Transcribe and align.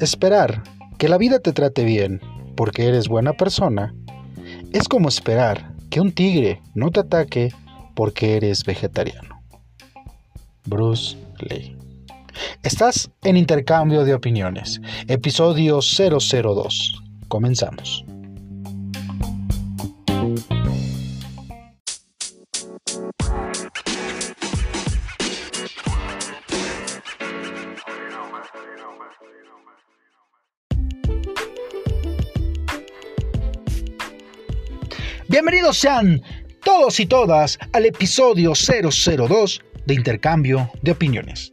Esperar 0.00 0.62
que 0.96 1.08
la 1.08 1.18
vida 1.18 1.40
te 1.40 1.52
trate 1.52 1.84
bien 1.84 2.20
porque 2.56 2.86
eres 2.86 3.08
buena 3.08 3.32
persona 3.32 3.94
es 4.72 4.88
como 4.88 5.08
esperar 5.08 5.72
que 5.90 6.00
un 6.00 6.12
tigre 6.12 6.60
no 6.74 6.90
te 6.90 7.00
ataque 7.00 7.52
porque 7.94 8.36
eres 8.36 8.64
vegetariano. 8.64 9.42
Bruce 10.66 11.16
Lee. 11.40 11.76
Estás 12.62 13.10
en 13.24 13.36
intercambio 13.36 14.04
de 14.04 14.14
opiniones, 14.14 14.80
episodio 15.08 15.80
002. 15.80 17.02
Comenzamos. 17.28 18.04
Sean 35.72 36.22
todos 36.64 36.98
y 36.98 37.06
todas 37.06 37.58
al 37.72 37.84
episodio 37.84 38.52
002 38.54 39.60
de 39.86 39.94
Intercambio 39.94 40.70
de 40.82 40.92
Opiniones. 40.92 41.52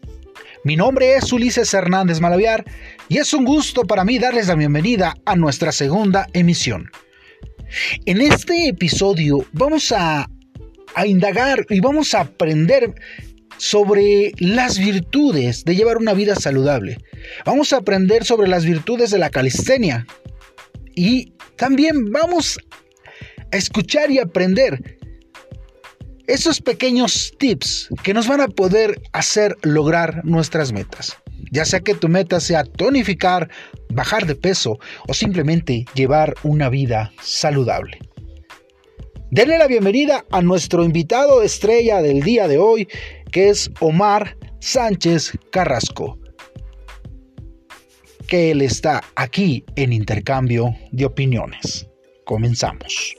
Mi 0.64 0.78
nombre 0.78 1.16
es 1.16 1.34
Ulises 1.34 1.74
Hernández 1.74 2.22
Malaviar 2.22 2.64
y 3.10 3.18
es 3.18 3.34
un 3.34 3.44
gusto 3.44 3.84
para 3.84 4.06
mí 4.06 4.18
darles 4.18 4.48
la 4.48 4.56
bienvenida 4.56 5.16
a 5.26 5.36
nuestra 5.36 5.72
segunda 5.74 6.28
emisión. 6.34 6.90
En 8.06 8.22
este 8.22 8.70
episodio 8.70 9.46
vamos 9.52 9.92
a, 9.92 10.30
a 10.96 11.08
indagar 11.08 11.66
y 11.70 11.82
vamos 11.82 12.14
a 12.14 12.22
aprender 12.22 12.94
sobre 13.58 14.32
las 14.38 14.80
virtudes 14.80 15.66
de 15.66 15.76
llevar 15.76 15.98
una 15.98 16.14
vida 16.14 16.36
saludable. 16.36 17.00
Vamos 17.46 17.74
a 17.74 17.78
aprender 17.78 18.24
sobre 18.24 18.48
las 18.48 18.64
virtudes 18.64 19.12
de 19.12 19.20
la 19.20 19.30
calistenia. 19.30 20.06
Y 20.96 21.34
también 21.58 22.12
vamos 22.12 22.58
escuchar 23.52 24.12
y 24.12 24.20
aprender 24.20 24.98
esos 26.28 26.62
pequeños 26.62 27.34
tips 27.38 27.90
que 28.04 28.14
nos 28.14 28.28
van 28.28 28.42
a 28.42 28.48
poder 28.48 29.02
hacer 29.14 29.56
lograr 29.62 30.24
nuestras 30.26 30.72
metas. 30.72 31.18
Ya 31.52 31.66
sea 31.66 31.80
que 31.80 31.94
tu 31.94 32.08
meta 32.08 32.40
sea 32.40 32.64
tonificar, 32.64 33.50
bajar 33.90 34.26
de 34.26 34.36
peso 34.36 34.80
o 35.08 35.14
simplemente 35.14 35.86
llevar 35.94 36.36
una 36.44 36.70
vida 36.70 37.12
saludable. 37.22 38.00
Denle 39.32 39.58
la 39.58 39.68
bienvenida 39.68 40.26
a 40.32 40.42
nuestro 40.42 40.84
invitado 40.84 41.44
estrella 41.44 42.02
del 42.02 42.22
día 42.22 42.48
de 42.48 42.58
hoy, 42.58 42.88
que 43.32 43.50
es 43.50 43.70
Omar 43.80 44.38
Sánchez 44.60 45.34
Carrasco, 45.52 46.18
que 48.28 48.52
él 48.52 48.62
está 48.62 49.04
aquí 49.16 49.66
en 49.76 49.94
intercambio 49.94 50.76
de 50.92 51.06
opiniones. 51.06 51.88
Comenzamos. 52.26 53.16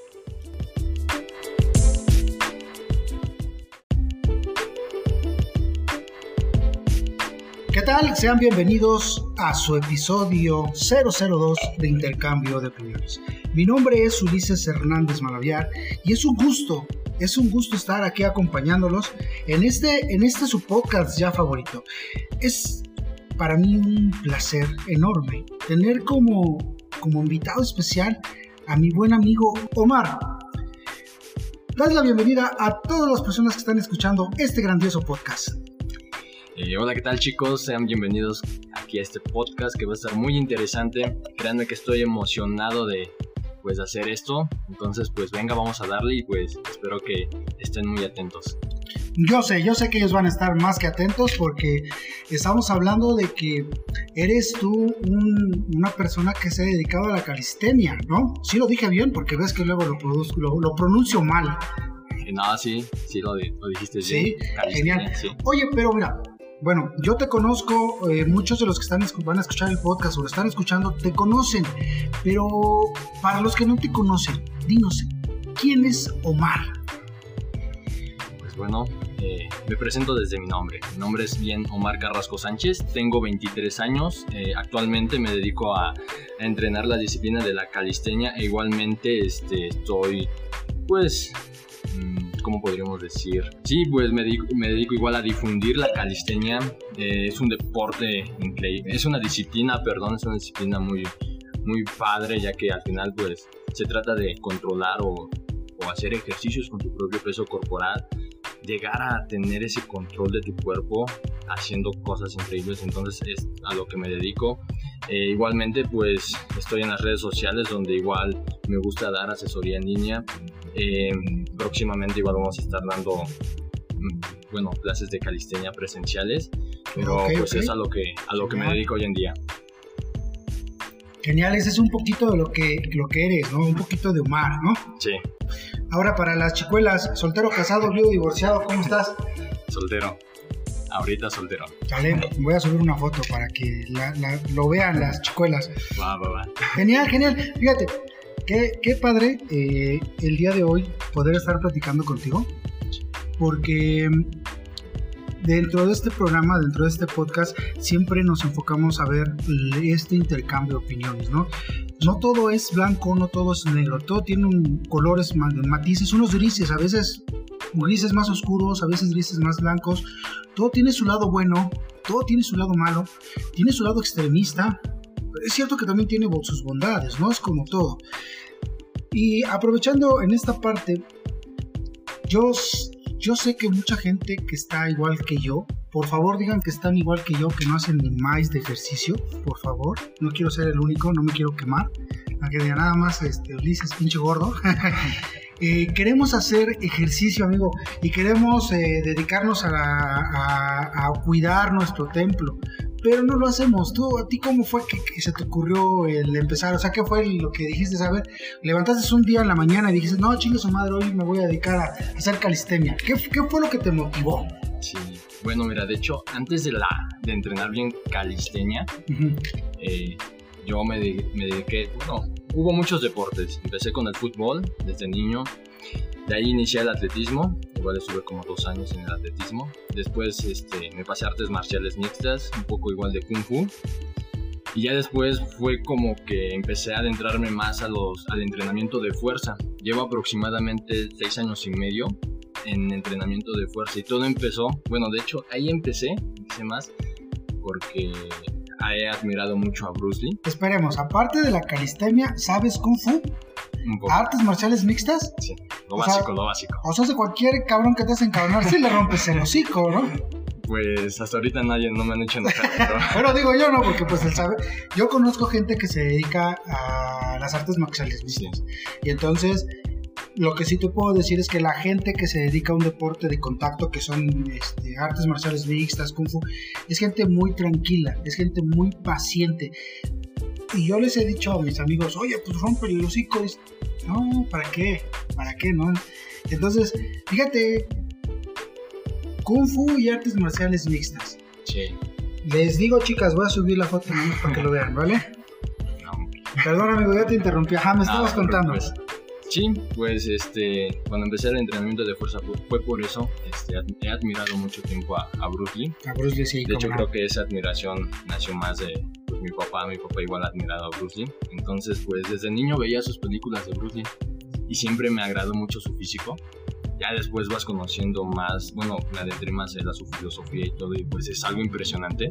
¿Qué 7.77 7.83
tal? 7.83 8.17
Sean 8.17 8.39
bienvenidos 8.39 9.23
a 9.37 9.53
su 9.53 9.77
episodio 9.77 10.65
002 10.73 11.59
de 11.77 11.89
Intercambio 11.89 12.59
de 12.59 12.69
Opiniones. 12.69 13.21
Mi 13.53 13.67
nombre 13.67 14.03
es 14.03 14.23
Ulises 14.23 14.67
Hernández 14.67 15.21
Malaviar 15.21 15.69
y 16.03 16.15
es 16.15 16.25
un 16.25 16.37
gusto, 16.37 16.87
es 17.21 17.37
un 17.37 17.51
gusto 17.51 17.77
estar 17.77 18.03
aquí 18.03 18.23
acompañándolos 18.23 19.13
en 19.47 19.63
este, 19.63 20.11
en 20.11 20.23
este 20.23 20.47
su 20.47 20.63
podcast 20.63 21.19
ya 21.19 21.31
favorito. 21.31 21.85
Es 22.41 22.83
para 23.37 23.59
mí 23.59 23.77
un 23.77 24.11
placer 24.23 24.67
enorme 24.87 25.45
tener 25.69 26.03
como, 26.03 26.57
como 26.99 27.21
invitado 27.21 27.63
especial 27.63 28.19
a 28.69 28.77
mi 28.77 28.89
buen 28.89 29.13
amigo 29.13 29.53
Omar. 29.75 30.19
Dale 31.77 31.93
la 31.93 32.01
bienvenida 32.01 32.57
a 32.59 32.81
todas 32.81 33.11
las 33.11 33.21
personas 33.21 33.53
que 33.53 33.59
están 33.59 33.79
escuchando 33.79 34.31
este 34.39 34.63
grandioso 34.63 35.03
podcast. 35.03 35.66
Eh, 36.59 36.75
hola, 36.79 36.95
¿qué 36.95 37.03
tal 37.03 37.19
chicos? 37.19 37.67
Sean 37.67 37.85
bienvenidos 37.85 38.41
aquí 38.73 38.99
a 38.99 39.03
este 39.03 39.21
podcast 39.21 39.77
que 39.77 39.85
va 39.85 39.93
a 39.93 39.95
estar 39.95 40.15
muy 40.17 40.39
interesante. 40.39 41.19
Créanme 41.37 41.67
que 41.67 41.75
estoy 41.75 42.01
emocionado 42.01 42.87
de 42.87 43.11
pues 43.61 43.79
hacer 43.79 44.09
esto. 44.09 44.49
Entonces, 44.71 45.11
pues 45.15 45.31
venga, 45.31 45.55
vamos 45.55 45.83
a 45.83 45.87
darle 45.87 46.15
y 46.15 46.23
pues 46.23 46.59
espero 46.71 46.99
que 46.99 47.29
estén 47.59 47.87
muy 47.87 48.03
atentos. 48.05 48.57
Yo 49.17 49.43
sé, 49.43 49.63
yo 49.63 49.75
sé 49.75 49.91
que 49.91 49.99
ellos 49.99 50.15
van 50.15 50.25
a 50.25 50.31
estar 50.31 50.59
más 50.59 50.79
que 50.79 50.87
atentos 50.87 51.35
porque 51.37 51.83
estamos 52.31 52.71
hablando 52.71 53.15
de 53.15 53.31
que 53.35 53.69
eres 54.15 54.55
tú 54.59 54.97
una 55.75 55.91
persona 55.91 56.33
que 56.33 56.51
se 56.51 56.63
ha 56.63 56.65
dedicado 56.65 57.05
a 57.05 57.17
la 57.17 57.23
calistenia, 57.23 57.99
¿no? 58.09 58.33
Sí 58.43 58.57
lo 58.57 58.67
dije 58.67 58.89
bien 58.89 59.13
porque 59.13 59.37
ves 59.37 59.53
que 59.53 59.63
luego 59.63 59.85
lo, 59.85 59.99
produzco, 59.99 60.41
lo, 60.41 60.75
pronuncio 60.75 61.23
mal. 61.23 61.59
Eh, 62.25 62.33
nada, 62.33 62.57
sí, 62.57 62.83
sí 63.07 63.21
lo, 63.21 63.35
dijiste 63.35 63.99
bien. 63.99 64.09
Sí, 64.09 64.37
genial. 64.73 65.13
Oye, 65.45 65.69
pero 65.75 65.93
mira, 65.93 66.19
bueno, 66.61 66.93
yo 67.03 67.17
te 67.17 67.29
conozco, 67.29 68.09
eh, 68.11 68.25
muchos 68.25 68.59
de 68.59 68.67
los 68.67 68.79
que 68.79 68.85
están, 68.85 69.05
van 69.25 69.39
a 69.39 69.41
escuchar 69.43 69.71
el 69.71 69.79
podcast 69.79 70.17
o 70.19 70.23
lo 70.23 70.27
están 70.27 70.47
escuchando 70.47 70.93
te 70.93 71.13
conocen, 71.13 71.65
pero 72.25 72.49
para 73.21 73.41
los 73.41 73.55
que 73.55 73.67
no 73.67 73.77
te 73.77 73.93
conocen, 73.93 74.43
dinos, 74.67 75.05
¿quién 75.61 75.85
es 75.85 76.13
Omar? 76.23 76.61
Pues 78.39 78.57
bueno, 78.57 78.87
eh, 79.19 79.49
me 79.69 79.77
presento 79.77 80.15
desde 80.15 80.39
mi 80.39 80.47
nombre. 80.47 80.81
Mi 80.93 80.99
nombre 80.99 81.25
es 81.25 81.39
bien 81.39 81.67
Omar 81.71 81.99
Carrasco 81.99 82.39
Sánchez, 82.39 82.85
tengo 82.93 83.21
23 83.21 83.81
años, 83.81 84.25
eh, 84.33 84.53
actualmente 84.57 85.19
me 85.19 85.31
dedico 85.31 85.77
a, 85.77 85.95
entrenar 86.39 86.85
la 86.85 86.99
disciplina 86.99 87.43
de 87.43 87.55
la 87.55 87.71
calistenia 87.71 88.35
e 88.37 88.45
igualmente 88.45 89.21
este, 89.21 89.69
estoy 89.69 90.29
pues 90.87 91.33
¿cómo 92.47 92.61
podríamos 92.61 93.01
decir? 93.01 93.43
Sí, 93.65 93.83
pues 93.91 94.13
me 94.13 94.23
dedico, 94.23 94.47
me 94.55 94.69
dedico 94.69 94.95
igual 94.95 95.17
a 95.17 95.21
difundir 95.21 95.77
la 95.77 95.91
calistenia. 95.93 96.61
Eh, 96.97 97.27
es 97.27 97.41
un 97.41 97.49
deporte 97.49 98.25
increíble, 98.41 98.95
es 98.95 99.05
una 99.05 99.19
disciplina, 99.19 99.83
perdón, 99.83 100.15
es 100.15 100.23
una 100.23 100.35
disciplina 100.35 100.79
muy, 100.79 101.03
muy 101.65 101.83
padre, 101.99 102.39
ya 102.39 102.53
que 102.53 102.71
al 102.71 102.83
final 102.83 103.13
pues 103.17 103.49
se 103.75 103.85
trata 103.85 104.15
de 104.15 104.37
controlar 104.41 104.99
o, 105.03 105.29
o 105.85 105.91
hacer 105.91 106.15
ejercicios 106.15 106.71
con 106.71 106.79
tu 106.79 106.95
propio 106.95 107.19
peso 107.19 107.45
corporal 107.45 108.07
llegar 108.67 109.01
a 109.01 109.27
tener 109.27 109.63
ese 109.63 109.81
control 109.87 110.31
de 110.33 110.41
tu 110.41 110.55
cuerpo 110.57 111.07
haciendo 111.49 111.91
cosas 112.03 112.35
increíbles 112.35 112.83
entonces 112.83 113.21
es 113.27 113.49
a 113.65 113.75
lo 113.75 113.87
que 113.87 113.97
me 113.97 114.09
dedico. 114.09 114.61
Eh, 115.09 115.31
igualmente 115.31 115.85
pues 115.85 116.33
estoy 116.59 116.83
en 116.83 116.91
las 116.91 117.01
redes 117.01 117.21
sociales 117.21 117.69
donde 117.71 117.95
igual 117.95 118.43
me 118.69 118.79
gusta 118.79 119.11
dar 119.11 119.31
asesoría 119.31 119.79
en 119.79 119.85
línea. 119.85 120.25
Eh, 120.75 121.13
próximamente 121.57 122.19
igual 122.21 122.37
vamos 122.37 122.59
a 122.59 122.63
estar 122.63 122.83
dando 122.85 123.23
mm, 123.95 124.21
bueno, 124.53 124.71
clases 124.83 125.11
de 125.11 125.19
calistenia 125.19 125.73
presenciales, 125.73 126.51
pero 126.95 127.27
pues 127.39 127.55
es 127.55 127.69
a 127.69 127.75
lo 127.75 127.89
que 127.89 128.15
a 128.29 128.37
lo 128.37 128.49
que 128.49 128.57
me 128.57 128.67
dedico 128.67 128.95
hoy 128.95 129.05
en 129.05 129.13
día. 129.13 129.35
Genial, 131.27 131.57
ese 131.57 131.71
es 131.71 131.81
un 131.81 131.89
poquito 131.89 132.31
de 132.31 132.37
lo 132.37 132.53
que, 132.53 132.81
lo 132.93 133.09
que 133.09 133.27
eres, 133.27 133.51
¿no? 133.51 133.59
Un 133.59 133.75
poquito 133.75 134.13
de 134.13 134.21
Omar, 134.21 134.63
¿no? 134.63 134.75
Sí. 135.01 135.11
Ahora 135.91 136.15
para 136.15 136.37
las 136.37 136.53
chicuelas, 136.53 137.11
soltero, 137.15 137.51
casado, 137.51 137.91
viudo, 137.91 138.11
divorciado, 138.11 138.63
¿cómo 138.63 138.81
estás? 138.81 139.13
Soltero. 139.67 140.17
Ahorita 140.93 141.29
soltero. 141.29 141.65
Vale, 141.91 142.31
voy 142.39 142.55
a 142.55 142.61
subir 142.61 142.81
una 142.81 142.95
foto 142.95 143.23
para 143.29 143.49
que 143.49 143.85
lo 144.55 144.69
vean 144.69 145.01
las 145.01 145.21
chicuelas. 145.21 145.69
Va, 145.99 146.17
va, 146.17 146.29
va. 146.29 146.49
Genial, 146.77 147.09
genial. 147.09 147.53
Fíjate, 147.59 147.87
Qué, 148.47 148.97
padre 149.03 149.39
eh, 149.51 149.99
el 150.23 150.37
día 150.37 150.53
de 150.53 150.63
hoy 150.63 150.89
poder 151.13 151.35
estar 151.35 151.59
platicando 151.59 152.05
contigo, 152.05 152.47
porque 153.37 154.09
dentro 155.47 155.87
de 155.87 155.93
este 155.93 156.11
programa, 156.11 156.59
dentro 156.59 156.85
de 156.85 156.91
este 156.91 157.07
podcast, 157.07 157.57
siempre 157.79 158.23
nos 158.23 158.45
enfocamos 158.45 159.01
a 159.01 159.07
ver 159.07 159.35
este 159.83 160.17
intercambio 160.17 160.79
de 160.79 160.85
opiniones, 160.85 161.31
¿no? 161.31 161.47
No 162.05 162.19
todo 162.19 162.51
es 162.51 162.71
blanco, 162.75 163.15
no 163.15 163.29
todo 163.29 163.53
es 163.53 163.65
negro, 163.67 163.99
todo 163.99 164.23
tiene 164.23 164.81
colores, 164.89 165.35
matices, 165.35 166.13
unos 166.13 166.35
grises, 166.35 166.71
a 166.71 166.77
veces 166.77 167.23
grises 167.73 168.13
más 168.13 168.29
oscuros, 168.29 168.83
a 168.83 168.87
veces 168.87 169.11
grises 169.11 169.39
más 169.39 169.57
blancos, 169.59 170.05
todo 170.55 170.71
tiene 170.71 170.93
su 170.93 171.05
lado 171.05 171.31
bueno, 171.31 171.71
todo 172.07 172.23
tiene 172.27 172.43
su 172.43 172.57
lado 172.57 172.75
malo, 172.75 173.05
tiene 173.55 173.73
su 173.73 173.85
lado 173.85 174.01
extremista, 174.01 174.81
es 175.45 175.53
cierto 175.53 175.77
que 175.77 175.87
también 175.87 176.09
tiene 176.09 176.27
sus 176.43 176.63
bondades, 176.63 177.21
¿no? 177.21 177.31
Es 177.31 177.41
como 177.41 177.65
todo. 177.65 177.99
Y 179.13 179.45
aprovechando 179.45 180.21
en 180.21 180.33
esta 180.33 180.61
parte, 180.61 181.03
yo, 182.29 182.53
yo 183.19 183.37
sé 183.37 183.57
que 183.57 183.69
mucha 183.69 183.97
gente 183.97 184.37
que 184.37 184.55
está 184.55 184.91
igual 184.91 185.19
que 185.25 185.37
yo, 185.39 185.67
por 185.91 186.07
favor 186.07 186.37
digan 186.37 186.61
que 186.61 186.71
están 186.71 186.97
igual 186.97 187.25
que 187.25 187.35
yo, 187.35 187.49
que 187.49 187.65
no 187.65 187.77
hacen 187.77 187.97
ni 187.97 188.11
más 188.11 188.51
de 188.51 188.59
ejercicio, 188.59 189.17
por 189.45 189.59
favor. 189.59 189.99
No 190.21 190.31
quiero 190.31 190.51
ser 190.51 190.69
el 190.69 190.79
único, 190.79 191.13
no 191.13 191.23
me 191.23 191.33
quiero 191.33 191.57
quemar. 191.57 191.91
A 192.43 192.51
que 192.51 192.59
nada 192.59 192.95
más, 192.95 193.23
este, 193.23 193.55
Ulises, 193.55 193.95
pinche 193.95 194.19
gordo. 194.19 194.55
eh, 195.61 195.87
queremos 195.95 196.35
hacer 196.35 196.77
ejercicio, 196.83 197.47
amigo, 197.47 197.71
y 198.03 198.11
queremos 198.11 198.71
eh, 198.73 199.01
dedicarnos 199.05 199.65
a, 199.65 201.13
cuidar 201.25 201.73
nuestro 201.73 202.09
templo, 202.09 202.59
pero 203.03 203.23
no 203.23 203.37
lo 203.37 203.47
hacemos. 203.47 203.93
¿Tú, 203.93 204.19
a 204.19 204.29
ti 204.29 204.39
cómo 204.39 204.65
fue 204.65 204.83
que, 204.87 205.21
se 205.21 205.33
te 205.33 205.45
ocurrió 205.45 206.07
el 206.07 206.35
empezar? 206.37 206.75
O 206.75 206.79
sea, 206.79 206.91
¿qué 206.91 207.05
fue 207.05 207.27
lo 207.27 207.51
que 207.53 207.67
dijiste? 207.67 208.03
A 208.03 208.11
ver, 208.11 208.29
levantaste 208.63 209.15
un 209.15 209.23
día 209.23 209.41
en 209.41 209.49
la 209.49 209.55
mañana 209.55 209.91
y 209.91 209.95
dijiste, 209.95 210.19
no, 210.19 210.37
chingue 210.39 210.59
su 210.59 210.71
madre, 210.71 210.93
hoy 210.95 211.15
me 211.15 211.25
voy 211.25 211.39
a 211.39 211.47
dedicar 211.47 211.77
a 211.77 212.17
hacer 212.17 212.39
calistemia. 212.39 212.97
¿Qué, 212.97 213.15
qué 213.15 213.43
fue 213.45 213.61
lo 213.61 213.71
que 213.71 213.79
te 213.79 213.91
motivó? 213.91 214.47
Sí, 214.81 214.99
bueno, 215.43 215.65
mira, 215.65 215.87
de 215.87 215.95
hecho, 215.95 216.23
antes 216.33 216.65
de, 216.65 216.73
la, 216.73 216.89
de 217.23 217.33
entrenar 217.33 217.71
bien 217.71 217.95
calistenia, 218.11 218.85
eh, 219.81 220.17
yo 220.67 220.85
me, 220.85 220.99
me 221.35 221.47
dediqué, 221.47 221.89
bueno, 221.97 222.25
hubo 222.55 222.73
muchos 222.73 223.03
deportes. 223.03 223.61
Empecé 223.63 223.93
con 223.93 224.09
el 224.09 224.15
fútbol 224.15 224.63
desde 224.85 225.07
niño. 225.07 225.45
De 226.27 226.35
ahí 226.35 226.51
inicié 226.51 226.81
el 226.81 226.89
atletismo. 226.89 227.59
Igual 227.77 227.99
estuve 227.99 228.25
como 228.25 228.43
dos 228.45 228.67
años 228.67 228.93
en 228.93 229.01
el 229.01 229.13
atletismo. 229.13 229.71
Después 229.95 230.43
este, 230.45 230.91
me 230.97 231.05
pasé 231.05 231.25
a 231.25 231.29
artes 231.29 231.51
marciales 231.51 231.97
mixtas, 231.97 232.51
un 232.57 232.65
poco 232.65 232.91
igual 232.91 233.13
de 233.13 233.23
kung 233.23 233.43
fu. 233.43 233.67
Y 234.75 234.83
ya 234.83 234.95
después 234.95 235.41
fue 235.57 235.83
como 235.83 236.15
que 236.27 236.55
empecé 236.55 236.95
a 236.95 236.99
adentrarme 236.99 237.51
más 237.51 237.83
a 237.83 237.89
los, 237.89 238.27
al 238.29 238.43
entrenamiento 238.43 238.99
de 239.01 239.13
fuerza. 239.15 239.57
Llevo 239.83 240.03
aproximadamente 240.03 241.09
seis 241.17 241.39
años 241.39 241.67
y 241.67 241.71
medio 241.71 242.07
en 242.67 242.93
entrenamiento 242.93 243.53
de 243.53 243.69
fuerza 243.69 244.01
y 244.01 244.03
todo 244.03 244.25
empezó, 244.25 244.69
bueno, 244.91 245.09
de 245.11 245.21
hecho 245.21 245.45
ahí 245.51 245.71
empecé, 245.71 246.15
hice 246.45 246.65
más, 246.65 246.91
porque 247.63 248.13
he 248.95 249.09
admirado 249.09 249.57
mucho 249.57 249.87
a 249.87 249.93
Bruce 249.93 250.21
Lee. 250.23 250.39
Esperemos, 250.45 250.99
aparte 250.99 251.41
de 251.41 251.51
la 251.51 251.61
calistemia, 251.61 252.35
¿sabes 252.37 252.79
Kung 252.79 252.99
Fu? 252.99 253.23
¿Artes 254.11 254.43
marciales 254.43 254.85
mixtas? 254.85 255.33
Sí, 255.39 255.55
lo 255.89 255.97
básico, 255.97 256.33
lo 256.33 256.45
básico. 256.45 256.75
O 256.85 256.93
sea, 256.93 257.07
de 257.07 257.15
cualquier 257.15 257.65
cabrón 257.67 257.95
que 257.95 258.05
te 258.05 258.13
hace 258.13 258.25
encabronar, 258.25 258.65
sí 258.65 258.79
le 258.79 258.89
rompes 258.89 259.29
el 259.29 259.41
hocico, 259.41 259.91
¿no? 259.91 260.03
Pues 260.67 261.21
hasta 261.21 261.37
ahorita 261.37 261.63
nadie, 261.63 261.91
no 261.93 262.05
me 262.05 262.15
han 262.15 262.23
hecho 262.23 262.41
nada. 262.41 262.55
Pero... 263.15 263.33
digo 263.35 263.55
yo 263.55 263.71
no, 263.71 263.83
porque 263.83 264.05
pues 264.05 264.25
él 264.25 264.35
sabe. 264.35 264.57
Yo 264.97 265.09
conozco 265.09 265.47
gente 265.47 265.77
que 265.77 265.87
se 265.87 266.01
dedica 266.01 266.57
a 266.67 267.39
las 267.39 267.55
artes 267.55 267.79
marciales 267.79 268.25
mixtas. 268.25 268.65
Y 269.03 269.11
entonces 269.11 269.67
lo 270.37 270.55
que 270.55 270.65
sí 270.65 270.77
te 270.77 270.89
puedo 270.89 271.15
decir 271.15 271.41
es 271.41 271.49
que 271.49 271.61
la 271.61 271.73
gente 271.73 272.13
que 272.13 272.27
se 272.27 272.41
dedica 272.41 272.73
a 272.73 272.77
un 272.77 272.83
deporte 272.83 273.29
de 273.29 273.41
contacto, 273.41 273.91
que 273.91 274.01
son 274.01 274.51
este, 274.51 274.97
artes 274.99 275.27
marciales 275.27 275.67
mixtas, 275.67 276.13
kung 276.13 276.29
fu, 276.29 276.41
es 276.89 276.99
gente 276.99 277.27
muy 277.27 277.55
tranquila, 277.55 278.17
es 278.25 278.35
gente 278.35 278.63
muy 278.63 278.91
paciente. 278.91 279.71
Y 280.75 280.89
yo 280.89 280.99
les 281.01 281.17
he 281.17 281.25
dicho 281.25 281.53
a 281.53 281.63
mis 281.63 281.81
amigos, 281.81 282.17
oye, 282.17 282.37
pues 282.45 282.61
rompe 282.61 282.87
hocico. 283.05 283.45
No, 284.07 284.47
¿para 284.51 284.71
qué? 284.71 285.03
¿Para 285.35 285.55
qué? 285.55 285.73
No. 285.73 285.93
Entonces, 286.51 286.93
fíjate, 287.27 287.87
kung 289.43 289.67
fu 289.67 289.99
y 289.99 290.09
artes 290.09 290.37
marciales 290.37 290.89
mixtas. 290.89 291.39
Sí. 291.65 291.95
Les 292.47 292.79
digo, 292.79 292.99
chicas, 293.01 293.35
voy 293.35 293.47
a 293.47 293.49
subir 293.49 293.79
la 293.79 293.87
foto 293.87 294.09
para 294.43 294.55
que 294.55 294.63
lo 294.63 294.71
vean, 294.71 294.95
¿vale? 294.95 295.15
No. 296.05 296.31
Perdón, 296.63 296.91
amigo, 296.91 297.15
ya 297.15 297.27
te 297.27 297.35
interrumpí. 297.35 297.75
Ajá, 297.75 297.95
me 297.95 298.03
estabas 298.03 298.33
contando. 298.33 298.75
Sí, 299.49 299.73
pues 299.95 300.27
este, 300.27 300.89
cuando 301.09 301.27
empecé 301.27 301.49
el 301.49 301.59
entrenamiento 301.59 302.05
de 302.05 302.15
fuerza 302.15 302.39
fue 302.69 302.83
por 302.83 303.01
eso. 303.01 303.29
Este, 303.53 303.75
he 304.03 304.09
admirado 304.09 304.57
mucho 304.57 304.83
tiempo 304.83 305.17
a, 305.17 305.49
Bruce 305.49 305.79
Lee. 305.79 305.93
A 306.07 306.13
Bruce 306.15 306.37
Lee, 306.37 306.47
sí. 306.47 306.65
De 306.65 306.75
hecho, 306.75 306.89
creo 306.89 307.11
que 307.11 307.25
esa 307.25 307.43
admiración 307.43 308.11
nació 308.27 308.55
más 308.55 308.79
de 308.79 309.05
pues, 309.27 309.41
mi 309.41 309.51
papá. 309.51 309.87
Mi 309.87 309.97
papá 309.99 310.23
igual 310.23 310.43
ha 310.43 310.49
admirado 310.49 310.87
a 310.87 310.99
Bruce 310.99 311.21
Lee. 311.21 311.33
Entonces, 311.53 312.03
pues 312.05 312.23
desde 312.29 312.51
niño 312.51 312.77
veía 312.77 313.01
sus 313.03 313.19
películas 313.19 313.67
de 313.67 313.73
Bruce 313.73 313.99
Lee 313.99 314.05
y 314.69 314.75
siempre 314.75 315.11
me 315.11 315.23
agradó 315.23 315.55
mucho 315.55 315.81
su 315.81 315.95
físico. 315.97 316.37
Ya 316.99 317.13
después 317.13 317.47
vas 317.49 317.65
conociendo 317.65 318.25
más, 318.25 318.73
bueno, 318.75 318.97
me 319.13 319.19
adentré 319.19 319.53
más 319.53 319.77
en 319.77 319.93
su 319.93 320.07
filosofía 320.07 320.65
y 320.65 320.75
todo, 320.77 320.95
y 320.95 321.05
pues 321.05 321.29
es 321.29 321.45
algo 321.45 321.61
impresionante. 321.61 322.29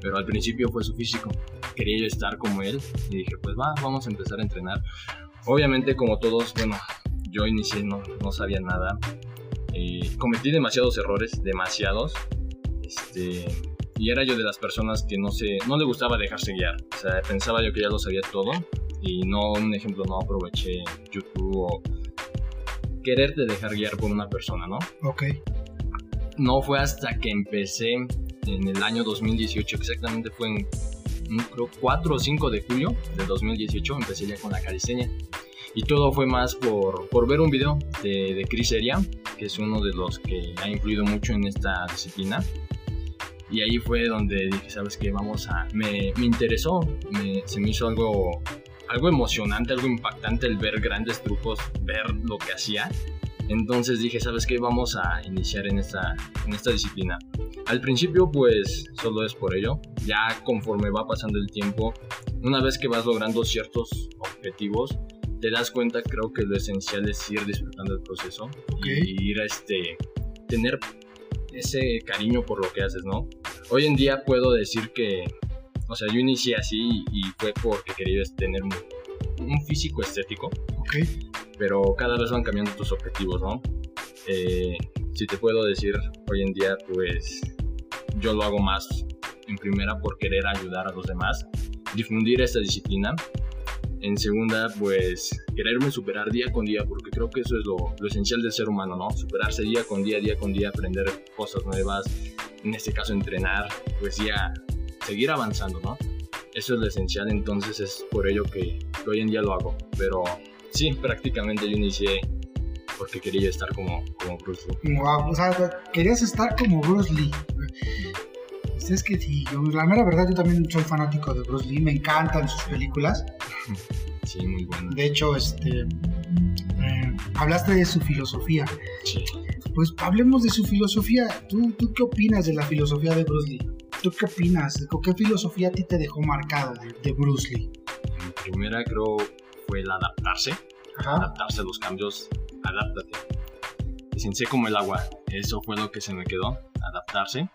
Pero 0.00 0.18
al 0.18 0.26
principio 0.26 0.68
fue 0.68 0.82
su 0.82 0.94
físico. 0.94 1.30
Quería 1.76 2.00
yo 2.00 2.06
estar 2.06 2.36
como 2.36 2.62
él 2.62 2.80
y 3.10 3.18
dije, 3.18 3.38
pues 3.40 3.56
va, 3.56 3.72
vamos 3.80 4.06
a 4.06 4.10
empezar 4.10 4.40
a 4.40 4.42
entrenar 4.42 4.82
Obviamente, 5.46 5.96
como 5.96 6.18
todos, 6.18 6.54
bueno, 6.54 6.76
yo 7.30 7.46
inicié, 7.46 7.82
no, 7.82 8.02
no 8.22 8.32
sabía 8.32 8.60
nada. 8.60 8.98
Eh, 9.74 10.16
cometí 10.18 10.50
demasiados 10.50 10.98
errores, 10.98 11.42
demasiados. 11.42 12.14
Este, 12.82 13.46
y 13.96 14.10
era 14.10 14.24
yo 14.24 14.36
de 14.36 14.44
las 14.44 14.58
personas 14.58 15.04
que 15.08 15.18
no, 15.18 15.30
se, 15.30 15.58
no 15.66 15.76
le 15.76 15.84
gustaba 15.84 16.16
dejarse 16.16 16.52
guiar. 16.52 16.76
O 16.94 16.96
sea, 16.96 17.22
pensaba 17.22 17.62
yo 17.62 17.72
que 17.72 17.80
ya 17.80 17.88
lo 17.88 17.98
sabía 17.98 18.20
todo. 18.30 18.52
Y 19.00 19.22
no, 19.22 19.52
un 19.52 19.74
ejemplo, 19.74 20.04
no 20.04 20.20
aproveché 20.20 20.84
YouTube 21.10 21.56
o 21.56 21.82
quererte 23.02 23.46
dejar 23.46 23.74
guiar 23.74 23.96
por 23.96 24.10
una 24.10 24.28
persona, 24.28 24.66
¿no? 24.66 24.78
Ok. 25.02 25.24
No 26.38 26.62
fue 26.62 26.78
hasta 26.78 27.18
que 27.18 27.30
empecé 27.30 27.94
en 28.46 28.68
el 28.68 28.82
año 28.82 29.04
2018, 29.04 29.76
exactamente 29.76 30.30
fue 30.30 30.48
en 30.48 30.68
creo 31.52 31.68
4 31.80 32.14
o 32.14 32.18
5 32.18 32.50
de 32.50 32.62
julio 32.62 32.96
de 33.16 33.26
2018 33.26 33.96
empecé 33.96 34.26
ya 34.26 34.36
con 34.36 34.52
la 34.52 34.60
calistenia. 34.60 35.10
Y 35.74 35.82
todo 35.82 36.12
fue 36.12 36.26
más 36.26 36.54
por, 36.54 37.08
por 37.08 37.26
ver 37.26 37.40
un 37.40 37.50
video 37.50 37.78
de, 38.02 38.34
de 38.34 38.44
Chris 38.44 38.72
Eria, 38.72 39.00
que 39.38 39.46
es 39.46 39.58
uno 39.58 39.80
de 39.80 39.92
los 39.92 40.18
que 40.18 40.54
ha 40.62 40.68
influido 40.68 41.04
mucho 41.04 41.32
en 41.32 41.46
esta 41.46 41.86
disciplina. 41.90 42.44
Y 43.50 43.60
ahí 43.60 43.78
fue 43.78 44.06
donde 44.06 44.46
dije, 44.46 44.70
¿sabes 44.70 44.96
qué? 44.96 45.10
Vamos 45.10 45.48
a... 45.48 45.66
Me, 45.72 46.12
me 46.16 46.26
interesó, 46.26 46.80
se 47.44 47.60
me 47.60 47.70
hizo 47.70 47.86
algo, 47.86 48.42
algo 48.88 49.08
emocionante, 49.08 49.72
algo 49.72 49.86
impactante 49.86 50.46
el 50.46 50.56
ver 50.56 50.80
grandes 50.80 51.22
trucos, 51.22 51.58
ver 51.82 52.14
lo 52.24 52.38
que 52.38 52.52
hacía. 52.52 52.90
Entonces 53.52 54.00
dije, 54.00 54.18
¿sabes 54.18 54.46
qué? 54.46 54.58
Vamos 54.58 54.96
a 54.96 55.20
iniciar 55.26 55.66
en 55.66 55.78
esta, 55.78 56.14
en 56.46 56.54
esta 56.54 56.70
disciplina. 56.70 57.18
Al 57.66 57.80
principio 57.80 58.30
pues 58.30 58.86
solo 59.00 59.26
es 59.26 59.34
por 59.34 59.54
ello, 59.54 59.78
ya 60.06 60.40
conforme 60.44 60.90
va 60.90 61.06
pasando 61.06 61.38
el 61.38 61.46
tiempo, 61.48 61.92
una 62.42 62.62
vez 62.62 62.78
que 62.78 62.88
vas 62.88 63.04
logrando 63.04 63.44
ciertos 63.44 64.08
objetivos, 64.18 64.98
te 65.40 65.50
das 65.50 65.70
cuenta 65.70 66.00
creo 66.02 66.32
que 66.32 66.42
lo 66.42 66.56
esencial 66.56 67.08
es 67.08 67.30
ir 67.30 67.44
disfrutando 67.44 67.94
el 67.94 68.02
proceso 68.02 68.48
y 68.84 69.30
ir 69.30 69.40
a 69.40 69.44
este, 69.44 69.96
tener 70.48 70.78
ese 71.52 71.98
cariño 72.06 72.44
por 72.46 72.64
lo 72.64 72.72
que 72.72 72.82
haces, 72.82 73.04
¿no? 73.04 73.28
Hoy 73.68 73.84
en 73.84 73.96
día 73.96 74.24
puedo 74.24 74.52
decir 74.52 74.92
que, 74.94 75.24
o 75.88 75.94
sea, 75.94 76.08
yo 76.10 76.18
inicié 76.18 76.56
así 76.56 77.04
y 77.12 77.22
fue 77.38 77.52
porque 77.62 77.92
quería 77.94 78.22
tener 78.36 78.62
un, 78.62 78.72
físico 79.66 80.00
estético. 80.02 80.50
Pero 81.62 81.94
cada 81.96 82.18
vez 82.18 82.32
van 82.32 82.42
cambiando 82.42 82.72
tus 82.72 82.90
objetivos, 82.90 83.40
¿no? 83.40 83.62
Eh, 84.26 84.76
si 85.14 85.28
te 85.28 85.38
puedo 85.38 85.62
decir, 85.62 85.94
hoy 86.28 86.42
en 86.42 86.52
día, 86.52 86.76
pues 86.92 87.40
yo 88.18 88.34
lo 88.34 88.42
hago 88.42 88.58
más 88.58 89.06
en 89.46 89.56
primera 89.58 89.96
por 90.00 90.18
querer 90.18 90.44
ayudar 90.44 90.88
a 90.88 90.90
los 90.92 91.06
demás, 91.06 91.46
difundir 91.94 92.42
esta 92.42 92.58
disciplina. 92.58 93.14
En 94.00 94.16
segunda, 94.16 94.70
pues 94.76 95.40
quererme 95.54 95.92
superar 95.92 96.32
día 96.32 96.50
con 96.50 96.64
día, 96.64 96.84
porque 96.84 97.12
creo 97.12 97.30
que 97.30 97.42
eso 97.42 97.56
es 97.56 97.64
lo, 97.64 97.76
lo, 97.96 98.08
esencial 98.08 98.42
del 98.42 98.50
ser 98.50 98.68
humano, 98.68 98.96
¿no? 98.96 99.08
Superarse 99.12 99.62
día 99.62 99.84
con 99.84 100.02
día, 100.02 100.18
día 100.18 100.36
con 100.36 100.52
día, 100.52 100.70
aprender 100.70 101.06
cosas 101.36 101.64
nuevas, 101.64 102.04
en 102.64 102.74
este 102.74 102.92
caso 102.92 103.12
entrenar, 103.12 103.68
pues 104.00 104.16
ya 104.16 104.52
seguir 105.06 105.30
avanzando, 105.30 105.78
¿no? 105.78 105.96
Eso 106.54 106.74
es 106.74 106.80
lo 106.80 106.88
esencial, 106.88 107.30
entonces 107.30 107.78
es 107.78 108.04
por 108.10 108.28
ello 108.28 108.42
que, 108.42 108.80
que 109.04 109.10
hoy 109.10 109.20
en 109.20 109.28
día 109.28 109.42
lo 109.42 109.52
hago. 109.52 109.78
Pero 109.96 110.24
sí, 110.72 110.92
prácticamente 110.94 111.68
yo 111.68 111.76
inicié 111.76 112.20
porque 112.98 113.20
quería 113.20 113.48
estar 113.48 113.68
como, 113.74 114.04
como 114.22 114.38
Bruce 114.38 114.62
Lee. 114.82 114.94
Wow, 114.94 115.30
o 115.30 115.34
sea, 115.34 115.82
querías 115.92 116.22
estar 116.22 116.54
como 116.56 116.80
Bruce 116.80 117.12
Lee. 117.12 117.30
Pues 118.72 118.90
es 118.90 119.02
que 119.02 119.18
sí, 119.18 119.44
la 119.72 119.86
mera 119.86 120.04
verdad 120.04 120.26
yo 120.28 120.34
también 120.34 120.68
soy 120.70 120.82
fanático 120.82 121.34
de 121.34 121.42
Bruce 121.42 121.68
Lee, 121.68 121.80
me 121.80 121.92
encantan 121.92 122.48
sus 122.48 122.62
películas. 122.62 123.24
Sí, 124.24 124.46
muy 124.46 124.64
bueno. 124.64 124.90
De 124.94 125.06
hecho, 125.06 125.36
este, 125.36 125.80
eh, 125.80 127.16
hablaste 127.34 127.74
de 127.74 127.84
su 127.84 128.00
filosofía. 128.00 128.64
Sí. 129.04 129.24
Pues 129.74 129.92
hablemos 129.98 130.42
de 130.42 130.50
su 130.50 130.64
filosofía. 130.64 131.28
¿Tú, 131.48 131.72
¿Tú 131.72 131.92
qué 131.92 132.02
opinas 132.02 132.46
de 132.46 132.54
la 132.54 132.62
filosofía 132.62 133.14
de 133.14 133.24
Bruce 133.24 133.50
Lee? 133.50 133.70
¿Tú 134.02 134.10
qué 134.10 134.26
opinas? 134.26 134.86
¿Qué 135.02 135.14
filosofía 135.14 135.68
a 135.68 135.70
ti 135.70 135.84
te 135.84 135.98
dejó 135.98 136.20
marcado 136.20 136.74
de, 136.74 136.94
de 137.02 137.12
Bruce 137.12 137.48
Lee? 137.48 137.70
En 138.24 138.32
primera 138.44 138.84
creo 138.84 139.16
fue 139.72 139.80
el 139.80 139.90
adaptarse, 139.90 140.52
adaptarse 140.98 141.62
a 141.62 141.64
los 141.64 141.78
cambios, 141.78 142.28
adáptate. 142.62 143.10
Esencié 144.14 144.46
como 144.46 144.68
el 144.68 144.76
agua, 144.76 145.02
eso 145.28 145.62
fue 145.62 145.76
lo 145.76 145.90
que 145.90 146.02
se 146.02 146.12
me 146.12 146.24
quedó, 146.24 146.58
adaptarse. 146.82 147.48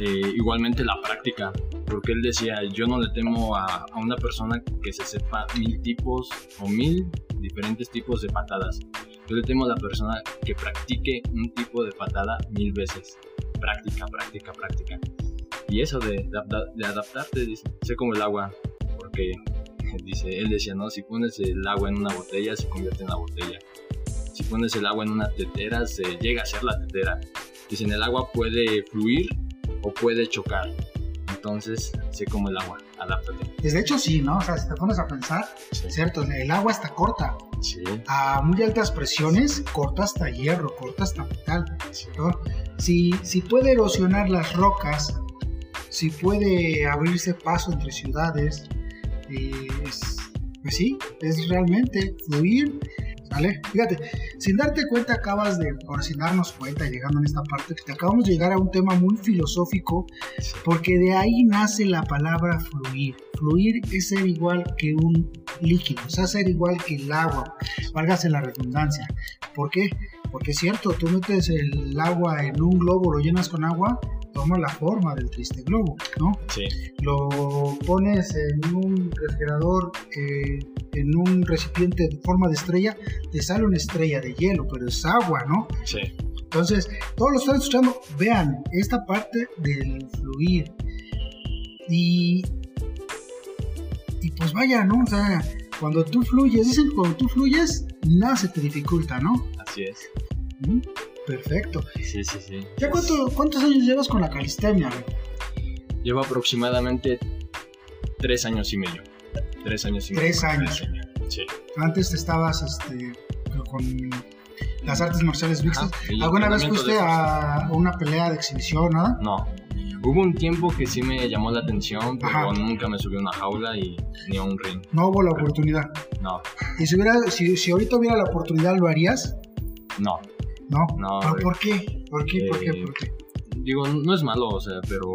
Eh, 0.00 0.32
igualmente 0.34 0.84
la 0.84 1.00
práctica, 1.00 1.52
porque 1.86 2.10
él 2.10 2.22
decía, 2.22 2.58
yo 2.72 2.88
no 2.88 3.00
le 3.00 3.08
temo 3.10 3.54
a, 3.54 3.84
a, 3.84 3.96
una 3.98 4.16
persona 4.16 4.60
que 4.82 4.92
se 4.92 5.04
sepa 5.04 5.46
mil 5.56 5.80
tipos 5.80 6.28
o 6.58 6.66
mil 6.66 7.08
diferentes 7.36 7.88
tipos 7.88 8.22
de 8.22 8.28
patadas. 8.28 8.80
Yo 9.28 9.36
le 9.36 9.42
temo 9.42 9.64
a 9.64 9.68
la 9.68 9.76
persona 9.76 10.20
que 10.44 10.56
practique 10.56 11.22
un 11.30 11.54
tipo 11.54 11.84
de 11.84 11.92
patada 11.92 12.36
mil 12.50 12.72
veces. 12.72 13.16
Práctica, 13.60 14.06
práctica, 14.06 14.52
práctica. 14.52 14.98
Y 15.68 15.82
eso 15.82 16.00
de, 16.00 16.28
de, 16.28 16.40
de 16.74 16.84
adaptarte, 16.84 17.46
dice, 17.46 17.62
sé 17.82 17.94
como 17.94 18.12
el 18.12 18.22
agua, 18.22 18.50
porque 18.98 19.34
dice, 20.04 20.38
él 20.38 20.48
decía, 20.48 20.74
no, 20.74 20.90
si 20.90 21.02
pones 21.02 21.38
el 21.40 21.66
agua 21.66 21.88
en 21.88 21.98
una 21.98 22.14
botella, 22.14 22.56
se 22.56 22.68
convierte 22.68 23.02
en 23.02 23.08
la 23.08 23.16
botella. 23.16 23.58
pones 24.50 24.74
el 24.74 24.86
agua 24.86 25.04
en 25.04 25.12
una 25.12 25.28
tetera, 25.30 25.86
se 25.86 26.02
llega 26.20 26.42
a 26.42 26.46
ser 26.46 26.62
la 26.62 26.78
tetera. 26.78 27.20
Dicen, 27.68 27.90
el 27.90 28.02
agua 28.02 28.30
puede 28.32 28.84
fluir 28.84 29.28
o 29.82 29.92
puede 29.92 30.28
chocar. 30.28 30.70
Entonces, 31.28 31.92
sé 32.10 32.24
cómo 32.24 32.48
el 32.48 32.56
agua, 32.56 32.78
adáptate. 32.98 33.52
Pues 33.60 33.72
de 33.72 33.80
hecho 33.80 33.98
sí, 33.98 34.20
¿no? 34.20 34.38
O 34.38 34.40
sea, 34.40 34.56
si 34.56 34.68
te 34.68 34.74
pones 34.74 34.98
a 34.98 35.06
pensar, 35.06 35.44
cierto, 35.70 36.22
el 36.22 36.50
agua 36.50 36.72
está 36.72 36.88
corta. 36.90 37.36
Sí. 37.60 37.82
A 38.06 38.42
muy 38.42 38.62
altas 38.62 38.90
presiones, 38.90 39.62
corta 39.72 40.04
hasta 40.04 40.30
hierro, 40.30 40.74
corta 40.76 41.04
hasta 41.04 41.24
metal. 41.24 41.64
¿no? 42.16 42.30
Si, 42.78 43.12
si 43.22 43.42
puede 43.42 43.72
erosionar 43.72 44.28
las 44.28 44.54
rocas, 44.54 45.20
si 45.88 46.10
puede 46.10 46.86
abrirse 46.86 47.34
paso 47.34 47.72
entre 47.72 47.90
ciudades, 47.92 48.68
eh, 49.30 49.68
es- 49.84 50.16
pues 50.62 50.76
sí, 50.76 50.98
es 51.20 51.48
realmente 51.48 52.14
fluir. 52.28 52.78
¿Vale? 53.28 53.60
Fíjate, 53.72 53.98
sin 54.38 54.56
darte 54.56 54.86
cuenta 54.88 55.14
acabas 55.14 55.58
de, 55.58 55.74
por 55.84 56.02
sin 56.02 56.16
darnos 56.16 56.52
cuenta, 56.52 56.88
llegando 56.88 57.18
en 57.18 57.24
esta 57.26 57.42
parte, 57.42 57.74
que 57.74 57.82
te 57.84 57.92
acabamos 57.92 58.24
de 58.24 58.32
llegar 58.32 58.52
a 58.52 58.56
un 58.56 58.70
tema 58.70 58.94
muy 58.94 59.16
filosófico, 59.16 60.06
porque 60.64 60.96
de 60.96 61.12
ahí 61.12 61.42
nace 61.44 61.84
la 61.86 62.02
palabra 62.04 62.60
fluir. 62.60 63.16
Fluir 63.36 63.82
es 63.92 64.08
ser 64.08 64.24
igual 64.26 64.64
que 64.78 64.94
un 64.94 65.30
líquido, 65.60 66.00
o 66.06 66.08
sea, 66.08 66.26
ser 66.28 66.48
igual 66.48 66.76
que 66.84 66.94
el 66.96 67.12
agua, 67.12 67.56
válgase 67.92 68.30
la 68.30 68.40
redundancia. 68.40 69.06
¿Por 69.54 69.70
qué? 69.70 69.90
Porque 70.30 70.52
es 70.52 70.58
cierto, 70.58 70.92
tú 70.92 71.08
metes 71.08 71.48
el 71.50 71.98
agua 71.98 72.44
en 72.44 72.62
un 72.62 72.78
globo, 72.78 73.12
lo 73.12 73.18
llenas 73.18 73.48
con 73.48 73.64
agua, 73.64 73.98
toma 74.36 74.58
la 74.58 74.68
forma 74.68 75.14
del 75.14 75.30
triste 75.30 75.62
globo, 75.62 75.96
¿no? 76.20 76.32
Sí, 76.54 76.64
Lo 77.00 77.28
pones 77.86 78.34
en 78.36 78.74
un 78.74 79.10
refrigerador, 79.10 79.90
eh, 80.14 80.58
en 80.92 81.16
un 81.16 81.42
recipiente 81.46 82.08
de 82.08 82.18
forma 82.18 82.46
de 82.48 82.54
estrella, 82.54 82.96
te 83.32 83.40
sale 83.40 83.64
una 83.64 83.78
estrella 83.78 84.20
de 84.20 84.34
hielo, 84.34 84.68
pero 84.70 84.86
es 84.86 85.04
agua, 85.06 85.44
¿no? 85.48 85.66
sí, 85.84 86.00
Entonces, 86.42 86.86
todos 87.16 87.32
los 87.32 87.42
que 87.42 87.44
están 87.46 87.56
escuchando, 87.56 88.00
vean 88.18 88.62
esta 88.72 89.04
parte 89.06 89.48
del 89.56 90.06
fluir. 90.18 90.70
Y, 91.88 92.44
y 94.20 94.30
pues 94.32 94.52
vaya, 94.52 94.84
¿no? 94.84 95.02
O 95.02 95.06
sea, 95.06 95.42
cuando 95.80 96.04
tú 96.04 96.22
fluyes, 96.22 96.66
dicen 96.66 96.90
que 96.90 96.94
cuando 96.94 97.16
tú 97.16 97.28
fluyes, 97.28 97.86
nada 98.06 98.36
se 98.36 98.48
te 98.48 98.60
dificulta, 98.60 99.18
¿no? 99.18 99.32
así 99.66 99.84
es. 99.84 99.98
Mm, 100.60 100.80
Perfecto. 101.26 101.82
Sí, 101.96 102.22
sí, 102.24 102.38
sí. 102.40 102.60
¿Ya 102.78 102.90
cuánto- 102.90 103.28
cuántos 103.34 103.62
años 103.62 103.84
llevas 103.84 104.08
con 104.08 104.20
la 104.20 104.30
calistemia? 104.30 104.88
amigo? 104.88 105.04
Llevo 106.02 106.20
aproximadamente 106.20 107.18
tres 108.18 108.44
años 108.46 108.72
y 108.72 108.78
medio. 108.78 109.02
Tres 109.64 109.84
años 109.84 110.08
y 110.10 110.14
medio. 110.14 110.26
Tres 110.28 110.44
años. 110.44 110.82
Sí. 111.28 111.42
Antes 111.76 112.10
te 112.10 112.16
estabas 112.16 112.62
este, 112.62 113.12
con 113.68 114.10
las 114.84 115.00
artes 115.00 115.22
marciales 115.22 115.64
mixtas. 115.64 115.90
Ajá, 115.92 116.04
¿Alguna 116.22 116.48
vez 116.48 116.64
fuiste 116.66 116.96
a 117.00 117.68
una 117.72 117.92
pelea 117.98 118.30
de 118.30 118.36
exhibición, 118.36 118.90
nada? 118.92 119.18
No. 119.20 119.44
Hubo 120.04 120.20
un 120.22 120.34
tiempo 120.34 120.68
que 120.68 120.86
sí 120.86 121.02
me 121.02 121.28
llamó 121.28 121.50
la 121.50 121.60
atención, 121.60 122.16
pero 122.18 122.30
Ajá. 122.30 122.52
nunca 122.52 122.86
me 122.88 122.96
subí 122.98 123.16
a 123.16 123.20
una 123.20 123.32
jaula 123.32 123.76
y 123.76 123.96
ni 124.28 124.36
a 124.36 124.44
un 124.44 124.56
ring. 124.56 124.80
No 124.92 125.08
hubo 125.08 125.22
la 125.24 125.32
oportunidad. 125.32 125.90
No, 126.20 126.40
Y 126.78 126.86
si, 126.86 126.94
hubiera, 126.94 127.14
si, 127.28 127.56
si 127.56 127.72
ahorita 127.72 127.96
hubiera 127.96 128.16
la 128.16 128.24
oportunidad, 128.24 128.76
¿lo 128.76 128.86
harías? 128.86 129.34
no. 129.98 130.20
No. 130.68 130.86
No, 130.98 131.20
¿Pero 131.20 131.42
por 131.42 131.58
qué? 131.58 132.04
¿Por 132.10 132.24
qué? 132.24 132.46
¿Por 132.48 132.60
qué? 132.60 132.70
Eh, 132.70 132.84
¿Por 132.84 132.94
qué? 132.94 133.12
Digo, 133.56 133.86
no 133.88 134.14
es 134.14 134.22
malo, 134.22 134.48
o 134.48 134.60
sea, 134.60 134.80
pero 134.88 135.12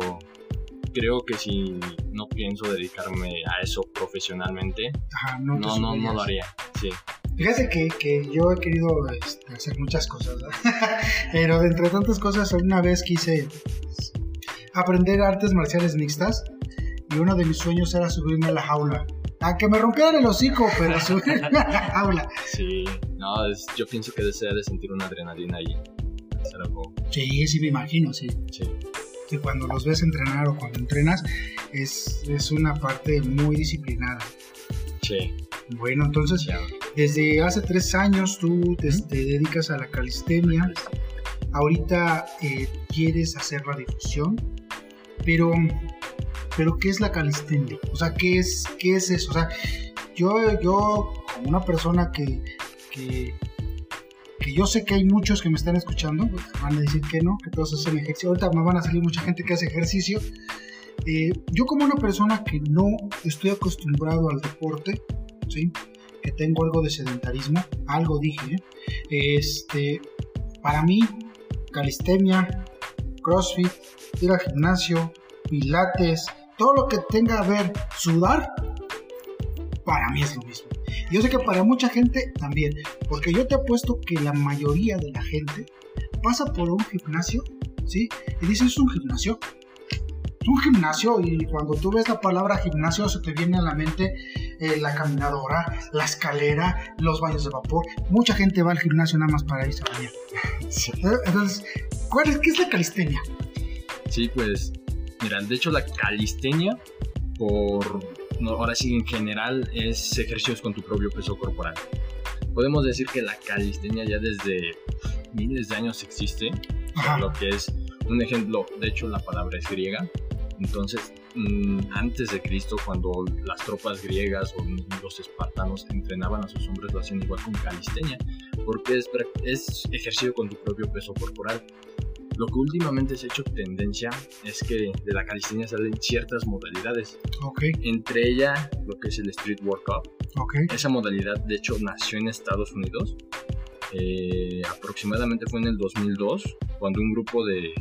creo 0.93 1.21
que 1.21 1.35
si 1.35 1.79
no 2.11 2.27
pienso 2.27 2.71
dedicarme 2.71 3.43
a 3.47 3.61
eso 3.61 3.81
profesionalmente, 3.93 4.91
Ajá, 5.13 5.39
no, 5.39 5.57
no, 5.57 5.77
no, 5.79 5.95
no 5.95 6.13
lo 6.13 6.21
haría. 6.21 6.45
Sí, 6.79 6.89
Fíjate 7.37 7.69
que, 7.69 7.87
que 7.87 8.29
yo 8.31 8.51
he 8.51 8.59
querido 8.59 8.87
este, 9.09 9.53
hacer 9.53 9.79
muchas 9.79 10.05
cosas, 10.07 10.35
pero 11.31 11.59
de 11.59 11.67
entre 11.69 11.89
tantas 11.89 12.19
cosas, 12.19 12.51
una 12.53 12.81
vez 12.81 13.03
quise 13.03 13.47
aprender 14.73 15.21
artes 15.21 15.53
marciales 15.53 15.95
mixtas 15.95 16.43
y 17.09 17.17
uno 17.17 17.35
de 17.35 17.45
mis 17.45 17.57
sueños 17.57 17.93
era 17.95 18.09
subirme 18.09 18.47
a 18.47 18.51
la 18.51 18.61
jaula. 18.61 19.05
A 19.39 19.57
que 19.57 19.67
me 19.67 19.79
rompieran 19.79 20.15
el 20.15 20.25
hocico, 20.25 20.69
pero 20.77 20.99
subirme 21.05 21.47
a 21.47 21.49
la 21.49 21.63
jaula. 21.63 22.29
sí. 22.45 22.85
No, 23.21 23.45
es- 23.45 23.65
yo 23.77 23.85
pienso 23.85 24.11
que 24.11 24.23
desea 24.23 24.51
de 24.53 24.63
sentir 24.63 24.91
una 24.91 25.05
adrenalina 25.05 25.59
algo. 26.65 26.93
Sí, 27.11 27.47
sí 27.47 27.59
me 27.59 27.67
imagino, 27.67 28.11
sí. 28.13 28.27
Sí, 28.51 28.63
Que 29.29 29.39
cuando 29.39 29.67
los 29.67 29.85
ves 29.85 30.01
entrenar 30.03 30.47
o 30.49 30.57
cuando 30.57 30.79
entrenas 30.79 31.23
es, 31.71 32.21
es 32.27 32.51
una 32.51 32.73
parte 32.73 33.21
muy 33.21 33.55
disciplinada. 33.55 34.19
sí, 35.03 35.33
Bueno, 35.77 36.05
entonces 36.05 36.45
desde 36.95 37.41
hace 37.41 37.61
tres 37.61 37.93
años 37.95 38.37
tú 38.39 38.75
te, 38.77 38.89
te 39.03 39.23
dedicas 39.23 39.69
a 39.69 39.77
la 39.77 39.87
calistenia. 39.87 40.71
Ahorita 41.53 42.25
eh, 42.41 42.67
quieres 42.89 43.37
hacer 43.37 43.61
la 43.67 43.75
difusión, 43.77 44.35
pero, 45.25 45.51
pero 46.57 46.77
¿qué 46.77 46.89
es 46.89 46.99
la 46.99 47.11
calistenia? 47.11 47.77
O 47.91 47.95
sea, 47.95 48.13
¿qué 48.13 48.39
es, 48.39 48.65
qué 48.79 48.95
es 48.95 49.09
eso? 49.11 49.29
O 49.31 49.33
sea, 49.33 49.47
yo, 50.15 50.59
yo 50.61 51.13
como 51.35 51.47
una 51.49 51.61
persona 51.63 52.11
que, 52.11 52.41
que, 52.91 53.33
yo 54.53 54.65
sé 54.65 54.83
que 54.83 54.95
hay 54.95 55.05
muchos 55.05 55.41
que 55.41 55.49
me 55.49 55.55
están 55.55 55.75
escuchando, 55.75 56.27
pues, 56.27 56.43
van 56.61 56.77
a 56.77 56.81
decir 56.81 57.01
que 57.09 57.21
no, 57.21 57.37
que 57.43 57.49
todos 57.49 57.73
hacen 57.73 57.97
ejercicio. 57.97 58.29
Ahorita 58.29 58.49
me 58.53 58.63
van 58.63 58.77
a 58.77 58.81
salir 58.81 59.01
mucha 59.01 59.21
gente 59.21 59.43
que 59.43 59.53
hace 59.53 59.67
ejercicio. 59.67 60.19
Eh, 61.05 61.31
yo 61.51 61.65
como 61.65 61.85
una 61.85 61.95
persona 61.95 62.43
que 62.43 62.59
no 62.59 62.85
estoy 63.23 63.51
acostumbrado 63.51 64.29
al 64.29 64.39
deporte, 64.39 65.01
¿sí? 65.47 65.71
que 66.21 66.31
tengo 66.31 66.63
algo 66.63 66.81
de 66.81 66.89
sedentarismo, 66.89 67.63
algo 67.87 68.19
dije, 68.19 68.57
este, 69.09 70.01
para 70.61 70.83
mí, 70.83 70.99
calistenia, 71.71 72.65
crossfit, 73.23 73.71
ir 74.21 74.31
al 74.31 74.39
gimnasio, 74.39 75.11
pilates, 75.49 76.25
todo 76.57 76.73
lo 76.75 76.87
que 76.87 76.99
tenga 77.09 77.39
a 77.39 77.47
ver 77.47 77.73
sudar, 77.97 78.47
para 79.83 80.09
mí 80.09 80.21
es 80.21 80.35
lo 80.35 80.43
mismo. 80.43 80.69
Yo 81.11 81.21
sé 81.21 81.29
que 81.29 81.39
para 81.39 81.63
mucha 81.63 81.89
gente 81.89 82.31
también, 82.39 82.73
porque 83.09 83.33
yo 83.33 83.45
te 83.45 83.55
apuesto 83.55 83.99
que 83.99 84.15
la 84.15 84.31
mayoría 84.31 84.97
de 84.97 85.11
la 85.11 85.21
gente 85.21 85.65
pasa 86.23 86.45
por 86.45 86.69
un 86.69 86.79
gimnasio, 86.79 87.43
¿sí? 87.85 88.07
Y 88.41 88.45
dice, 88.45 88.65
es 88.65 88.77
un 88.77 88.89
gimnasio. 88.89 89.37
Un 90.47 90.59
gimnasio 90.59 91.19
y 91.19 91.45
cuando 91.45 91.75
tú 91.75 91.91
ves 91.91 92.09
la 92.09 92.19
palabra 92.19 92.57
gimnasio 92.57 93.07
se 93.07 93.19
te 93.19 93.33
viene 93.33 93.59
a 93.59 93.61
la 93.61 93.75
mente 93.75 94.15
eh, 94.59 94.77
la 94.79 94.95
caminadora, 94.95 95.65
la 95.91 96.05
escalera, 96.05 96.95
los 96.97 97.19
baños 97.19 97.43
de 97.43 97.49
vapor. 97.51 97.85
Mucha 98.09 98.33
gente 98.33 98.63
va 98.63 98.71
al 98.71 98.79
gimnasio 98.79 99.19
nada 99.19 99.31
más 99.31 99.43
para 99.43 99.67
irse 99.67 99.83
a 99.87 99.93
bañar. 99.93 100.11
Sí. 100.69 100.91
Entonces, 101.25 101.63
¿cuál 102.09 102.29
es, 102.29 102.37
¿qué 102.39 102.51
es 102.51 102.59
la 102.59 102.69
calistenia? 102.69 103.21
Sí, 104.09 104.29
pues, 104.33 104.71
mira, 105.21 105.41
de 105.41 105.55
hecho 105.55 105.71
la 105.71 105.85
calistenia, 105.85 106.77
por, 107.37 107.99
no, 108.41 108.51
ahora 108.51 108.75
sí 108.75 108.93
en 108.93 109.05
general, 109.05 109.69
es 109.73 110.17
ejercicios 110.17 110.61
con 110.61 110.73
tu 110.73 110.81
propio 110.81 111.09
peso 111.09 111.37
corporal. 111.37 111.75
Podemos 112.53 112.83
decir 112.83 113.07
que 113.07 113.21
la 113.21 113.35
calistenia 113.35 114.03
ya 114.03 114.19
desde 114.19 114.75
miles 115.33 115.69
de 115.69 115.75
años 115.75 116.03
existe, 116.03 116.51
lo 117.19 117.31
que 117.33 117.49
es 117.49 117.71
un 118.07 118.21
ejemplo, 118.21 118.65
de 118.79 118.87
hecho 118.89 119.07
la 119.07 119.19
palabra 119.19 119.57
es 119.57 119.69
griega, 119.69 120.09
entonces 120.59 121.13
mm, 121.35 121.79
antes 121.93 122.29
de 122.31 122.41
Cristo 122.41 122.75
cuando 122.85 123.25
las 123.45 123.63
tropas 123.65 124.03
griegas 124.03 124.53
o 124.57 124.65
los 125.01 125.19
espartanos 125.19 125.87
entrenaban 125.89 126.43
a 126.43 126.47
sus 126.47 126.67
hombres 126.67 126.93
lo 126.93 126.99
hacían 126.99 127.23
igual 127.23 127.41
con 127.43 127.53
calistenia, 127.53 128.17
porque 128.65 128.97
es, 128.97 129.09
es 129.43 129.83
ejercicio 129.91 130.33
con 130.33 130.49
tu 130.49 130.55
propio 130.57 130.91
peso 130.91 131.13
corporal. 131.13 131.63
Lo 132.37 132.45
que 132.47 132.53
últimamente 132.55 133.15
se 133.17 133.25
ha 133.25 133.29
hecho 133.29 133.43
tendencia 133.43 134.09
es 134.43 134.63
que 134.63 134.91
de 135.03 135.13
la 135.13 135.25
calistenia 135.25 135.67
salen 135.67 135.93
ciertas 136.01 136.45
modalidades, 136.47 137.19
Ok, 137.43 137.61
entre 137.83 138.27
ellas 138.29 138.69
lo 138.87 138.97
que 138.99 139.09
es 139.09 139.19
el 139.19 139.29
street 139.29 139.59
workout. 139.63 140.07
ok. 140.37 140.55
Esa 140.73 140.89
modalidad 140.89 141.35
de 141.45 141.55
hecho 141.55 141.75
nació 141.81 142.19
en 142.19 142.29
Estados 142.29 142.71
Unidos. 142.73 143.15
Eh, 143.93 144.61
aproximadamente 144.69 145.45
fue 145.49 145.59
en 145.59 145.67
el 145.67 145.77
2002 145.77 146.57
cuando 146.79 147.01
un 147.01 147.11
grupo 147.11 147.45
de, 147.45 147.73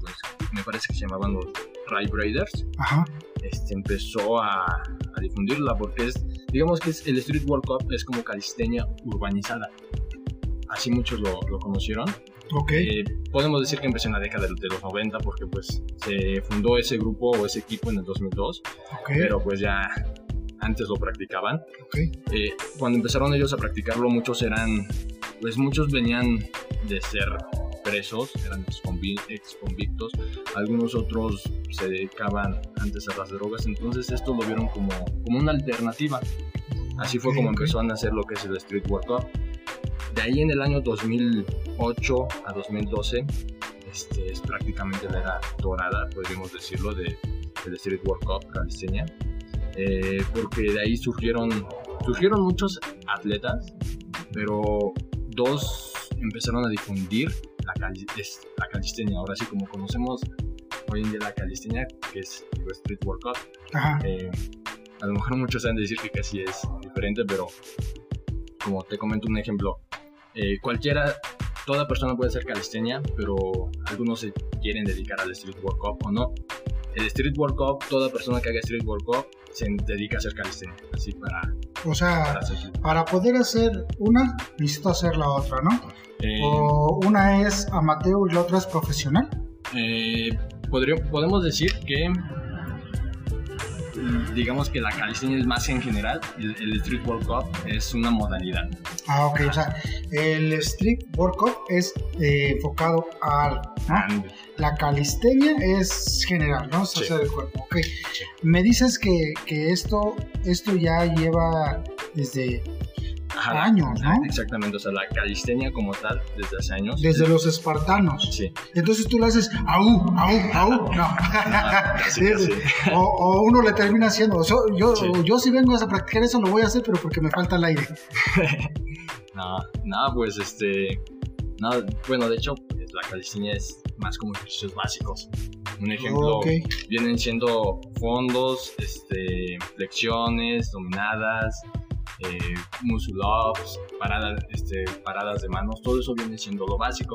pues, 0.00 0.14
me 0.52 0.62
parece 0.62 0.88
que 0.88 0.94
se 0.94 1.00
llamaban 1.00 1.32
los 1.32 1.46
Ray 1.88 2.06
Raiders, 2.12 2.66
Ajá. 2.78 3.04
este, 3.42 3.72
empezó 3.74 4.42
a, 4.42 4.64
a 4.66 5.20
difundirla 5.20 5.74
porque 5.78 6.06
es, 6.08 6.14
digamos 6.52 6.80
que 6.80 6.90
es, 6.90 7.06
el 7.06 7.16
street 7.18 7.44
workout 7.46 7.90
es 7.92 8.04
como 8.04 8.22
calistenia 8.22 8.86
urbanizada. 9.04 9.70
Así 10.68 10.90
muchos 10.90 11.20
lo, 11.20 11.40
lo 11.48 11.58
conocieron. 11.58 12.06
Ok. 12.52 12.72
Eh, 12.72 13.04
podemos 13.30 13.60
decir 13.60 13.78
que 13.80 13.86
empezó 13.86 14.08
en 14.08 14.14
la 14.14 14.20
década 14.20 14.46
de, 14.46 14.68
los 14.68 14.82
90 14.82 15.18
porque 15.18 15.46
pues 15.46 15.82
se 16.04 16.40
fundó 16.42 16.78
ese 16.78 16.96
grupo 16.96 17.30
o 17.30 17.46
ese 17.46 17.60
equipo 17.60 17.90
en 17.90 17.98
el 17.98 18.04
2002, 18.04 18.62
ok. 19.00 19.08
pero 19.08 19.42
pues 19.42 19.60
ya 19.60 19.88
antes 20.60 20.88
lo 20.88 20.96
practicaban. 20.96 21.56
ok. 21.84 21.96
Eh, 22.32 22.54
cuando 22.78 22.96
empezaron 22.96 23.34
ellos 23.34 23.52
a 23.52 23.56
practicarlo, 23.56 24.08
muchos 24.08 24.42
eran, 24.42 24.86
pues 25.40 25.56
muchos 25.58 25.90
venían 25.90 26.38
de 26.88 27.00
ser 27.00 27.28
presos, 27.84 28.32
eran 28.44 28.64
exconvi- 28.66 29.20
exconvictos, 29.28 30.12
algunos 30.56 30.94
otros 30.94 31.42
se 31.70 31.88
dedicaban 31.88 32.60
antes 32.80 33.08
a 33.08 33.16
las 33.16 33.30
drogas, 33.30 33.64
entonces 33.66 34.10
esto 34.10 34.34
lo 34.34 34.44
vieron 34.44 34.68
como, 34.68 34.90
como 35.24 35.38
una 35.38 35.52
alternativa. 35.52 36.20
Así 36.98 37.18
fue 37.18 37.34
como 37.34 37.50
empezó 37.50 37.78
a 37.78 37.82
nacer 37.82 38.12
lo 38.12 38.22
que 38.24 38.34
es 38.34 38.44
el 38.44 38.56
street 38.56 38.88
workout. 38.88 39.26
De 40.14 40.22
ahí 40.22 40.40
en 40.40 40.50
el 40.50 40.62
año 40.62 40.80
2008 40.80 42.28
a 42.46 42.52
2012 42.52 43.26
este, 43.90 44.32
es 44.32 44.40
prácticamente 44.40 45.08
la 45.10 45.20
era 45.20 45.40
dorada, 45.58 46.08
podríamos 46.14 46.52
decirlo, 46.52 46.94
de, 46.94 47.16
del 47.64 47.74
Street 47.74 48.00
World 48.04 48.24
Cup 48.24 48.52
calistenia. 48.52 49.06
Eh, 49.76 50.22
porque 50.34 50.72
de 50.72 50.80
ahí 50.80 50.96
surgieron, 50.96 51.50
surgieron 52.04 52.42
muchos 52.42 52.80
atletas, 53.08 53.74
pero 54.32 54.92
dos 55.28 55.92
empezaron 56.18 56.64
a 56.64 56.68
difundir 56.68 57.30
la, 57.64 57.74
la 57.78 58.68
calistenia. 58.70 59.18
Ahora 59.18 59.36
sí, 59.36 59.44
como 59.46 59.68
conocemos 59.68 60.20
hoy 60.92 61.02
en 61.02 61.10
día 61.10 61.20
la 61.20 61.34
calistenia, 61.34 61.86
que 62.12 62.20
es 62.20 62.44
el 62.58 62.70
Street 62.70 63.00
World 63.04 63.22
Cup, 63.22 63.36
eh, 64.04 64.30
a 65.00 65.06
lo 65.06 65.12
mejor 65.12 65.36
muchos 65.36 65.62
saben 65.62 65.76
decir 65.76 65.98
que 65.98 66.10
casi 66.10 66.40
es 66.40 66.62
diferente, 66.82 67.24
pero 67.26 67.48
como 68.64 68.82
te 68.82 68.98
comento 68.98 69.28
un 69.28 69.38
ejemplo, 69.38 69.80
eh, 70.36 70.58
cualquiera, 70.60 71.16
toda 71.64 71.88
persona 71.88 72.14
puede 72.14 72.30
ser 72.30 72.44
calistenia, 72.44 73.02
pero 73.16 73.36
algunos 73.86 74.20
se 74.20 74.32
quieren 74.60 74.84
dedicar 74.84 75.20
al 75.20 75.30
Street 75.32 75.56
World 75.62 75.78
Cup 75.78 75.98
o 76.04 76.12
no. 76.12 76.34
El 76.94 77.06
Street 77.06 77.34
World 77.36 77.56
Cup, 77.56 77.84
toda 77.88 78.10
persona 78.10 78.40
que 78.40 78.50
haga 78.50 78.60
Street 78.60 78.84
World 78.84 79.04
Cup 79.04 79.26
se 79.52 79.66
dedica 79.86 80.18
a 80.18 80.20
ser 80.20 80.34
calistenia, 80.34 80.76
así 80.92 81.12
para... 81.12 81.54
O 81.84 81.94
sea, 81.94 82.40
para, 82.82 83.04
poder 83.04 83.36
hacer 83.36 83.86
una, 83.98 84.36
necesito 84.58 84.90
hacer 84.90 85.16
la 85.16 85.28
otra, 85.30 85.62
¿no? 85.62 85.70
Eh, 86.20 86.40
o 86.42 87.00
una 87.06 87.42
es 87.42 87.66
amateur 87.72 88.30
y 88.30 88.34
la 88.34 88.40
otra 88.42 88.58
es 88.58 88.66
profesional. 88.66 89.28
Eh, 89.74 90.36
podemos 90.70 91.44
decir 91.44 91.72
que 91.86 92.10
digamos 94.34 94.70
que 94.70 94.80
la 94.80 94.90
calistenia 94.90 95.38
es 95.38 95.46
más 95.46 95.68
en 95.68 95.80
general, 95.80 96.20
el, 96.38 96.76
Street 96.80 97.06
World 97.06 97.26
Cup 97.26 97.44
es 97.66 97.94
una 97.94 98.10
modalidad. 98.10 98.68
Ah, 99.06 99.26
ok, 99.26 99.40
o 99.48 99.52
sea, 99.52 99.74
el 100.10 100.52
Street 100.54 101.00
World 101.16 101.36
Cup 101.36 101.56
es 101.68 101.92
eh, 102.20 102.52
enfocado 102.56 103.06
al... 103.22 103.60
La 104.56 104.74
calistenia 104.74 105.54
es 105.60 106.24
general, 106.26 106.68
¿no? 106.72 106.84
Es 106.84 106.96
hacer 106.96 107.20
el 107.20 107.30
cuerpo, 107.30 107.60
ok. 107.60 107.76
Me 108.42 108.62
dices 108.62 108.98
que, 108.98 109.34
que 109.44 109.70
esto, 109.70 110.16
esto 110.44 110.74
ya 110.74 111.04
lleva 111.04 111.84
desde 112.14 112.62
años, 113.36 114.00
¿no? 114.00 114.24
Exactamente, 114.24 114.76
o 114.76 114.80
sea, 114.80 114.92
la 114.92 115.06
calistenia 115.08 115.72
como 115.72 115.92
tal, 115.92 116.20
desde 116.36 116.56
hace 116.58 116.74
años. 116.74 117.00
Desde 117.00 117.28
los 117.28 117.46
espartanos. 117.46 118.28
Sí. 118.32 118.52
Entonces 118.74 119.06
tú 119.06 119.18
le 119.18 119.26
haces 119.26 119.50
au, 119.66 120.06
au, 120.16 120.40
au, 120.54 120.94
no. 120.94 121.08
O, 122.94 123.42
uno 123.42 123.62
le 123.62 123.72
termina 123.72 124.06
haciendo. 124.06 124.42
yo, 124.44 125.22
yo 125.22 125.38
si 125.38 125.50
vengo 125.50 125.76
a 125.76 125.88
practicar 125.88 126.22
eso 126.22 126.40
lo 126.40 126.50
voy 126.50 126.62
a 126.62 126.66
hacer, 126.66 126.82
pero 126.84 126.98
porque 127.00 127.20
me 127.20 127.30
falta 127.30 127.56
el 127.56 127.64
aire. 127.64 127.86
no, 129.34 129.58
no, 129.84 130.14
pues 130.14 130.38
este. 130.38 131.00
No, 131.60 131.70
bueno, 132.06 132.28
de 132.28 132.36
hecho, 132.36 132.54
pues, 132.54 132.92
la 132.92 133.08
calistenia 133.08 133.54
es 133.54 133.80
más 133.98 134.18
como 134.18 134.34
ejercicios 134.34 134.74
básicos. 134.74 135.28
Un 135.80 135.92
ejemplo 135.92 136.40
vienen 136.88 137.18
siendo 137.18 137.80
fondos, 137.98 138.72
este, 138.78 139.58
flexiones, 139.76 140.70
dominadas, 140.70 141.60
eh, 142.20 142.54
muscle 142.82 143.14
ups, 143.14 143.78
paradas, 143.98 144.44
este, 144.50 144.84
paradas 145.04 145.42
de 145.42 145.48
manos, 145.48 145.82
todo 145.82 146.00
eso 146.00 146.14
viene 146.14 146.38
siendo 146.38 146.66
lo 146.66 146.78
básico. 146.78 147.14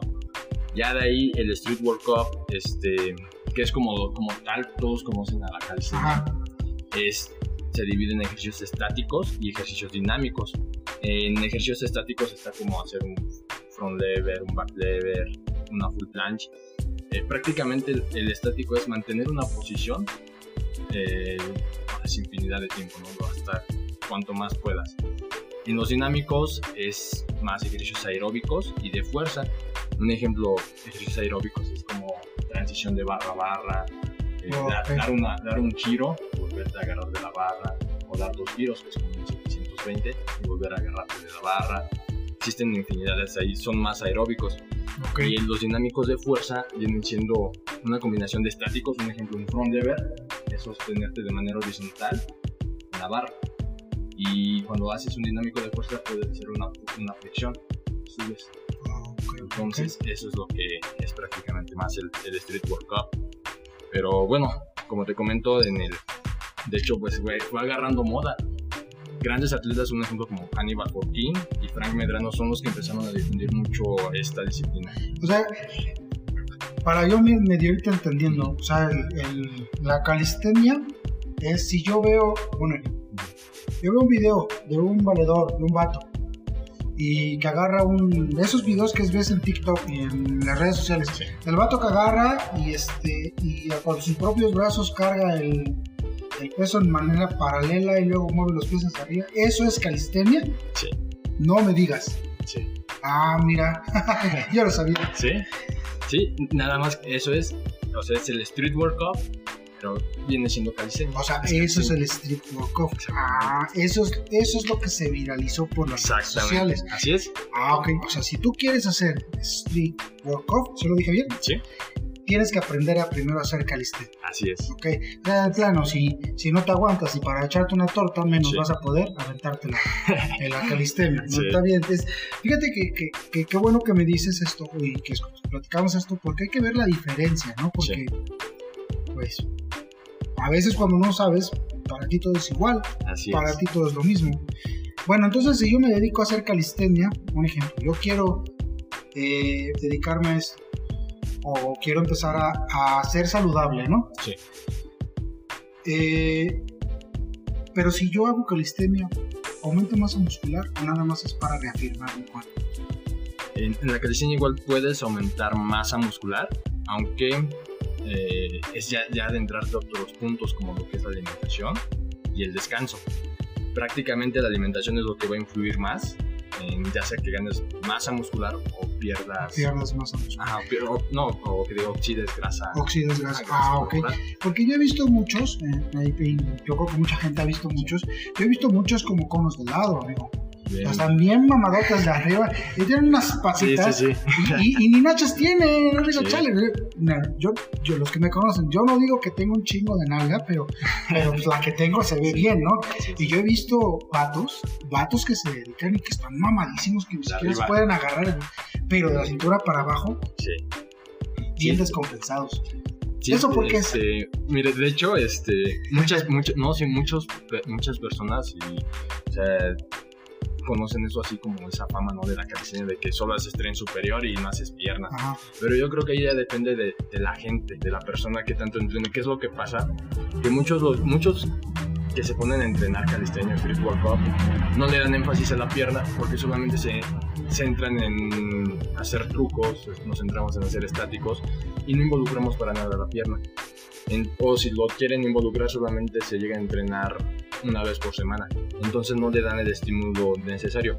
Ya 0.76 0.94
de 0.94 1.02
ahí 1.02 1.32
el 1.36 1.52
Street 1.52 1.80
World 1.82 2.02
Cup, 2.04 2.46
este, 2.50 3.16
que 3.54 3.62
es 3.62 3.72
como, 3.72 4.14
como 4.14 4.32
tal, 4.46 4.68
todos 4.78 5.04
conocen 5.04 5.44
a 5.44 5.48
la 5.52 5.60
calistenia, 5.60 6.26
es, 6.96 7.36
se 7.74 7.84
divide 7.84 8.14
en 8.14 8.22
ejercicios 8.22 8.62
estáticos 8.62 9.38
y 9.42 9.50
ejercicios 9.50 9.92
dinámicos. 9.92 10.54
En 11.02 11.38
ejercicios 11.38 11.82
estáticos 11.84 12.32
está 12.32 12.52
como 12.52 12.82
hacer 12.82 13.04
un 13.04 13.16
front 13.72 14.00
lever, 14.00 14.44
un 14.44 14.56
back 14.56 14.72
lever, 14.76 15.32
una 15.72 15.90
full 15.90 16.08
planche. 16.12 16.50
Eh, 17.12 17.24
prácticamente 17.28 17.92
el, 17.92 18.32
estático 18.32 18.78
es 18.78 18.88
mantener 18.88 19.30
una 19.30 19.42
posición 19.42 20.06
eh, 20.94 21.38
infinidad 22.18 22.62
de 22.62 22.68
tiempo, 22.68 22.96
¿no? 23.00 23.26
Hasta 23.28 23.64
cuanto 24.12 24.34
más 24.34 24.58
puedas. 24.58 24.98
En 25.66 25.78
los 25.78 25.88
dinámicos 25.88 26.62
es 26.76 27.26
más 27.42 27.64
ejercicios 27.64 28.06
aeróbicos 28.06 28.74
y 28.84 28.92
de 28.92 29.06
fuerza. 29.06 29.44
Un 29.98 30.12
ejemplo 30.12 30.56
de 30.58 30.90
ejercicios 30.90 31.18
aeróbicos 31.20 31.70
es 31.70 31.82
como 31.86 32.08
transición 32.50 32.94
de 32.94 33.06
barra 33.06 33.32
a 33.32 33.36
barra, 33.36 33.86
eh, 34.44 34.50
dar, 34.50 35.12
una, 35.12 35.38
dar, 35.46 35.62
un 35.62 35.72
giro, 35.72 36.18
volverte 36.38 36.78
a 36.78 36.82
agarrar 36.82 37.10
de 37.10 37.22
la 37.22 37.32
barra, 37.32 37.78
o 38.10 38.18
dar 38.18 38.36
dos 38.36 38.50
giros, 38.50 38.82
que 38.84 38.90
es 38.90 38.96
como 38.98 39.08
un 39.12 39.28
720, 39.28 40.16
y 40.44 40.48
volver 40.48 40.74
a 40.74 40.76
agarrarte 40.76 41.16
de 41.20 41.32
la 41.32 41.42
barra. 41.42 41.90
Existen 42.36 42.76
infinidades 42.76 43.38
ahí, 43.38 43.56
son 43.56 43.78
más 43.78 44.02
aeróbicos. 44.02 44.58
Y 45.20 45.38
los 45.38 45.62
dinámicos 45.62 46.08
de 46.08 46.18
fuerza 46.18 46.66
vienen 46.78 47.02
siendo 47.02 47.54
una 47.86 47.98
combinación 47.98 48.44
de 48.44 48.50
estáticos, 48.50 48.98
un 49.00 49.10
ejemplo, 49.10 49.38
un 49.38 49.48
front 49.48 49.74
lever, 49.74 50.16
es 50.52 50.64
sostenerte 50.64 51.24
de 51.24 51.32
manera 51.32 51.60
horizontal 51.60 52.22
en 52.94 53.00
la 53.00 53.08
barra 53.08 53.32
y 54.24 54.62
cuando 54.64 54.92
haces 54.92 55.18
un 55.18 55.24
dinámico 55.24 55.62
de 55.62 55.70
fuerza 55.72 56.00
puedes 56.04 56.30
hacer 56.30 56.48
una, 56.52 56.68
una 57.00 57.14
flexión, 57.16 57.54
subes. 58.06 58.52
Entonces 59.40 59.98
eso 60.06 60.30
es 60.30 60.36
lo 60.36 60.46
que 60.48 60.80
es 61.00 61.12
prácticamente 61.14 61.76
más 61.76 61.98
el, 61.98 62.12
el 62.28 62.36
Street 62.36 62.62
Workout. 62.70 63.08
Pero 63.92 64.28
bueno, 64.28 64.52
como 64.88 65.06
te 65.06 65.16
comento, 65.16 65.64
en 65.64 65.82
el, 65.82 65.92
de 66.68 66.78
hecho 66.78 67.00
pues 67.00 67.20
fue, 67.20 67.40
agarrando 67.60 68.04
moda. 68.04 68.36
Grandes 69.22 69.54
atletas, 69.54 69.92
un 69.92 70.04
ejemplo 70.04 70.28
como 70.28 70.50
Hannibal 70.56 70.90
Fortin 70.92 71.34
y 71.62 71.68
Frank 71.68 71.94
Medrano 71.94 72.32
son 72.32 72.50
los 72.50 72.62
que 72.62 72.70
empezaron 72.70 73.06
a 73.06 73.12
difundir 73.12 73.52
mucho 73.54 73.84
esta 74.14 74.44
disciplina. 74.44 74.92
O 75.24 75.28
sea, 75.28 75.46
para 76.84 77.08
yo 77.08 77.20
me, 77.22 77.58
dio 77.58 77.72
ahorita 77.72 77.92
entendiendo, 77.92 78.56
o 78.60 78.64
sea, 78.64 78.90
el, 78.90 79.70
la 79.82 80.02
calistenia 80.04 80.82
es 81.40 81.70
si 81.70 81.84
yo 81.84 82.02
veo, 82.02 82.34
bueno, 82.58 83.01
yo 83.82 83.92
veo 83.92 84.02
un 84.02 84.08
video 84.08 84.48
de 84.70 84.78
un 84.78 84.98
valedor, 84.98 85.58
de 85.58 85.64
un 85.64 85.74
vato, 85.74 86.00
y 86.98 87.40
que 87.40 87.48
agarra 87.48 87.84
un 87.84 88.30
de 88.30 88.42
esos 88.42 88.64
videos 88.64 88.94
que 88.94 89.04
ves 89.08 89.32
en 89.32 89.42
TikTok 89.42 89.80
y 89.90 90.02
en 90.02 90.40
las 90.46 90.60
redes 90.60 90.76
sociales. 90.76 91.10
El 91.46 91.56
vato 91.56 91.80
que 91.80 91.88
agarra 91.88 92.38
y 92.58 92.74
este 92.74 93.34
y 93.42 93.70
con 93.84 94.02
sus 94.02 94.16
propios 94.16 94.54
brazos 94.54 94.92
carga 94.92 95.36
el, 95.38 95.76
el, 96.42 96.50
peso 96.56 96.80
en 96.80 96.92
manera 96.92 97.28
paralela 97.30 98.00
y 98.00 98.06
luego 98.06 98.30
mueve 98.30 98.54
los 98.54 98.68
pies 98.68 98.86
hacia 98.86 99.04
arriba. 99.04 99.26
¿Eso 99.34 99.66
es 99.66 99.80
calistenia? 99.80 100.44
Sí. 100.76 100.90
No 101.40 101.56
me 101.62 101.74
digas. 101.74 102.20
Sí. 102.46 102.68
Ah, 103.02 103.40
mira, 103.44 103.82
yo 104.54 104.64
lo 104.64 104.70
sabía. 104.70 105.12
Sí. 105.16 105.32
Sí, 106.08 106.36
nada 106.52 106.78
más 106.78 107.00
eso 107.06 107.34
es, 107.34 107.56
o 107.98 108.02
sea, 108.04 108.18
es 108.18 108.28
el 108.30 108.42
Street 108.42 108.76
Workout 108.76 109.18
pero 109.82 109.98
viene 110.28 110.48
siendo 110.48 110.74
calistenia. 110.74 111.18
O 111.18 111.24
sea, 111.24 111.42
eso 111.46 111.82
es 111.82 111.90
el 111.90 112.04
street 112.04 112.42
workout. 112.54 112.98
Ah, 113.12 113.68
eso 113.74 114.06
es, 114.06 114.22
eso 114.30 114.60
es 114.60 114.70
lo 114.70 114.80
que 114.80 114.88
se 114.88 115.10
viralizó 115.10 115.66
por 115.66 115.90
las 115.90 116.08
redes 116.08 116.28
sociales. 116.28 116.86
Así 116.92 117.14
es. 117.14 117.32
Ah, 117.54 117.78
ok. 117.78 117.90
O 118.06 118.10
sea, 118.10 118.22
si 118.22 118.38
tú 118.38 118.52
quieres 118.52 118.86
hacer 118.86 119.26
street 119.40 119.96
workout, 120.24 120.78
¿se 120.78 120.88
lo 120.88 120.96
dije 120.96 121.12
bien? 121.12 121.26
Sí. 121.40 121.56
Tienes 122.28 122.52
que 122.52 122.60
aprender 122.60 123.00
a 123.00 123.10
primero 123.10 123.40
hacer 123.42 123.66
calistenia. 123.66 124.12
Así 124.24 124.52
es. 124.52 124.70
Ok. 124.70 124.88
Ya 125.26 125.48
de 125.48 125.54
plano, 125.54 125.84
si, 125.84 126.18
si 126.38 126.52
no 126.52 126.64
te 126.64 126.72
aguantas 126.72 127.16
y 127.16 127.20
para 127.20 127.46
echarte 127.46 127.74
una 127.74 127.88
torta, 127.88 128.24
menos 128.24 128.54
vas 128.56 128.70
a 128.70 128.80
poder 128.80 129.10
aventarte 129.18 129.68
la, 129.68 129.80
la 130.48 130.70
calistenia. 130.70 131.24
¿no? 131.28 131.42
Está 131.48 131.62
bien. 131.62 131.82
fíjate 131.84 132.72
que 132.74 133.12
qué 133.32 133.46
que, 133.46 133.58
bueno 133.58 133.80
que 133.80 133.94
me 133.94 134.06
dices 134.06 134.42
esto 134.42 134.70
y 134.80 134.94
que 135.02 135.16
platicamos 135.50 135.96
esto, 135.96 136.18
porque 136.22 136.44
hay 136.44 136.50
que 136.50 136.62
ver 136.62 136.76
la 136.76 136.86
diferencia, 136.86 137.54
¿no? 137.60 137.70
Porque, 137.72 138.06
pues, 139.14 139.44
a 140.42 140.50
veces 140.50 140.76
cuando 140.76 140.98
no 140.98 141.14
sabes, 141.14 141.52
para 141.88 142.08
ti 142.08 142.20
todo 142.20 142.34
es 142.34 142.50
igual, 142.52 142.82
para 143.32 143.56
ti 143.58 143.66
todo 143.72 143.88
es 143.88 143.94
lo 143.94 144.04
mismo. 144.04 144.44
Bueno, 145.06 145.26
entonces 145.26 145.60
si 145.60 145.72
yo 145.72 145.80
me 145.80 145.90
dedico 145.90 146.22
a 146.22 146.26
hacer 146.26 146.44
calistenia, 146.44 147.10
un 147.34 147.46
ejemplo, 147.46 147.76
yo 147.80 147.92
quiero 147.94 148.44
eh, 149.16 149.72
dedicarme 149.82 150.30
a 150.30 150.38
esto, 150.38 150.64
o 151.44 151.74
quiero 151.82 152.02
empezar 152.02 152.36
a, 152.38 153.04
ser 153.10 153.28
saludable, 153.28 153.88
¿no? 153.88 154.10
Sí. 154.24 154.36
Eh, 155.86 156.64
pero 157.74 157.92
si 157.92 158.10
yo 158.10 158.28
hago 158.28 158.46
calistenia, 158.46 159.10
¿aumento 159.64 159.96
masa 159.98 160.18
muscular 160.20 160.66
o 160.80 160.86
nada 160.86 161.04
más 161.04 161.24
es 161.24 161.34
para 161.34 161.60
reafirmar 161.60 162.16
mi 162.18 162.26
cuerpo? 162.26 162.50
En, 163.56 163.76
en 163.82 163.92
la 163.92 164.00
calistenia 164.00 164.36
igual 164.36 164.56
puedes 164.66 165.04
aumentar 165.04 165.56
masa 165.56 165.98
muscular, 165.98 166.48
aunque 166.88 167.48
eh, 168.06 168.41
es 168.74 168.90
ya, 168.90 169.02
ya 169.12 169.28
adentrarte 169.28 169.76
a 169.76 169.78
otros 169.78 170.14
puntos 170.14 170.54
como 170.54 170.74
lo 170.74 170.88
que 170.90 170.98
es 170.98 171.04
la 171.04 171.10
alimentación 171.10 171.74
y 172.34 172.44
el 172.44 172.54
descanso. 172.54 173.00
Prácticamente 173.74 174.42
la 174.42 174.48
alimentación 174.48 174.98
es 174.98 175.04
lo 175.04 175.16
que 175.16 175.28
va 175.28 175.36
a 175.36 175.40
influir 175.40 175.78
más 175.78 176.16
en 176.62 176.84
ya 176.92 177.02
sea 177.04 177.18
que 177.18 177.32
ganes 177.32 177.64
masa 177.88 178.12
muscular 178.12 178.56
o 178.56 178.88
pierdas... 179.00 179.54
Pierdas 179.54 179.96
masa 179.96 180.18
muscular. 180.18 180.60
no, 181.12 181.28
o 181.28 181.64
que 181.66 181.80
oxides 181.82 182.30
grasa. 182.38 182.72
Oxides 182.76 183.20
grasa. 183.20 183.44
Ah, 183.50 183.80
ok. 183.80 183.96
Porque 184.42 184.66
yo 184.66 184.76
he 184.76 184.78
visto 184.78 185.08
muchos, 185.08 185.58
eh, 185.62 186.38
yo 186.66 186.76
creo 186.76 186.86
que 186.86 186.98
mucha 186.98 187.16
gente 187.18 187.42
ha 187.42 187.46
visto 187.46 187.70
muchos, 187.70 188.02
yo 188.38 188.46
he 188.46 188.48
visto 188.48 188.70
muchos 188.70 189.04
como 189.04 189.28
conos 189.28 189.58
de 189.58 189.64
helado, 189.64 190.02
amigo. 190.04 190.30
Están 190.80 191.18
bien 191.18 191.46
mamadotas 191.48 192.06
de 192.06 192.12
arriba 192.12 192.50
y 192.76 192.84
tienen 192.84 193.10
unas 193.10 193.38
patitas. 193.44 193.98
Sí, 193.98 194.14
sí, 194.14 194.14
sí. 194.14 194.54
Y, 194.60 194.86
y, 194.86 194.90
ni 194.90 195.02
nachas 195.02 195.36
tienen. 195.36 195.96
No 195.96 196.02
digo, 196.02 196.24
chale. 196.24 196.52
Yo, 197.38 197.54
yo, 197.84 197.98
los 197.98 198.12
que 198.12 198.20
me 198.20 198.30
conocen, 198.30 198.70
yo 198.70 198.82
no 198.86 198.98
digo 198.98 199.20
que 199.20 199.32
tengo 199.32 199.54
un 199.56 199.64
chingo 199.64 199.98
de 199.98 200.06
nalga, 200.08 200.44
pero, 200.48 200.68
pero 201.10 201.32
pues 201.32 201.46
la 201.46 201.60
que 201.60 201.72
tengo 201.72 202.04
se 202.04 202.20
ve 202.20 202.32
bien, 202.34 202.62
¿no? 202.62 202.72
Y 203.18 203.28
yo 203.28 203.38
he 203.38 203.44
visto 203.44 204.00
vatos, 204.12 204.62
vatos 204.90 205.26
que 205.26 205.36
se 205.36 205.52
dedican 205.52 205.96
y 205.96 206.00
que 206.00 206.10
están 206.10 206.38
mamadísimos, 206.38 207.06
que 207.06 207.18
ni 207.18 207.24
siquiera 207.24 207.56
se 207.56 207.64
pueden 207.64 207.92
agarrar, 207.92 208.40
pero 208.88 209.10
de 209.10 209.16
la 209.16 209.26
cintura 209.26 209.58
para 209.60 209.82
abajo, 209.82 210.20
bien 211.58 211.78
descompensados. 211.78 212.62
Sí, 213.22 213.34
¿Eso 213.34 213.52
por 213.52 213.68
qué 213.68 213.78
este, 213.78 214.30
Mire, 214.50 214.74
de 214.74 214.88
hecho, 214.88 215.16
este, 215.16 215.54
muchas, 215.92 216.28
muchas, 216.28 216.56
no, 216.58 216.74
sí, 216.74 216.88
muchos, 216.88 217.28
muchas 217.68 218.00
personas, 218.00 218.56
y, 218.56 218.60
o 219.30 219.32
sea, 219.32 219.76
conocen 220.72 221.06
eso 221.06 221.20
así 221.20 221.38
como 221.38 221.68
esa 221.68 221.86
fama, 221.88 222.14
¿no? 222.14 222.22
De 222.22 222.34
la 222.34 222.46
calistenia, 222.46 222.86
de 222.86 222.96
que 222.96 223.12
solo 223.12 223.34
haces 223.34 223.52
tren 223.52 223.76
superior 223.76 224.26
y 224.26 224.36
no 224.36 224.48
haces 224.48 224.72
pierna. 224.72 225.10
Pero 225.60 225.76
yo 225.76 225.90
creo 225.90 226.06
que 226.06 226.14
ahí 226.14 226.24
ya 226.24 226.34
depende 226.34 226.78
de, 226.78 226.96
de, 227.12 227.20
la 227.20 227.36
gente, 227.36 227.76
de 227.78 227.92
la 227.92 228.00
persona 228.00 228.44
que 228.46 228.54
tanto 228.54 228.80
entrena. 228.80 229.10
¿Qué 229.12 229.20
es 229.20 229.26
lo 229.26 229.38
que 229.38 229.50
pasa? 229.50 229.90
Que 230.42 230.50
muchos, 230.50 231.02
muchos 231.02 231.46
que 232.16 232.24
se 232.24 232.36
ponen 232.36 232.62
a 232.62 232.66
entrenar 232.66 233.06
calistenia, 233.06 233.56
Street 233.56 233.80
Workout, 233.84 234.20
no 234.78 234.88
le 234.88 235.00
dan 235.00 235.14
énfasis 235.14 235.52
a 235.52 235.58
la 235.58 235.68
pierna 235.68 236.04
porque 236.18 236.38
solamente 236.38 236.78
se 236.78 237.02
centran 237.50 238.02
en 238.02 238.80
hacer 238.98 239.28
trucos, 239.28 239.90
nos 240.06 240.20
centramos 240.20 240.56
en 240.56 240.64
hacer 240.64 240.86
estáticos 240.86 241.44
y 241.86 241.94
no 241.96 242.04
involucramos 242.04 242.56
para 242.56 242.72
nada 242.72 242.98
la 242.98 243.08
pierna. 243.08 243.42
o 244.40 244.58
si 244.58 244.70
lo 244.72 244.88
quieren 244.98 245.24
involucrar 245.24 245.70
solamente 245.70 246.22
se 246.22 246.38
llega 246.38 246.56
a 246.56 246.62
entrenar 246.62 247.18
una 247.64 247.84
vez 247.84 248.00
por 248.00 248.14
semana, 248.14 248.48
entonces 248.84 249.16
no 249.16 249.30
le 249.30 249.42
dan 249.42 249.60
el 249.60 249.68
estímulo 249.68 250.34
necesario. 250.44 250.98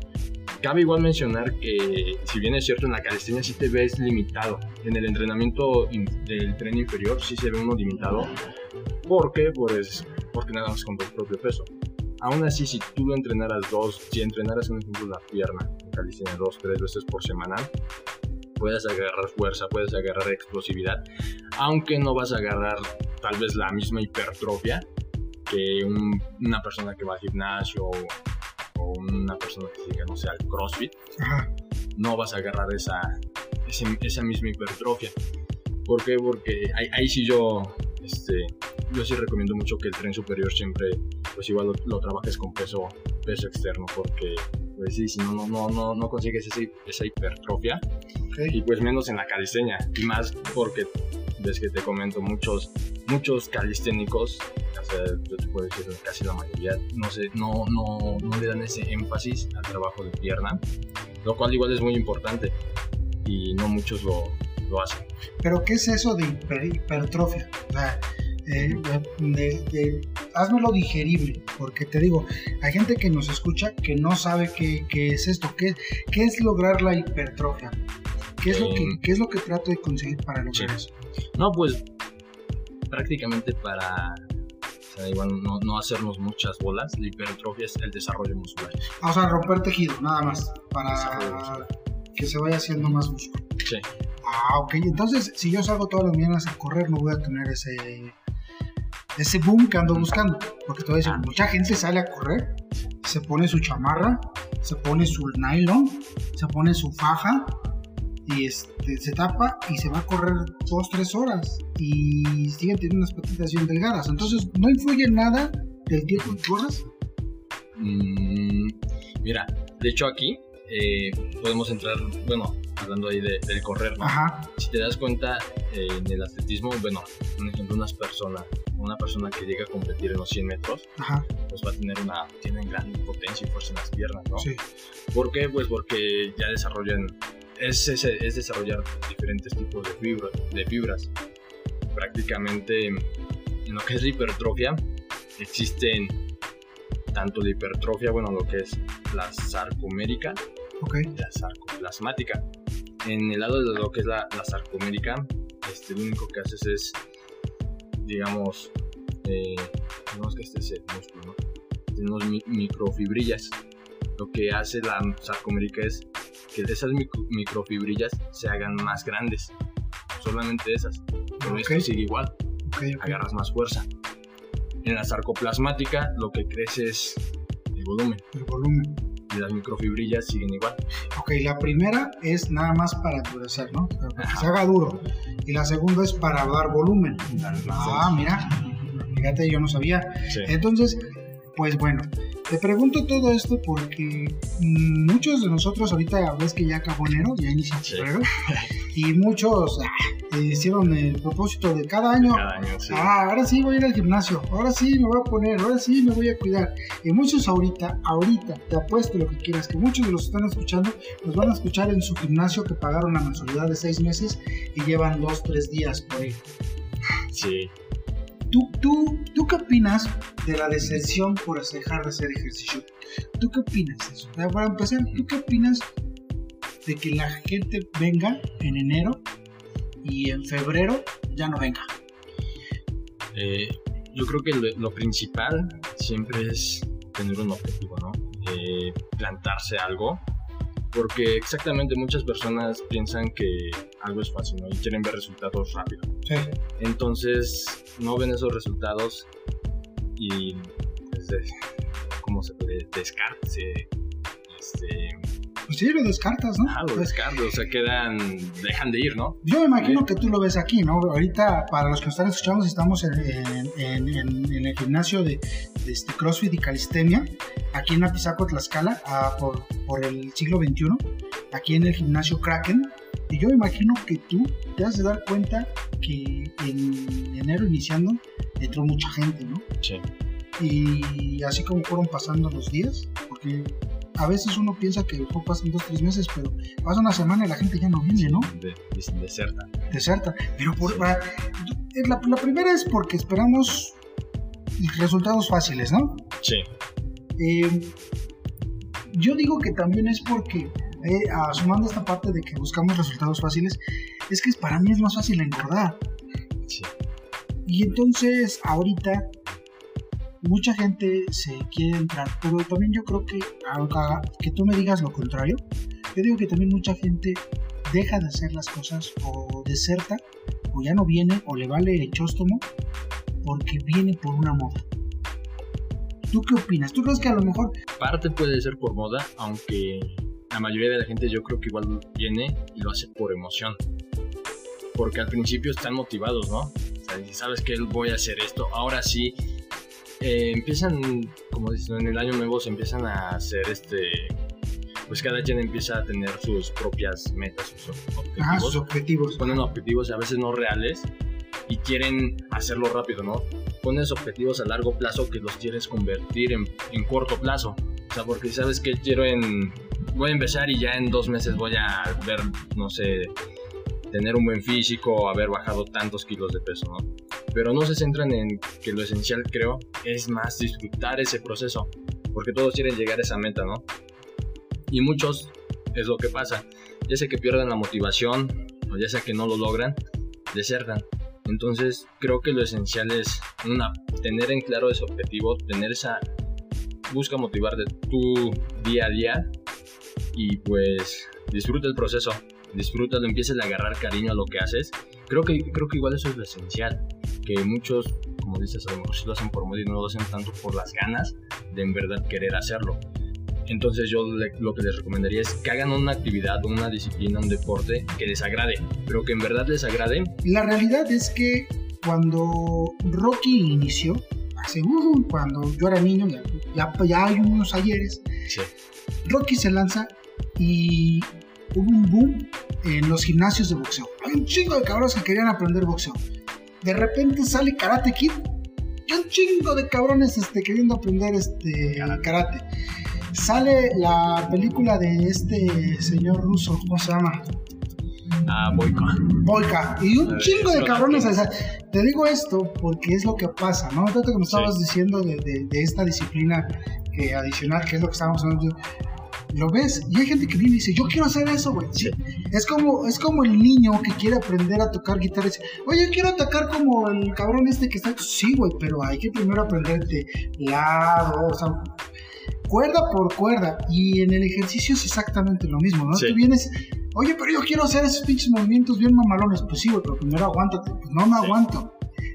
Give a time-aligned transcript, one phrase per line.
[0.61, 4.61] Cabe igual mencionar que si bien es cierto en la calistenia sí te ves limitado,
[4.85, 5.89] en el entrenamiento
[6.27, 8.27] del tren inferior sí se ve uno limitado,
[9.09, 9.51] ¿por qué?
[9.53, 11.65] Pues porque nada más con tu propio peso.
[12.21, 16.57] Aún así, si tú lo entrenaras dos, si entrenaras, un ejemplo, la pierna, calistenia dos,
[16.59, 17.57] tres veces por semana,
[18.55, 21.03] puedes agarrar fuerza, puedes agarrar explosividad,
[21.59, 22.77] aunque no vas a agarrar
[23.21, 24.81] tal vez la misma hipertrofia
[25.53, 30.29] que una persona que va al gimnasio o, una persona que se dedica, no sé,
[30.29, 30.93] al CrossFit.
[31.97, 33.01] No vas a agarrar esa,
[33.69, 35.11] esa misma hipertrofia.
[35.85, 36.17] ¿Por qué?
[36.17, 37.63] Porque ahí, ahí sí yo
[38.03, 38.47] este,
[38.93, 40.91] yo sí recomiendo mucho que el tren superior siempre,
[41.35, 42.89] pues igual lo, trabajes con peso,
[43.25, 44.35] peso externo, porque,
[44.77, 46.49] pues sí, si no, no, no, no consigues
[46.87, 47.81] esa hipertrofia,
[48.53, 50.87] y pues menos en la calistenia, y más porque,
[51.41, 52.73] ves que te comento, muchos,
[53.07, 54.39] muchos calisténicos,
[54.83, 58.47] o sea, yo te puedo decir casi la mayoría, no, sé, no, no, no le
[58.49, 60.59] dan ese énfasis al trabajo de pierna,
[61.25, 62.53] lo cual igual es muy importante,
[63.27, 64.25] y no muchos lo,
[64.69, 65.07] lo hacen.
[65.43, 66.27] Pero, ¿qué es eso de
[66.67, 67.49] hipertrofia?
[67.69, 68.01] O sea,
[68.47, 68.75] eh,
[69.21, 72.27] de, de, hazmelo digerible, porque te digo,
[72.63, 75.75] hay gente que nos escucha que no sabe qué, qué es esto, qué,
[76.11, 77.71] qué, es lograr la hipertrofia,
[78.43, 80.91] qué es, lo que, qué es lo que trato de conseguir para lograr eso.
[81.39, 81.85] No, pues
[82.91, 84.15] prácticamente para
[85.43, 88.73] no, no, hacernos muchas bolas, la hipertrofia es el desarrollo muscular.
[89.01, 91.67] Ah, o sea, romper tejido, nada más, para
[92.15, 93.45] que se vaya haciendo más músculo.
[93.59, 93.77] Sí.
[94.27, 94.75] Ah, ok.
[94.75, 98.13] Entonces, si yo salgo todas las mañanas a correr, no voy a tener ese
[99.19, 100.39] ese boom que ando buscando.
[100.67, 102.55] Porque te voy a decir, mucha gente sale a correr,
[103.05, 104.21] se pone su chamarra,
[104.61, 105.91] se pone su nylon,
[106.37, 107.45] se pone su faja
[108.27, 110.35] y este, se tapa y se va a correr
[110.67, 114.09] dos, tres horas y sigue teniendo unas patitas bien delgadas.
[114.09, 115.51] Entonces, ¿no influye nada
[115.87, 116.85] del tiempo que corras?
[117.77, 118.69] Mm,
[119.23, 119.47] mira,
[119.81, 121.11] de hecho aquí eh,
[121.43, 124.07] podemos entrar, bueno, hablando ahí del correr, ¿no?
[124.57, 125.39] Si te das cuenta,
[125.73, 127.03] eh, en el atletismo, bueno,
[127.37, 128.45] por ejemplo, unas personas,
[128.79, 130.89] una persona que llega a competir en los 100 metros,
[131.49, 134.39] pues va a tener una, tienen gran potencia y fuerza en las piernas, ¿no?
[134.39, 134.57] Sí.
[135.15, 135.49] ¿Por qué?
[135.49, 137.07] Pues porque ya desarrollan,
[137.63, 141.11] es, es, es desarrollar diferentes tipos de, fibra, de fibras.
[141.95, 144.77] Prácticamente en lo que es la hipertrofia,
[145.39, 146.09] existen
[147.15, 148.79] tanto la hipertrofia, bueno, lo que es
[149.15, 150.35] la sarcomérica,
[150.81, 151.05] okay.
[151.17, 152.43] la sarcoplasmática.
[153.07, 155.27] En el lado de lo que es la, la sarcomérica,
[155.71, 156.93] este, lo único que haces es
[158.05, 158.71] digamos,
[159.25, 159.55] eh,
[160.13, 161.35] digamos que este es el músculo, ¿no?
[161.95, 163.49] Tenemos microfibrillas.
[164.19, 166.01] Lo que hace la sarcomérica es
[166.55, 166.91] que esas
[167.31, 169.53] microfibrillas se hagan más grandes.
[170.23, 171.03] Solamente esas.
[171.41, 172.33] Pero esto sigue igual.
[173.01, 173.85] Agarras más fuerza.
[174.85, 177.15] En la sarcoplasmática lo que crece es
[177.75, 178.19] el volumen.
[178.35, 178.95] El volumen.
[179.35, 180.75] Y las microfibrillas siguen igual.
[181.19, 183.89] Ok, la primera es nada más para endurecer, ¿no?
[183.89, 185.01] Para que se haga duro
[185.47, 187.17] y la segunda es para dar volumen.
[187.71, 188.49] Ah, mira,
[189.17, 190.03] fíjate, yo no sabía.
[190.49, 190.99] Entonces,
[191.57, 192.03] pues bueno,
[192.53, 194.27] te pregunto todo esto porque
[194.61, 198.21] muchos de nosotros ahorita ves que ya acabó enero, ya inicia febrero,
[198.95, 203.85] y muchos ah, hicieron el propósito de cada año, ah, ahora sí voy a ir
[203.87, 206.75] al gimnasio, ahora sí me voy a poner, ahora sí me voy a cuidar.
[207.03, 210.45] Y muchos ahorita, ahorita, te apuesto lo que quieras, que muchos de los que están
[210.45, 210.91] escuchando
[211.25, 214.39] los van a escuchar en su gimnasio que pagaron la mensualidad de seis meses
[214.75, 216.35] y llevan dos, tres días por ahí.
[217.31, 217.71] Sí.
[218.53, 220.07] ¿Tú, tú, ¿Tú qué opinas
[220.47, 222.85] de la deserción por dejar de hacer ejercicio?
[223.41, 224.31] ¿Tú qué opinas de eso?
[224.53, 225.79] Para empezar, ¿tú qué opinas
[226.87, 229.23] de que la gente venga en enero
[230.05, 231.03] y en febrero
[231.35, 231.81] ya no venga?
[233.35, 233.69] Eh,
[234.15, 238.13] yo creo que lo, principal siempre es tener un objetivo, ¿no?
[238.53, 240.21] Eh, plantarse algo,
[240.93, 243.71] porque exactamente muchas personas piensan que
[244.03, 244.69] algo es fácil ¿no?
[244.69, 246.03] y quieren ver resultados rápido.
[246.27, 246.35] Sí.
[246.81, 249.27] Entonces no ven esos resultados
[250.17, 250.55] y
[251.11, 251.45] pues, de-
[252.21, 252.87] ¿cómo se puede?
[252.95, 253.89] Descartarse.
[254.59, 255.09] Este,
[255.73, 256.67] Pues sí, lo descartas, ¿no?
[256.69, 258.19] ah, lo Pues, descartan, o sea, quedan,
[258.63, 259.39] dejan de ir, ¿no?
[259.43, 261.01] Yo me imagino que tú lo ves aquí, ¿no?
[261.01, 264.09] Ahorita, para los que nos están escuchando, estamos en, en- en-
[264.53, 265.41] en- el gimnasio de,
[265.87, 267.25] de este CrossFit y Calistenia,
[267.73, 270.89] aquí en Apizaco, Tlaxcala, ah, por, por el siglo XXI,
[271.53, 272.83] aquí en el gimnasio Kraken.
[273.31, 275.67] Y yo me imagino que tú te has de dar cuenta
[276.03, 278.13] que en enero iniciando
[278.61, 279.57] entró mucha gente, ¿no?
[279.81, 279.99] Sí.
[280.61, 283.65] Y así como fueron pasando los días, porque
[284.19, 286.53] a veces uno piensa que mejor pasan dos, tres meses, pero
[286.85, 288.41] pasa una semana y la gente ya no viene, ¿no?
[288.61, 289.71] De, de- desertan.
[289.93, 290.35] deserta.
[290.59, 291.19] Pero por, para-
[292.09, 293.95] la, la primera es porque esperamos
[294.99, 296.17] resultados fáciles, ¿no?
[296.43, 296.57] Sí.
[297.39, 297.91] Eh,
[299.13, 300.61] yo digo que también es porque,
[301.05, 303.79] eh, asumando esta parte de que buscamos resultados fáciles,
[304.31, 305.99] es que para mí es más fácil engordar.
[306.67, 306.83] Sí.
[307.67, 309.29] Y entonces, ahorita,
[310.43, 313.39] mucha gente se quiere entrar, pero también yo creo que,
[314.41, 315.57] que tú me digas lo contrario,
[316.17, 317.35] yo digo que también mucha gente
[317.93, 320.17] deja de hacer las cosas o deserta,
[320.73, 322.59] o ya no viene, o le vale chóstomo,
[323.45, 324.83] porque viene por una moda.
[326.31, 326.93] ¿Tú qué opinas?
[326.93, 330.01] ¿Tú crees que a lo mejor Parte puede ser por moda, aunque
[330.51, 333.75] la mayoría de la gente yo creo que igual viene y lo hace por emoción.
[334.95, 336.61] Porque al principio están motivados, ¿no?
[336.61, 336.73] O
[337.07, 339.35] sea, sabes que voy a hacer esto, ahora sí.
[340.23, 344.11] Eh, empiezan, como dicen, en el año nuevo se empiezan a hacer este.
[345.09, 348.39] Pues cada quien empieza a tener sus propias metas, sus objetivos.
[348.41, 349.37] Ajá, sus objetivos?
[349.37, 351.03] ponen objetivos a veces no reales
[351.69, 353.43] y quieren hacerlo rápido, ¿no?
[353.83, 357.75] Pones objetivos a largo plazo que los quieres convertir en, en corto plazo.
[358.11, 359.73] O sea, porque sabes que quiero en...
[360.15, 362.41] Voy a empezar y ya en dos meses voy a ver,
[362.77, 363.23] no sé,
[364.11, 366.99] tener un buen físico, haber bajado tantos kilos de peso, ¿no?
[367.55, 371.89] Pero no se centran en que lo esencial, creo, es más disfrutar ese proceso.
[372.33, 373.85] Porque todos quieren llegar a esa meta, ¿no?
[374.91, 375.51] Y muchos,
[375.95, 376.65] es lo que pasa,
[377.09, 379.95] ya sea que pierdan la motivación o ya sea que no lo logran,
[380.55, 381.03] desertan.
[381.47, 383.41] Entonces creo que lo esencial es
[384.23, 386.21] tener en claro ese objetivo, tener esa,
[387.13, 388.53] busca motivarte tu
[388.85, 389.51] día a día
[390.35, 392.31] y pues disfruta el proceso,
[392.75, 394.91] disfrútalo, empieza a agarrar cariño a lo que haces.
[395.29, 397.07] Creo que, creo que igual eso es lo esencial,
[397.47, 398.07] que muchos,
[398.43, 400.53] como dices, a lo mejor sí lo hacen por moda y no lo hacen tanto
[400.63, 401.35] por las ganas
[401.75, 402.99] de en verdad querer hacerlo.
[403.67, 407.49] Entonces yo le- lo que les recomendaría es que hagan una actividad, una disciplina, un
[407.49, 408.75] deporte que les agrade,
[409.07, 410.25] pero que en verdad les agrade.
[410.45, 411.67] La realidad es que
[412.05, 416.43] cuando Rocky inició, uh, cuando yo era niño, ya,
[416.75, 418.61] ya, ya hay unos ayeres, Sí,
[419.27, 420.07] Rocky se lanza
[420.59, 421.21] y
[421.75, 422.49] hubo un boom
[422.85, 424.09] en los gimnasios de boxeo.
[424.27, 426.13] Hay un chingo de cabrones que querían aprender boxeo.
[426.83, 428.33] De repente sale Karate Kid
[429.07, 432.59] y un chingo de cabrones este, queriendo aprender este, karate.
[433.33, 437.43] Sale la película de este señor ruso, ¿cómo se llama?
[438.49, 439.05] ah, Boico.
[439.45, 439.97] Boica.
[440.03, 441.25] Y un Eh, chingo de cabrones.
[441.25, 441.41] Atkins.
[441.49, 444.05] o sea, te digo esto porque es lo que pasa, ¿no?
[444.05, 446.67] Tanto que me estabas diciendo de, de- de esta disciplina
[447.15, 448.77] que adicional, que es lo que estábamos hablando.
[449.55, 451.89] Lo ves y hay gente que viene y dice, yo quiero hacer eso, güey.
[451.93, 452.11] Sí.
[452.51, 456.09] Es como, es como el niño que quiere aprender a tocar guitarra y dice, oye,
[456.11, 458.15] quiero atacar como el cabrón este que está.
[458.19, 460.27] Sí, güey, pero hay que primero aprenderte
[460.59, 461.69] lado, o sea,
[462.69, 463.79] cuerda por cuerda.
[463.91, 466.15] Y en el ejercicio es exactamente lo mismo, ¿no?
[466.17, 466.29] Sí.
[466.29, 466.71] Tú vienes,
[467.15, 469.63] oye, pero yo quiero hacer esos pinches movimientos bien mamalones.
[469.63, 470.91] Pues sí, güey, pero primero aguántate.
[470.93, 471.45] Pues no me Sí.
[471.45, 471.95] aguanto.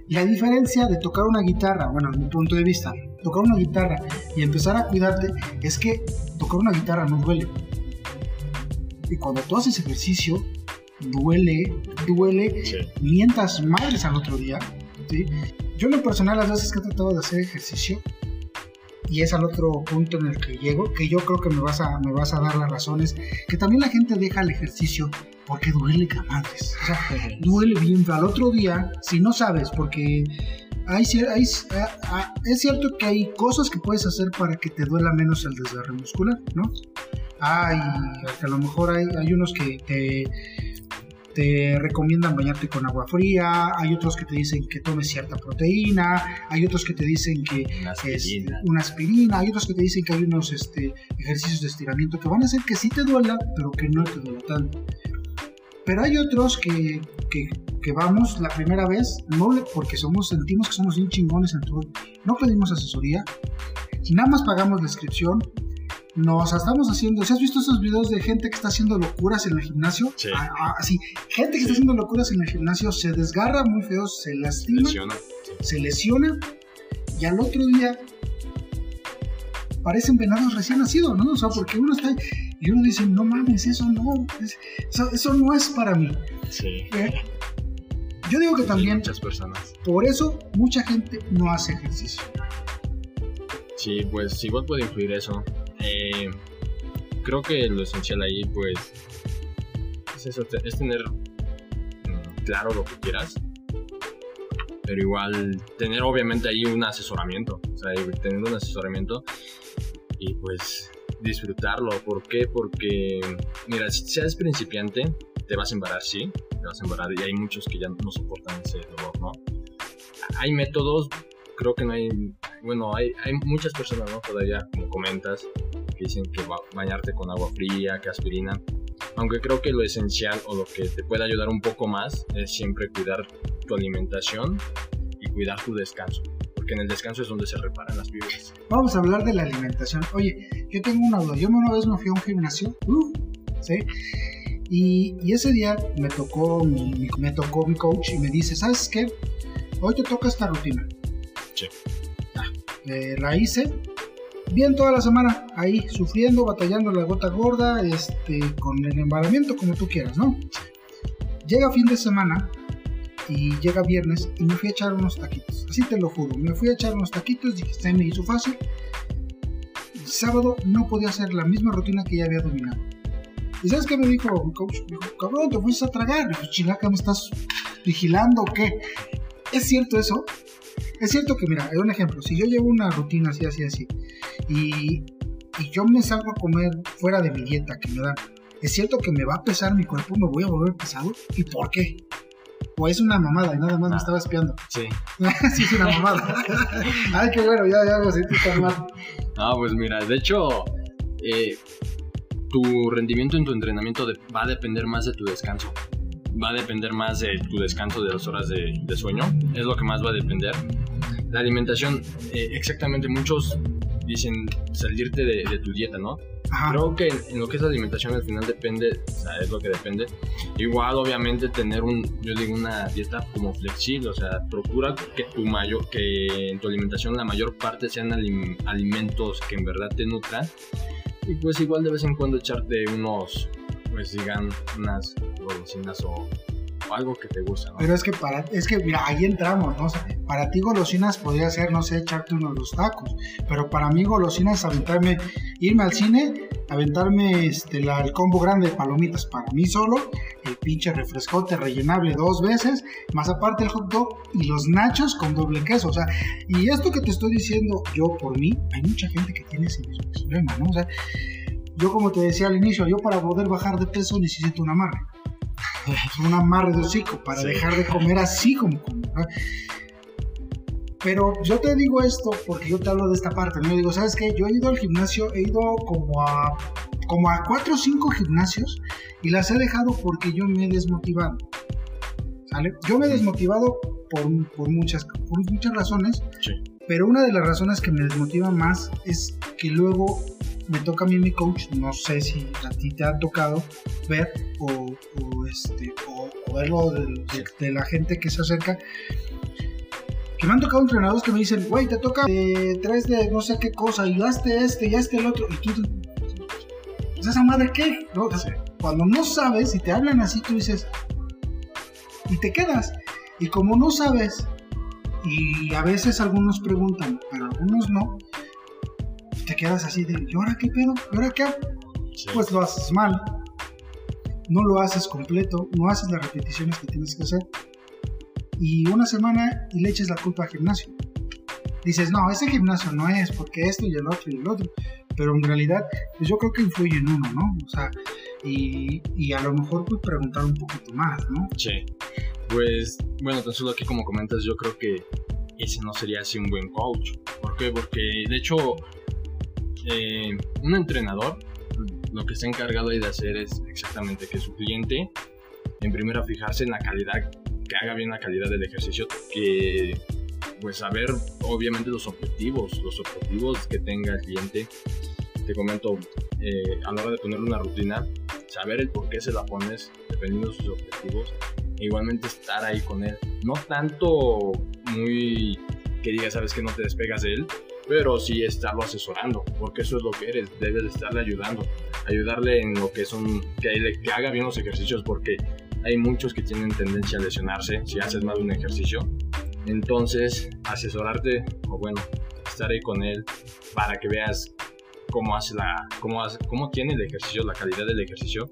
[0.10, 3.98] La diferencia de tocar una guitarra, bueno, en mi punto de vista, tocar una guitarra
[4.38, 6.06] y empezar a cuidarte es que
[6.38, 7.48] tocar una guitarra no duele.
[9.10, 10.44] Y cuando tú haces ejercicio,
[11.00, 11.74] duele,
[12.08, 12.76] duele, Sí.
[13.02, 14.60] mientas madres al otro día.
[15.10, 15.26] ¿sí?
[15.78, 18.02] Yo en lo personal las veces que he tratado de hacer ejercicio,
[19.10, 21.80] y es al otro punto en el que llego, que yo creo que me vas
[21.80, 23.16] a, me vas a dar las razones,
[23.48, 25.10] que también la gente deja el ejercicio
[25.46, 26.76] porque duele que madres.
[26.82, 27.00] O sea,
[27.40, 28.04] duele bien.
[28.12, 30.26] Al otro día, si no sabes, porque
[30.88, 34.70] hay, cier- hay- ah, ah, es cierto que hay cosas que puedes hacer para que
[34.70, 36.64] te duela menos el desgarre muscular, ¿no?
[37.40, 40.24] Hay, a lo mejor hay, hay unos que te,
[41.36, 46.48] te recomiendan bañarte con agua fría, hay otros que te dicen que tomes cierta proteína,
[46.50, 48.26] hay otros que te dicen que Una es
[48.66, 52.28] una aspirina, hay otros que te dicen que hay unos este, ejercicios de estiramiento que
[52.28, 54.84] van a hacer que sí te duela, pero que no te duela tanto.
[55.86, 57.50] Pero hay otros que, que,
[57.82, 61.62] que vamos la primera vez, no le- porque somos, sentimos que somos bien chingones en
[61.62, 61.82] todo,
[62.26, 63.24] no pedimos asesoría,
[64.12, 65.40] nada más pagamos la inscripción
[66.16, 67.24] No, o sea, estamos haciendo.
[67.24, 70.12] ¿Si has visto esos videos de gente que está haciendo locuras en el gimnasio?
[70.16, 70.30] Sí.
[70.36, 70.98] Ah, ah, sí.
[71.30, 75.14] Gente que está haciendo locuras en el gimnasio se desgarra muy feo, se lastima, Lesiona.
[75.62, 76.40] se lesiona
[77.20, 78.00] y al otro día
[79.84, 81.32] parecen venados recién nacidos, ¿no?
[81.32, 82.16] O sea, porque uno está
[82.60, 84.58] y uno dice, no mames, eso no, es-
[84.90, 86.10] eso, eso no es para mí.
[86.50, 86.86] Sí.
[86.96, 87.14] ¿eh?
[88.30, 89.74] Yo digo que también Muchas personas.
[89.86, 92.24] por eso mucha gente no hace ejercicio.
[93.78, 95.44] Sí, pues igual puede influir eso.
[95.80, 96.30] Eh,
[97.24, 98.76] creo que lo esencial ahí, pues,
[100.16, 103.36] es eso, es tener mm, claro lo que quieras,
[104.84, 109.24] pero igual tener obviamente ahí un asesoramiento, o sea, tener un asesoramiento
[110.20, 110.90] y pues
[111.22, 111.92] disfrutarlo.
[112.06, 112.48] ¿Por qué?
[112.48, 113.20] Porque,
[113.68, 115.04] mira, si seas principiante,
[115.48, 118.12] te vas a embarar, sí, te vas a embarar y hay muchos que ya no
[118.12, 119.32] soportan ese dolor, ¿no?
[120.40, 121.08] Hay métodos,
[121.58, 122.10] creo que no hay
[122.64, 124.20] bueno, hay, hay muchas personas, ¿no?
[124.20, 125.48] Todavía, como comentas,
[125.96, 128.60] que dicen que ba- bañarte con agua fría, que aspirina.
[129.16, 132.56] Aunque creo que lo esencial o lo que te puede ayudar un poco más es
[132.56, 133.26] siempre cuidar
[133.68, 134.58] tu alimentación
[135.20, 136.22] y cuidar tu descanso.
[136.68, 138.54] Porque en el descanso es donde se reparan las fibras.
[138.70, 140.04] Vamos a hablar de la alimentación.
[140.14, 141.38] Oye, yo tengo una duda.
[141.38, 143.14] Yo una vez me fui a un gimnasio, uh,
[143.62, 143.76] ¿sí?
[144.70, 148.54] Y, y ese día me tocó mi, mi- me tocó mi coach y me dice,
[148.58, 149.08] ¿sabes qué?
[149.80, 150.86] Hoy te toca esta rutina.
[151.54, 151.68] Sí.
[152.36, 152.44] Ah,
[152.86, 153.72] eh, la hice
[154.52, 159.74] bien toda la semana, ahí sufriendo, batallando la gota gorda, este, con el embaramiento, como
[159.74, 160.38] tú quieras, ¿no?
[161.48, 162.50] Llega fin de semana
[163.30, 165.66] y llega viernes y me fui a echar unos taquitos.
[165.70, 168.58] Así te lo juro, me fui a echar unos taquitos y se me hizo fácil.
[170.06, 172.82] Sábado no podía hacer la misma rutina que ya había dominado.
[173.64, 174.80] ¿Y sabes qué me dijo mi coach?
[174.90, 176.30] Me dijo, cabrón, te fuiste a tragar.
[176.52, 177.30] Chilaca, ¿me estás
[177.84, 178.80] vigilando o qué?
[179.52, 180.24] ¿Es cierto eso?
[181.00, 183.88] Es cierto que, mira, un ejemplo, si yo llevo una rutina así, así, así,
[184.50, 185.04] y,
[185.60, 188.16] y yo me salgo a comer fuera de mi dieta que me dan,
[188.62, 190.16] ¿es cierto que me va a pesar mi cuerpo?
[190.18, 191.12] ¿Me voy a volver pesado?
[191.36, 191.98] ¿Y por qué?
[192.80, 194.00] O es una mamada y nada más me Ah.
[194.00, 194.54] estaba espiando.
[194.70, 194.84] Sí.
[195.56, 196.44] sí, es una mamada.
[197.14, 198.76] Ay, qué bueno, ya, ya me sentí tan mal.
[199.38, 200.64] Ah, pues mira, de hecho,
[201.24, 201.58] eh,
[202.50, 205.74] tu rendimiento en tu entrenamiento de- va a depender más de tu descanso.
[206.42, 209.24] Va a depender más de tu descanso de las horas de, de sueño.
[209.56, 210.54] Es lo que más va a depender.
[211.32, 213.58] La alimentación, eh, exactamente, muchos
[214.06, 214.34] dicen
[214.72, 216.18] salirte de, de tu dieta, ¿no?
[216.52, 216.72] Ajá.
[216.72, 219.70] Creo que en, lo que es alimentación al final depende, o sea, es lo que
[219.70, 220.06] depende.
[220.58, 225.46] Igual, obviamente, tener un, yo digo, una dieta como flexible, o sea, procura que tu
[225.46, 230.06] mayor, que en tu alimentación la mayor parte sean alim- alimentos que en verdad te
[230.06, 230.48] nutran.
[231.28, 233.50] Y pues igual de vez en cuando echarte unos,
[233.92, 236.30] pues digan, unas golosinas o,
[236.96, 237.78] algo que te gusta, ¿no?
[237.78, 239.86] Pero es que para, es que mira, ahí entramos, ¿no?
[239.86, 243.16] O sea, para ti golosinas podría ser, no sé, echarte unos dos tacos,
[243.48, 245.18] pero para mí golosinas aventarme,
[245.60, 249.96] irme al cine, aventarme este, la- el combo grande de palomitas para mí solo,
[250.46, 255.34] el pinche refrescote rellenable dos veces, más aparte el hot dog y los nachos con
[255.34, 256.06] doble queso, o sea,
[256.48, 259.82] y esto que te estoy diciendo yo por mí, hay mucha gente que tiene ese
[259.88, 260.66] mismo problema, ¿no?
[260.70, 260.88] O sea,
[261.76, 265.00] yo como te decía al inicio, yo para poder bajar de peso necesito un amarre.
[266.26, 267.48] un amarre de hocico para Sí.
[267.48, 269.02] dejar de comer así como como.
[269.02, 269.26] ¿no?
[271.04, 273.70] Pero yo te digo esto porque yo te hablo de esta parte, ¿no?
[273.70, 274.34] Yo digo, ¿sabes qué?
[274.38, 276.58] Yo he ido al gimnasio, he ido como a
[277.08, 278.82] como a cuatro o cinco gimnasios
[279.22, 281.38] y las he dejado porque yo me he desmotivado.
[282.48, 282.74] ¿Sale?
[282.88, 283.78] Yo me he desmotivado
[284.10, 286.52] por, por muchas, por muchas razones, Sí.
[286.88, 290.20] pero una de las razones que me desmotiva más es que luego
[290.68, 293.64] me toca a mí mi coach, no sé si a ti te ha tocado
[294.10, 298.78] ver o, o, este, o, o verlo de, de- de la gente que se acerca,
[300.38, 303.42] que me han tocado entrenadores que me dicen, güey, te toca, eh, traes de no
[303.42, 305.82] sé qué cosa, y hazte este, y hazte el otro, y tú,
[307.16, 308.08] ¿pues esa madre qué?
[308.80, 310.86] Cuando no sabes y te hablan así, tú dices,
[312.30, 312.94] y te quedas.
[313.40, 314.46] Y como no sabes,
[315.24, 318.18] y a veces algunos preguntan, pero algunos no,
[319.48, 320.94] te quedas así de, ¿y ahora qué pedo?
[321.12, 321.56] ¿Y ahora qué hago?
[322.14, 322.28] Sí.
[322.34, 323.20] Pues lo haces mal,
[324.50, 327.40] no lo haces completo, no haces las repeticiones que tienes que hacer,
[328.60, 330.94] y una semana y le eches la culpa al gimnasio.
[331.86, 334.70] Dices, no, ese gimnasio no es, porque esto y el otro y el otro,
[335.16, 335.86] pero en realidad,
[336.18, 337.56] pues yo creo que influye en uno, ¿no?
[337.66, 337.90] O sea,
[338.44, 341.48] y, y a lo mejor pues preguntar un poquito más, ¿no?
[341.56, 341.86] Sí.
[342.50, 345.04] Pues, bueno, tan solo aquí como comentas, yo creo que
[345.60, 347.12] ese no sería así un buen coach.
[347.42, 347.72] ¿Por qué?
[347.72, 348.76] Porque, de hecho,
[349.88, 351.40] eh, un entrenador
[352.12, 355.12] lo que está encargado de hacer es exactamente que su cliente,
[355.82, 357.30] en primera, fijarse en la calidad,
[357.68, 360.00] que haga bien la calidad del ejercicio, que,
[360.62, 361.12] pues, saber,
[361.44, 364.68] obviamente, los objetivos, los objetivos que tenga el cliente.
[365.46, 365.98] te comento,
[366.42, 368.06] eh, a la hora de ponerle una rutina,
[368.48, 371.34] saber el por qué se la pones, dependiendo de sus objetivos,
[371.80, 373.18] e igualmente estar ahí con él.
[373.46, 374.52] No tanto
[374.92, 375.58] muy
[376.04, 377.48] que diga, sabes que no te despegas de él,
[377.88, 381.66] pero sí estarlo asesorando, porque eso es lo que eres, debes de estarle ayudando,
[382.06, 385.38] ayudarle en lo que son, que, que haga bien los ejercicios, porque
[385.84, 389.00] hay muchos que tienen tendencia a lesionarse si haces mal un ejercicio.
[389.66, 392.02] Entonces, asesorarte, o bueno,
[392.46, 393.24] estar ahí con él
[393.74, 394.54] para que veas
[395.12, 398.50] cómo hace la, cómo, hace, cómo tiene el ejercicio, la calidad del ejercicio.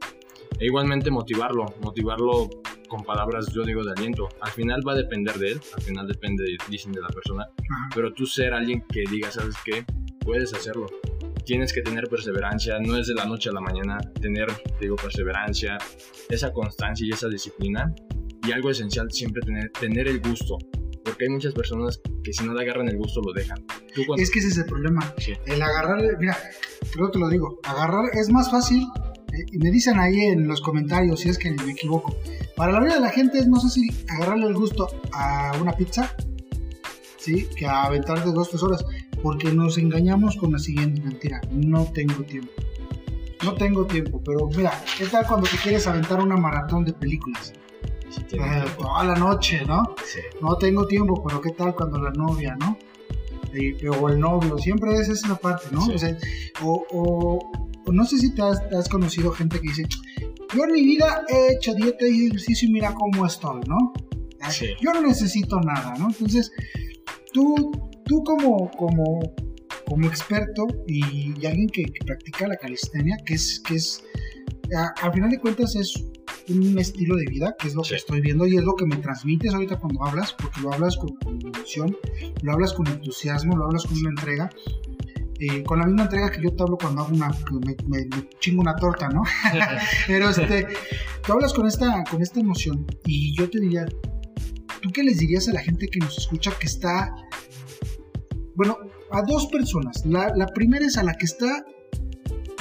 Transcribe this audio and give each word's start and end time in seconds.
E 0.59 0.65
igualmente 0.65 1.11
motivarlo, 1.11 1.65
motivarlo 1.81 2.49
con 2.88 3.03
palabras, 3.03 3.47
yo 3.53 3.63
digo, 3.63 3.83
de 3.83 3.91
aliento. 3.91 4.29
Al 4.41 4.51
final 4.51 4.81
va 4.88 4.93
a 4.93 4.95
depender 4.95 5.38
de 5.38 5.53
él, 5.53 5.61
al 5.75 5.83
final 5.83 6.07
depende, 6.07 6.43
dicen, 6.69 6.91
de 6.91 7.01
la 7.01 7.09
persona. 7.09 7.47
Pero 7.93 8.13
tú 8.13 8.25
ser 8.25 8.53
alguien 8.53 8.83
que 8.91 9.03
diga, 9.09 9.31
¿sabes 9.31 9.55
qué? 9.63 9.86
Puedes 10.19 10.53
hacerlo. 10.53 10.88
Tienes 11.45 11.73
que 11.73 11.81
tener 11.81 12.07
perseverancia, 12.07 12.79
no 12.79 12.97
es 12.97 13.07
de 13.07 13.13
la 13.13 13.25
noche 13.25 13.49
a 13.49 13.53
la 13.53 13.61
mañana, 13.61 13.99
tener, 14.21 14.47
digo, 14.79 14.95
perseverancia, 14.95 15.77
esa 16.29 16.51
constancia 16.51 17.05
y 17.05 17.11
esa 17.11 17.27
disciplina. 17.29 17.93
Y 18.47 18.51
algo 18.51 18.69
esencial, 18.69 19.11
siempre 19.11 19.41
tener, 19.41 19.71
tener 19.71 20.07
el 20.07 20.19
gusto. 20.21 20.57
Porque 21.03 21.25
hay 21.25 21.29
muchas 21.29 21.53
personas 21.53 22.01
que 22.23 22.33
si 22.33 22.43
no 22.43 22.53
le 22.53 22.61
agarran 22.61 22.88
el 22.89 22.97
gusto 22.97 23.21
lo 23.21 23.31
dejan. 23.31 23.63
Es 24.17 24.31
que 24.31 24.39
ese 24.39 24.47
es 24.49 24.57
el 24.57 24.65
problema. 24.65 25.13
El 25.45 25.61
agarrar, 25.61 26.01
mira, 26.19 26.38
creo 26.91 27.07
que 27.07 27.13
te 27.13 27.19
lo 27.19 27.29
digo, 27.29 27.59
agarrar 27.63 28.05
es 28.13 28.29
más 28.29 28.49
fácil 28.49 28.88
y 29.51 29.57
me 29.57 29.71
dicen 29.71 29.99
ahí 29.99 30.21
en 30.21 30.47
los 30.47 30.61
comentarios 30.61 31.19
si 31.19 31.29
es 31.29 31.38
que 31.38 31.51
me 31.51 31.71
equivoco. 31.71 32.15
Para 32.55 32.71
la 32.71 32.79
mayoría 32.79 33.01
de 33.01 33.07
la 33.07 33.11
gente 33.11 33.39
es 33.39 33.47
más 33.47 33.63
fácil 33.63 33.93
agarrarle 34.09 34.47
el 34.47 34.53
gusto 34.53 34.88
a 35.11 35.53
una 35.61 35.73
pizza, 35.73 36.15
¿sí? 37.17 37.47
Que 37.55 37.65
a 37.65 37.83
aventar 37.83 38.23
de 38.23 38.31
dos, 38.31 38.49
tres 38.49 38.63
horas. 38.63 38.86
Porque 39.21 39.51
nos 39.51 39.77
engañamos 39.77 40.36
con 40.38 40.51
la 40.51 40.59
siguiente 40.59 41.01
mentira. 41.01 41.41
No 41.51 41.86
tengo 41.86 42.23
tiempo. 42.23 42.51
No 43.43 43.53
tengo 43.53 43.86
tiempo, 43.86 44.21
pero 44.23 44.47
mira, 44.55 44.71
¿qué 44.97 45.05
tal 45.05 45.25
cuando 45.27 45.47
te 45.47 45.57
quieres 45.57 45.86
aventar 45.88 46.19
una 46.19 46.38
maratón 46.38 46.86
de 46.86 46.93
películas? 46.93 47.53
Eh, 48.31 48.65
toda 48.77 49.03
la 49.03 49.15
noche, 49.15 49.63
¿no? 49.65 49.95
No 50.41 50.55
tengo 50.57 50.88
tiempo, 50.88 51.21
pero 51.23 51.41
¿qué 51.41 51.51
tal 51.51 51.75
cuando 51.75 51.99
la 51.99 52.11
novia, 52.11 52.55
¿no? 52.59 52.77
o 53.99 54.09
el 54.09 54.19
novio, 54.19 54.57
siempre 54.57 54.93
es 54.95 55.09
esa 55.09 55.36
parte, 55.36 55.67
¿no? 55.71 55.88
O, 56.61 56.86
o, 56.91 57.39
no 57.93 58.05
sé 58.05 58.17
si 58.17 58.33
te 58.33 58.41
has, 58.41 58.89
conocido 58.89 59.31
gente 59.31 59.59
que 59.59 59.69
dice, 59.69 59.86
yo 60.53 60.63
en 60.63 60.71
mi 60.71 60.83
vida 60.83 61.23
he 61.29 61.53
hecho 61.53 61.73
dieta 61.73 62.07
y 62.07 62.27
ejercicio 62.27 62.67
y 62.67 62.71
mira 62.71 62.93
cómo 62.93 63.25
estoy, 63.25 63.61
¿no? 63.67 63.93
Yo 64.79 64.93
no 64.93 65.01
necesito 65.01 65.59
nada, 65.59 65.95
¿no? 65.97 66.07
Entonces, 66.07 66.51
tú, 67.33 67.71
tú 68.05 68.23
como, 68.23 68.69
como, 68.71 69.19
como 69.88 70.07
experto 70.07 70.67
y, 70.88 71.45
alguien 71.45 71.67
que, 71.69 71.83
practica 72.05 72.47
la 72.47 72.55
calistenia, 72.55 73.17
que 73.25 73.36
es, 73.36 73.59
que 73.59 73.75
es 73.75 74.03
al 75.01 75.13
final 75.13 75.29
de 75.29 75.39
cuentas 75.39 75.75
es 75.75 75.93
un 76.49 76.77
estilo 76.77 77.15
de 77.15 77.25
vida, 77.25 77.55
que 77.57 77.67
es 77.67 77.75
lo 77.75 77.81
que 77.81 77.95
estoy 77.95 78.21
viendo 78.21 78.45
y 78.45 78.57
es 78.57 78.63
lo 78.63 78.75
que 78.75 78.86
me 78.86 78.97
transmites 78.97 79.53
ahorita 79.53 79.79
cuando 79.79 80.03
hablas, 80.03 80.33
porque 80.33 80.61
lo 80.61 80.71
hablas 80.71 80.95
con, 80.97 81.15
con 81.15 81.39
emoción, 81.41 81.95
lo 82.41 82.53
hablas 82.53 82.73
con 82.73 82.88
entusiasmo, 82.88 83.55
lo 83.57 83.65
hablas 83.65 83.86
con 83.86 83.97
una 83.97 84.09
entrega. 84.09 84.49
Eh, 85.39 85.63
con 85.63 85.79
la 85.79 85.86
misma 85.86 86.03
entrega 86.03 86.31
que 86.31 86.41
yo 86.41 86.55
te 86.55 86.63
hablo 86.63 86.77
cuando 86.77 87.01
hago 87.01 87.13
una, 87.13 87.29
me, 87.51 87.75
me, 87.88 88.29
chingo 88.39 88.61
una 88.61 88.75
torta, 88.75 89.09
¿no? 89.09 89.21
Pero 90.07 90.29
este, 90.29 90.65
tú 91.25 91.33
hablas 91.33 91.53
con 91.53 91.67
esta, 91.67 92.03
con 92.09 92.21
esta 92.21 92.39
emoción 92.39 92.86
y 93.05 93.36
yo 93.36 93.49
te 93.49 93.59
diría, 93.59 93.86
¿tú 94.81 94.91
qué 94.93 95.03
les 95.03 95.17
dirías 95.17 95.49
a 95.49 95.53
la 95.53 95.59
gente 95.59 95.88
que 95.88 95.99
nos 95.99 96.17
escucha 96.17 96.51
que 96.57 96.67
está, 96.67 97.13
bueno, 98.55 98.77
a 99.11 99.21
dos 99.23 99.47
personas? 99.47 100.05
La, 100.05 100.31
la 100.36 100.47
primera 100.47 100.86
es 100.86 100.97
a 100.97 101.03
la 101.03 101.13
que 101.15 101.25
está 101.25 101.65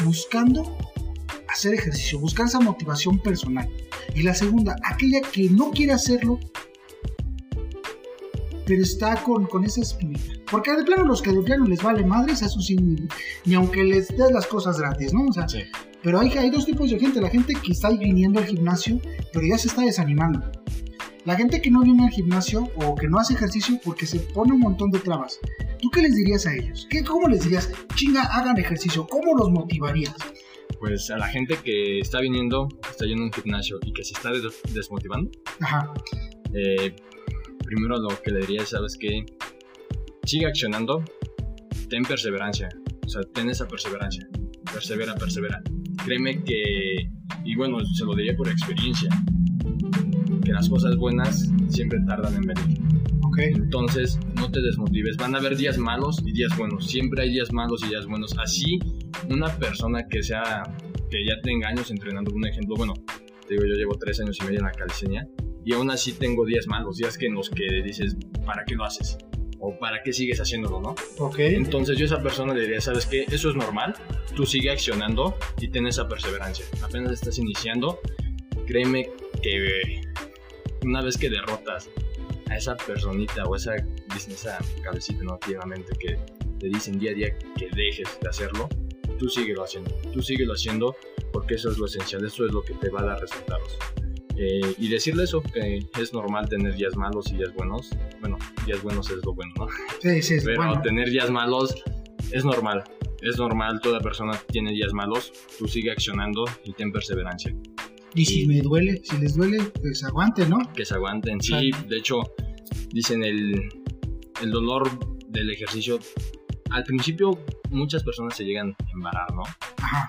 buscando 0.05 0.77
hacer 1.49 1.75
ejercicio, 1.75 2.18
buscar 2.18 2.47
esa 2.47 2.59
motivación 2.59 3.20
personal. 3.20 3.70
Y 4.14 4.22
la 4.22 4.35
segunda, 4.35 4.75
aquella 4.83 5.20
que 5.20 5.49
no 5.49 5.70
quiere 5.70 5.93
hacerlo, 5.93 6.41
pero 8.66 8.83
está 8.83 9.22
con, 9.22 9.47
con 9.47 9.64
esa 9.64 9.81
espinita. 9.81 10.43
Porque 10.55 10.71
de 10.71 10.85
plano 10.85 11.03
los 11.03 11.21
que 11.21 11.33
de 11.33 11.43
plano 11.43 11.67
les 11.67 11.83
vale 11.83 12.07
madres, 12.07 12.41
eso 12.41 12.61
sí, 12.61 12.77
ni, 13.45 13.55
aunque 13.55 13.83
les 13.83 14.07
des 14.07 14.31
las 14.31 14.47
cosas 14.47 14.79
gratis, 14.79 15.13
¿no? 15.13 15.25
O 15.27 15.33
sea, 15.33 15.49
pero 16.01 16.21
hay, 16.21 16.31
hay 16.31 16.49
dos 16.49 16.65
tipos 16.65 16.89
de 16.89 16.97
gente, 16.97 17.21
la 17.21 17.29
gente 17.29 17.55
que 17.55 17.73
está 17.73 17.91
viniendo 17.91 18.39
al 18.39 18.47
gimnasio, 18.47 19.01
pero 19.33 19.45
ya 19.45 19.59
se 19.59 19.67
está 19.67 19.83
desanimando. 19.83 20.53
La 21.25 21.35
gente 21.35 21.61
que 21.61 21.73
no 21.73 21.83
viene 21.83 22.05
al 22.05 22.11
gimnasio 22.11 22.71
o 22.77 22.95
que 22.95 23.09
no 23.09 23.19
hace 23.19 23.35
ejercicio 23.35 23.81
porque 23.83 24.07
se 24.07 24.21
pone 24.21 24.53
un 24.53 24.61
montón 24.61 24.93
de 24.93 25.01
trabas. 25.01 25.41
¿Tú 25.83 25.91
qué 25.91 26.03
les 26.03 26.15
dirías 26.15 26.47
a 26.47 26.55
ellos? 26.55 26.87
¿Qué, 26.89 27.03
¿Cómo 27.03 27.27
les 27.27 27.43
dirías? 27.43 27.73
Chinga, 27.97 28.23
hagan 28.23 28.57
ejercicio. 28.57 29.09
¿Cómo 29.09 29.37
los 29.37 29.51
motivarías? 29.51 30.15
Pues 30.79 31.11
a 31.11 31.19
la 31.19 31.27
gente 31.27 31.59
que 31.65 31.99
está 31.99 32.21
viniendo, 32.21 32.69
está 32.89 33.07
yendo 33.07 33.25
a 33.25 33.27
un 33.27 33.33
gimnasio 33.33 33.81
y 33.85 33.93
que 33.93 34.05
se 34.05 34.13
está 34.13 34.31
desmotivando. 34.73 35.33
Ajá. 35.59 35.93
Eh, 36.53 36.95
primero 37.65 37.99
lo 37.99 38.11
que 38.23 38.31
le 38.31 38.41
diría 38.41 38.65
¿sabes 38.65 38.97
qué? 38.97 39.27
Sigue 40.25 40.47
accionando, 40.47 41.05
ten 41.89 42.03
perseverancia, 42.03 42.68
o 43.05 43.09
sea, 43.09 43.22
ten 43.35 43.51
esa 43.51 43.68
perseverancia, 43.68 44.27
persevera, 44.72 45.14
persevera. 45.14 45.62
Créeme 46.05 46.43
que, 46.43 47.11
y 47.45 47.57
bueno, 47.57 47.79
se 47.85 48.05
lo 48.05 48.14
diría 48.14 48.37
por 48.37 48.49
experiencia, 48.49 49.11
que 50.45 50.53
las 50.53 50.68
cosas 50.68 50.97
buenas 50.97 51.51
siempre 51.68 52.01
tardan 52.07 52.35
en 52.35 52.43
venir. 52.43 52.79
Okay. 53.22 53.53
Entonces, 53.55 54.18
no 54.37 54.51
te 54.51 54.61
desmotives. 54.61 55.16
Van 55.16 55.35
a 55.35 55.39
haber 55.39 55.57
días 55.57 55.77
malos 55.77 56.22
y 56.25 56.33
días 56.33 56.57
buenos. 56.57 56.87
Siempre 56.87 57.22
hay 57.22 57.31
días 57.31 57.53
malos 57.53 57.83
y 57.85 57.89
días 57.89 58.07
buenos. 58.07 58.39
Así, 58.39 58.79
una 59.29 59.49
persona 59.57 60.07
que 60.09 60.22
sea, 60.22 60.62
que 61.11 61.27
ya 61.27 61.41
tenga 61.43 61.68
años 61.68 61.91
entrenando, 61.91 62.33
un 62.33 62.47
ejemplo, 62.47 62.77
bueno, 62.77 62.95
te 63.47 63.55
digo, 63.55 63.66
yo 63.66 63.75
llevo 63.75 63.97
tres 63.99 64.20
años 64.20 64.39
y 64.41 64.45
medio 64.45 64.61
en 64.61 64.66
la 64.66 64.72
calistenia 64.72 65.29
y 65.64 65.72
aún 65.72 65.91
así 65.91 66.12
tengo 66.12 66.45
días 66.45 66.66
malos, 66.66 66.97
días 66.97 67.18
que 67.18 67.27
en 67.27 67.35
los 67.35 67.51
que 67.51 67.83
dices, 67.83 68.16
¿para 68.45 68.64
qué 68.64 68.75
lo 68.75 68.85
haces? 68.85 69.18
O 69.67 69.79
¿para 69.79 70.03
qué 70.03 70.12
sigues 70.12 70.39
haciéndolo, 70.41 70.79
no? 70.79 70.95
Ok. 71.19 71.39
Entonces 71.39 71.97
yo 71.97 72.05
a 72.05 72.09
esa 72.09 72.23
persona 72.23 72.53
le 72.53 72.61
diría, 72.61 72.83
¿sabes 72.83 73.07
qué? 73.07 73.25
Eso 73.31 73.49
es 73.49 73.57
normal, 73.57 73.95
tú 74.37 74.45
sigue 74.45 74.71
accionando 74.71 75.39
y 75.59 75.69
ten 75.69 75.87
esa 75.87 76.07
perseverancia. 76.07 76.67
Apenas 76.83 77.12
estás 77.12 77.39
iniciando, 77.39 77.99
créeme 78.67 79.09
que 79.43 80.03
una 80.83 81.01
vez 81.01 81.17
que 81.17 81.31
derrotas 81.31 81.89
a 82.51 82.57
esa 82.59 82.77
personita 82.77 83.45
o 83.45 83.57
esa, 83.57 83.75
esa 84.15 84.59
cabecita 84.83 85.25
no 85.25 85.39
mente 85.67 85.93
que 85.99 86.19
te 86.59 86.69
dicen 86.69 86.99
día 86.99 87.12
a 87.12 87.15
día 87.15 87.39
que 87.57 87.71
dejes 87.75 88.19
de 88.21 88.29
hacerlo, 88.29 88.69
tú 89.19 89.31
síguelo 89.31 89.65
haciendo, 89.65 89.91
tú 90.12 90.21
síguelo 90.21 90.53
haciendo 90.53 90.95
porque 91.33 91.55
eso 91.55 91.71
es 91.71 91.79
lo 91.79 91.87
esencial, 91.87 92.23
eso 92.23 92.45
es 92.45 92.53
lo 92.53 92.62
que 92.62 92.75
te 92.75 92.91
va 92.91 93.01
a 93.01 93.05
dar 93.05 93.21
resultados. 93.21 93.79
Eh, 94.37 94.74
y 94.78 94.89
decirle 94.89 95.24
eso, 95.24 95.43
que 95.43 95.87
es 96.01 96.12
normal 96.12 96.49
tener 96.49 96.74
días 96.74 96.97
malos 96.97 97.30
y 97.30 97.37
días 97.37 97.55
buenos. 97.55 97.91
Bueno, 98.20 98.37
días 98.66 98.82
buenos 98.82 99.09
es 99.11 99.24
lo 99.24 99.32
bueno, 99.32 99.53
¿no? 99.57 99.68
Sí, 100.01 100.22
sí, 100.22 100.35
es 100.35 100.45
Pero 100.45 100.80
tener 100.82 101.09
días 101.11 101.30
malos 101.30 101.74
es 102.32 102.45
normal. 102.45 102.82
Es 103.22 103.39
normal, 103.39 103.80
toda 103.80 104.01
persona 104.01 104.39
tiene 104.51 104.72
días 104.72 104.93
malos. 104.93 105.32
Tú 105.59 105.68
sigue 105.68 105.91
accionando 105.93 106.45
y 106.64 106.72
ten 106.72 106.93
perseverancia. 106.93 107.55
Y 108.14 108.24
si 108.26 108.47
me 108.47 108.61
duele, 108.61 109.01
si 109.05 109.18
les 109.18 109.37
duele, 109.37 109.59
pues 109.80 110.05
aguanten, 110.05 110.51
¿no? 110.51 110.59
Que 110.72 110.85
se 110.85 110.95
aguanten, 110.95 111.41
sí. 111.41 111.70
De 111.89 111.97
hecho, 111.97 112.20
dicen 112.93 113.24
el, 113.24 113.68
el 114.43 114.51
dolor 114.51 114.89
del 115.28 115.51
ejercicio. 115.51 115.99
Al 116.70 116.85
principio, 116.85 117.39
muchas 117.70 118.03
personas 118.03 118.37
se 118.37 118.45
llegan 118.45 118.70
a 118.78 118.91
embarar, 118.93 119.32
¿no? 119.32 119.43
Ajá. 119.78 120.09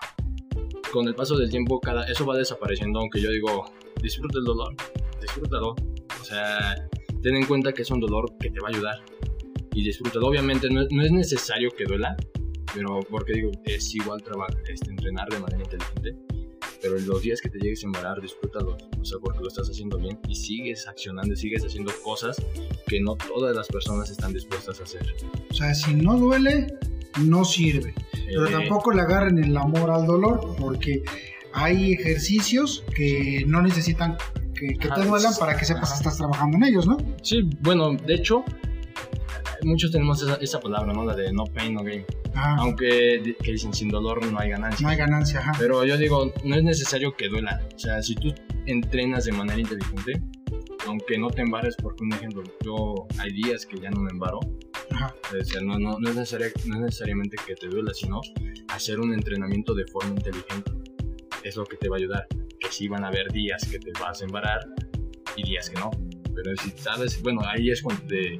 Con 0.91 1.07
el 1.07 1.15
paso 1.15 1.37
del 1.37 1.49
tiempo, 1.49 1.79
cada, 1.79 2.05
eso 2.05 2.25
va 2.25 2.37
desapareciendo, 2.37 2.99
aunque 2.99 3.21
yo 3.21 3.31
digo, 3.31 3.65
disfruta 4.05 4.37
el 4.37 4.45
dolor, 4.45 4.75
disfrútalo. 5.19 5.75
O 6.21 6.23
sea, 6.23 6.75
ten 7.21 7.35
en 7.35 7.45
cuenta 7.45 7.73
que 7.73 7.81
es 7.81 7.91
un 7.91 7.99
dolor 7.99 8.37
que 8.39 8.49
te 8.49 8.59
va 8.59 8.67
a 8.67 8.71
ayudar 8.71 8.95
y 9.73 9.83
disfrútalo. 9.83 10.27
Obviamente 10.27 10.69
no, 10.69 10.81
es 10.81 11.11
necesario 11.11 11.69
que 11.71 11.85
duela, 11.85 12.15
pero 12.73 12.99
porque 13.09 13.33
digo, 13.33 13.51
es 13.65 13.93
igual 13.95 14.21
trabajar, 14.21 14.55
este, 14.69 14.91
entrenar 14.91 15.27
de 15.29 15.39
manera 15.39 15.63
inteligente. 15.63 16.15
Pero 16.81 16.99
los 16.99 17.21
días 17.21 17.41
que 17.41 17.49
te 17.49 17.57
llegues 17.57 17.83
a 17.83 17.87
embarar, 17.87 18.21
disfrútalo. 18.21 18.77
O 19.01 19.05
sea, 19.05 19.17
porque 19.19 19.39
lo 19.39 19.47
estás 19.47 19.67
haciendo 19.69 19.97
bien 19.97 20.19
y 20.27 20.35
sigues 20.35 20.87
accionando 20.87 21.33
y 21.33 21.37
sigues 21.37 21.65
haciendo 21.65 21.91
cosas 22.03 22.37
que 22.85 23.01
no 23.01 23.15
todas 23.15 23.55
las 23.55 23.67
personas 23.67 24.11
están 24.11 24.33
dispuestas 24.33 24.79
a 24.79 24.83
hacer. 24.83 25.01
O 25.49 25.53
sea, 25.53 25.73
si 25.73 25.95
no 25.95 26.15
duele, 26.15 26.67
no 27.23 27.43
sirve. 27.43 27.93
Pero 28.27 28.47
eh, 28.47 28.51
tampoco 28.51 28.91
le 28.91 29.01
agarren 29.01 29.43
el 29.43 29.57
amor 29.57 29.89
al 29.89 30.05
dolor, 30.05 30.55
porque 30.59 31.01
hay 31.55 31.93
ejercicios 31.93 32.83
que 32.95 33.43
no 33.47 33.61
necesitan 33.61 34.17
que, 34.53 34.75
te 34.77 34.87
duelan 35.05 35.33
para 35.39 35.57
que 35.57 35.65
sepas 35.65 35.91
que 35.91 35.97
estás 35.97 36.17
trabajando 36.17 36.57
en 36.57 36.63
ellos, 36.63 36.85
¿no? 36.87 36.97
Sí, 37.21 37.41
bueno, 37.61 37.93
de 37.93 38.13
hecho, 38.15 38.43
muchos 39.63 39.91
tenemos 39.91 40.23
esa, 40.41 40.59
palabra, 40.59 40.93
¿no? 40.93 41.03
La 41.05 41.15
de 41.15 41.31
no 41.33 41.45
pain, 41.45 41.73
no 41.73 41.83
gain. 41.83 42.05
Ajá. 42.33 42.55
Aunque 42.59 43.21
di- 43.23 43.35
que 43.35 43.51
dicen 43.53 43.73
sin 43.73 43.89
dolor 43.89 44.25
no 44.31 44.39
hay 44.39 44.49
ganancia. 44.49 44.83
No 44.83 44.89
hay 44.89 44.97
ganancia, 44.97 45.39
ajá. 45.39 45.53
Pero 45.57 45.83
yo 45.85 45.97
digo, 45.97 46.31
no 46.43 46.55
es 46.55 46.63
necesario 46.63 47.15
que 47.15 47.29
duela. 47.29 47.61
O 47.75 47.79
sea, 47.79 48.01
si 48.01 48.15
tú 48.15 48.33
entrenas 48.65 49.25
de 49.25 49.31
manera 49.31 49.59
inteligente, 49.59 50.21
aunque 50.87 51.17
no 51.17 51.29
te 51.29 51.41
embares, 51.41 51.75
porque 51.81 52.03
un 52.03 52.13
ejemplo, 52.13 52.43
yo 52.63 53.07
hay 53.19 53.31
días 53.31 53.65
que 53.65 53.79
ya 53.79 53.89
no 53.89 54.01
me 54.01 54.11
embaro, 54.11 54.39
Ajá. 54.91 55.15
o 55.39 55.43
sea, 55.43 55.61
no, 55.61 55.79
no, 55.79 55.97
no, 55.99 56.09
es 56.09 56.15
necesaria- 56.15 56.51
no 56.65 56.75
es 56.75 56.81
necesariamente 56.81 57.37
que 57.45 57.55
te 57.55 57.67
duela, 57.67 57.91
sino 57.93 58.21
hacer 58.69 58.99
un 58.99 59.13
entrenamiento 59.13 59.73
de 59.73 59.85
forma 59.87 60.11
inteligente. 60.11 60.71
Es 61.45 61.55
lo 61.55 61.63
que 61.63 61.77
te 61.77 61.87
va 61.89 61.95
a 61.97 61.99
ayudar. 61.99 62.27
Que 62.59 62.71
sí 62.71 62.87
van 62.87 63.03
a 63.05 63.09
haber 63.09 63.31
días 63.31 63.65
que 63.69 63.77
te 63.79 63.91
vas 64.01 64.21
a 64.21 64.25
embarar 64.25 64.59
y 65.35 65.43
días 65.43 65.69
que 65.69 65.79
no. 65.79 65.91
Pero 66.33 66.55
si 66.57 66.71
sabes, 66.71 67.21
bueno, 67.21 67.41
ahí 67.45 67.69
es 67.69 67.81
cuando 67.81 68.01
te, 68.07 68.35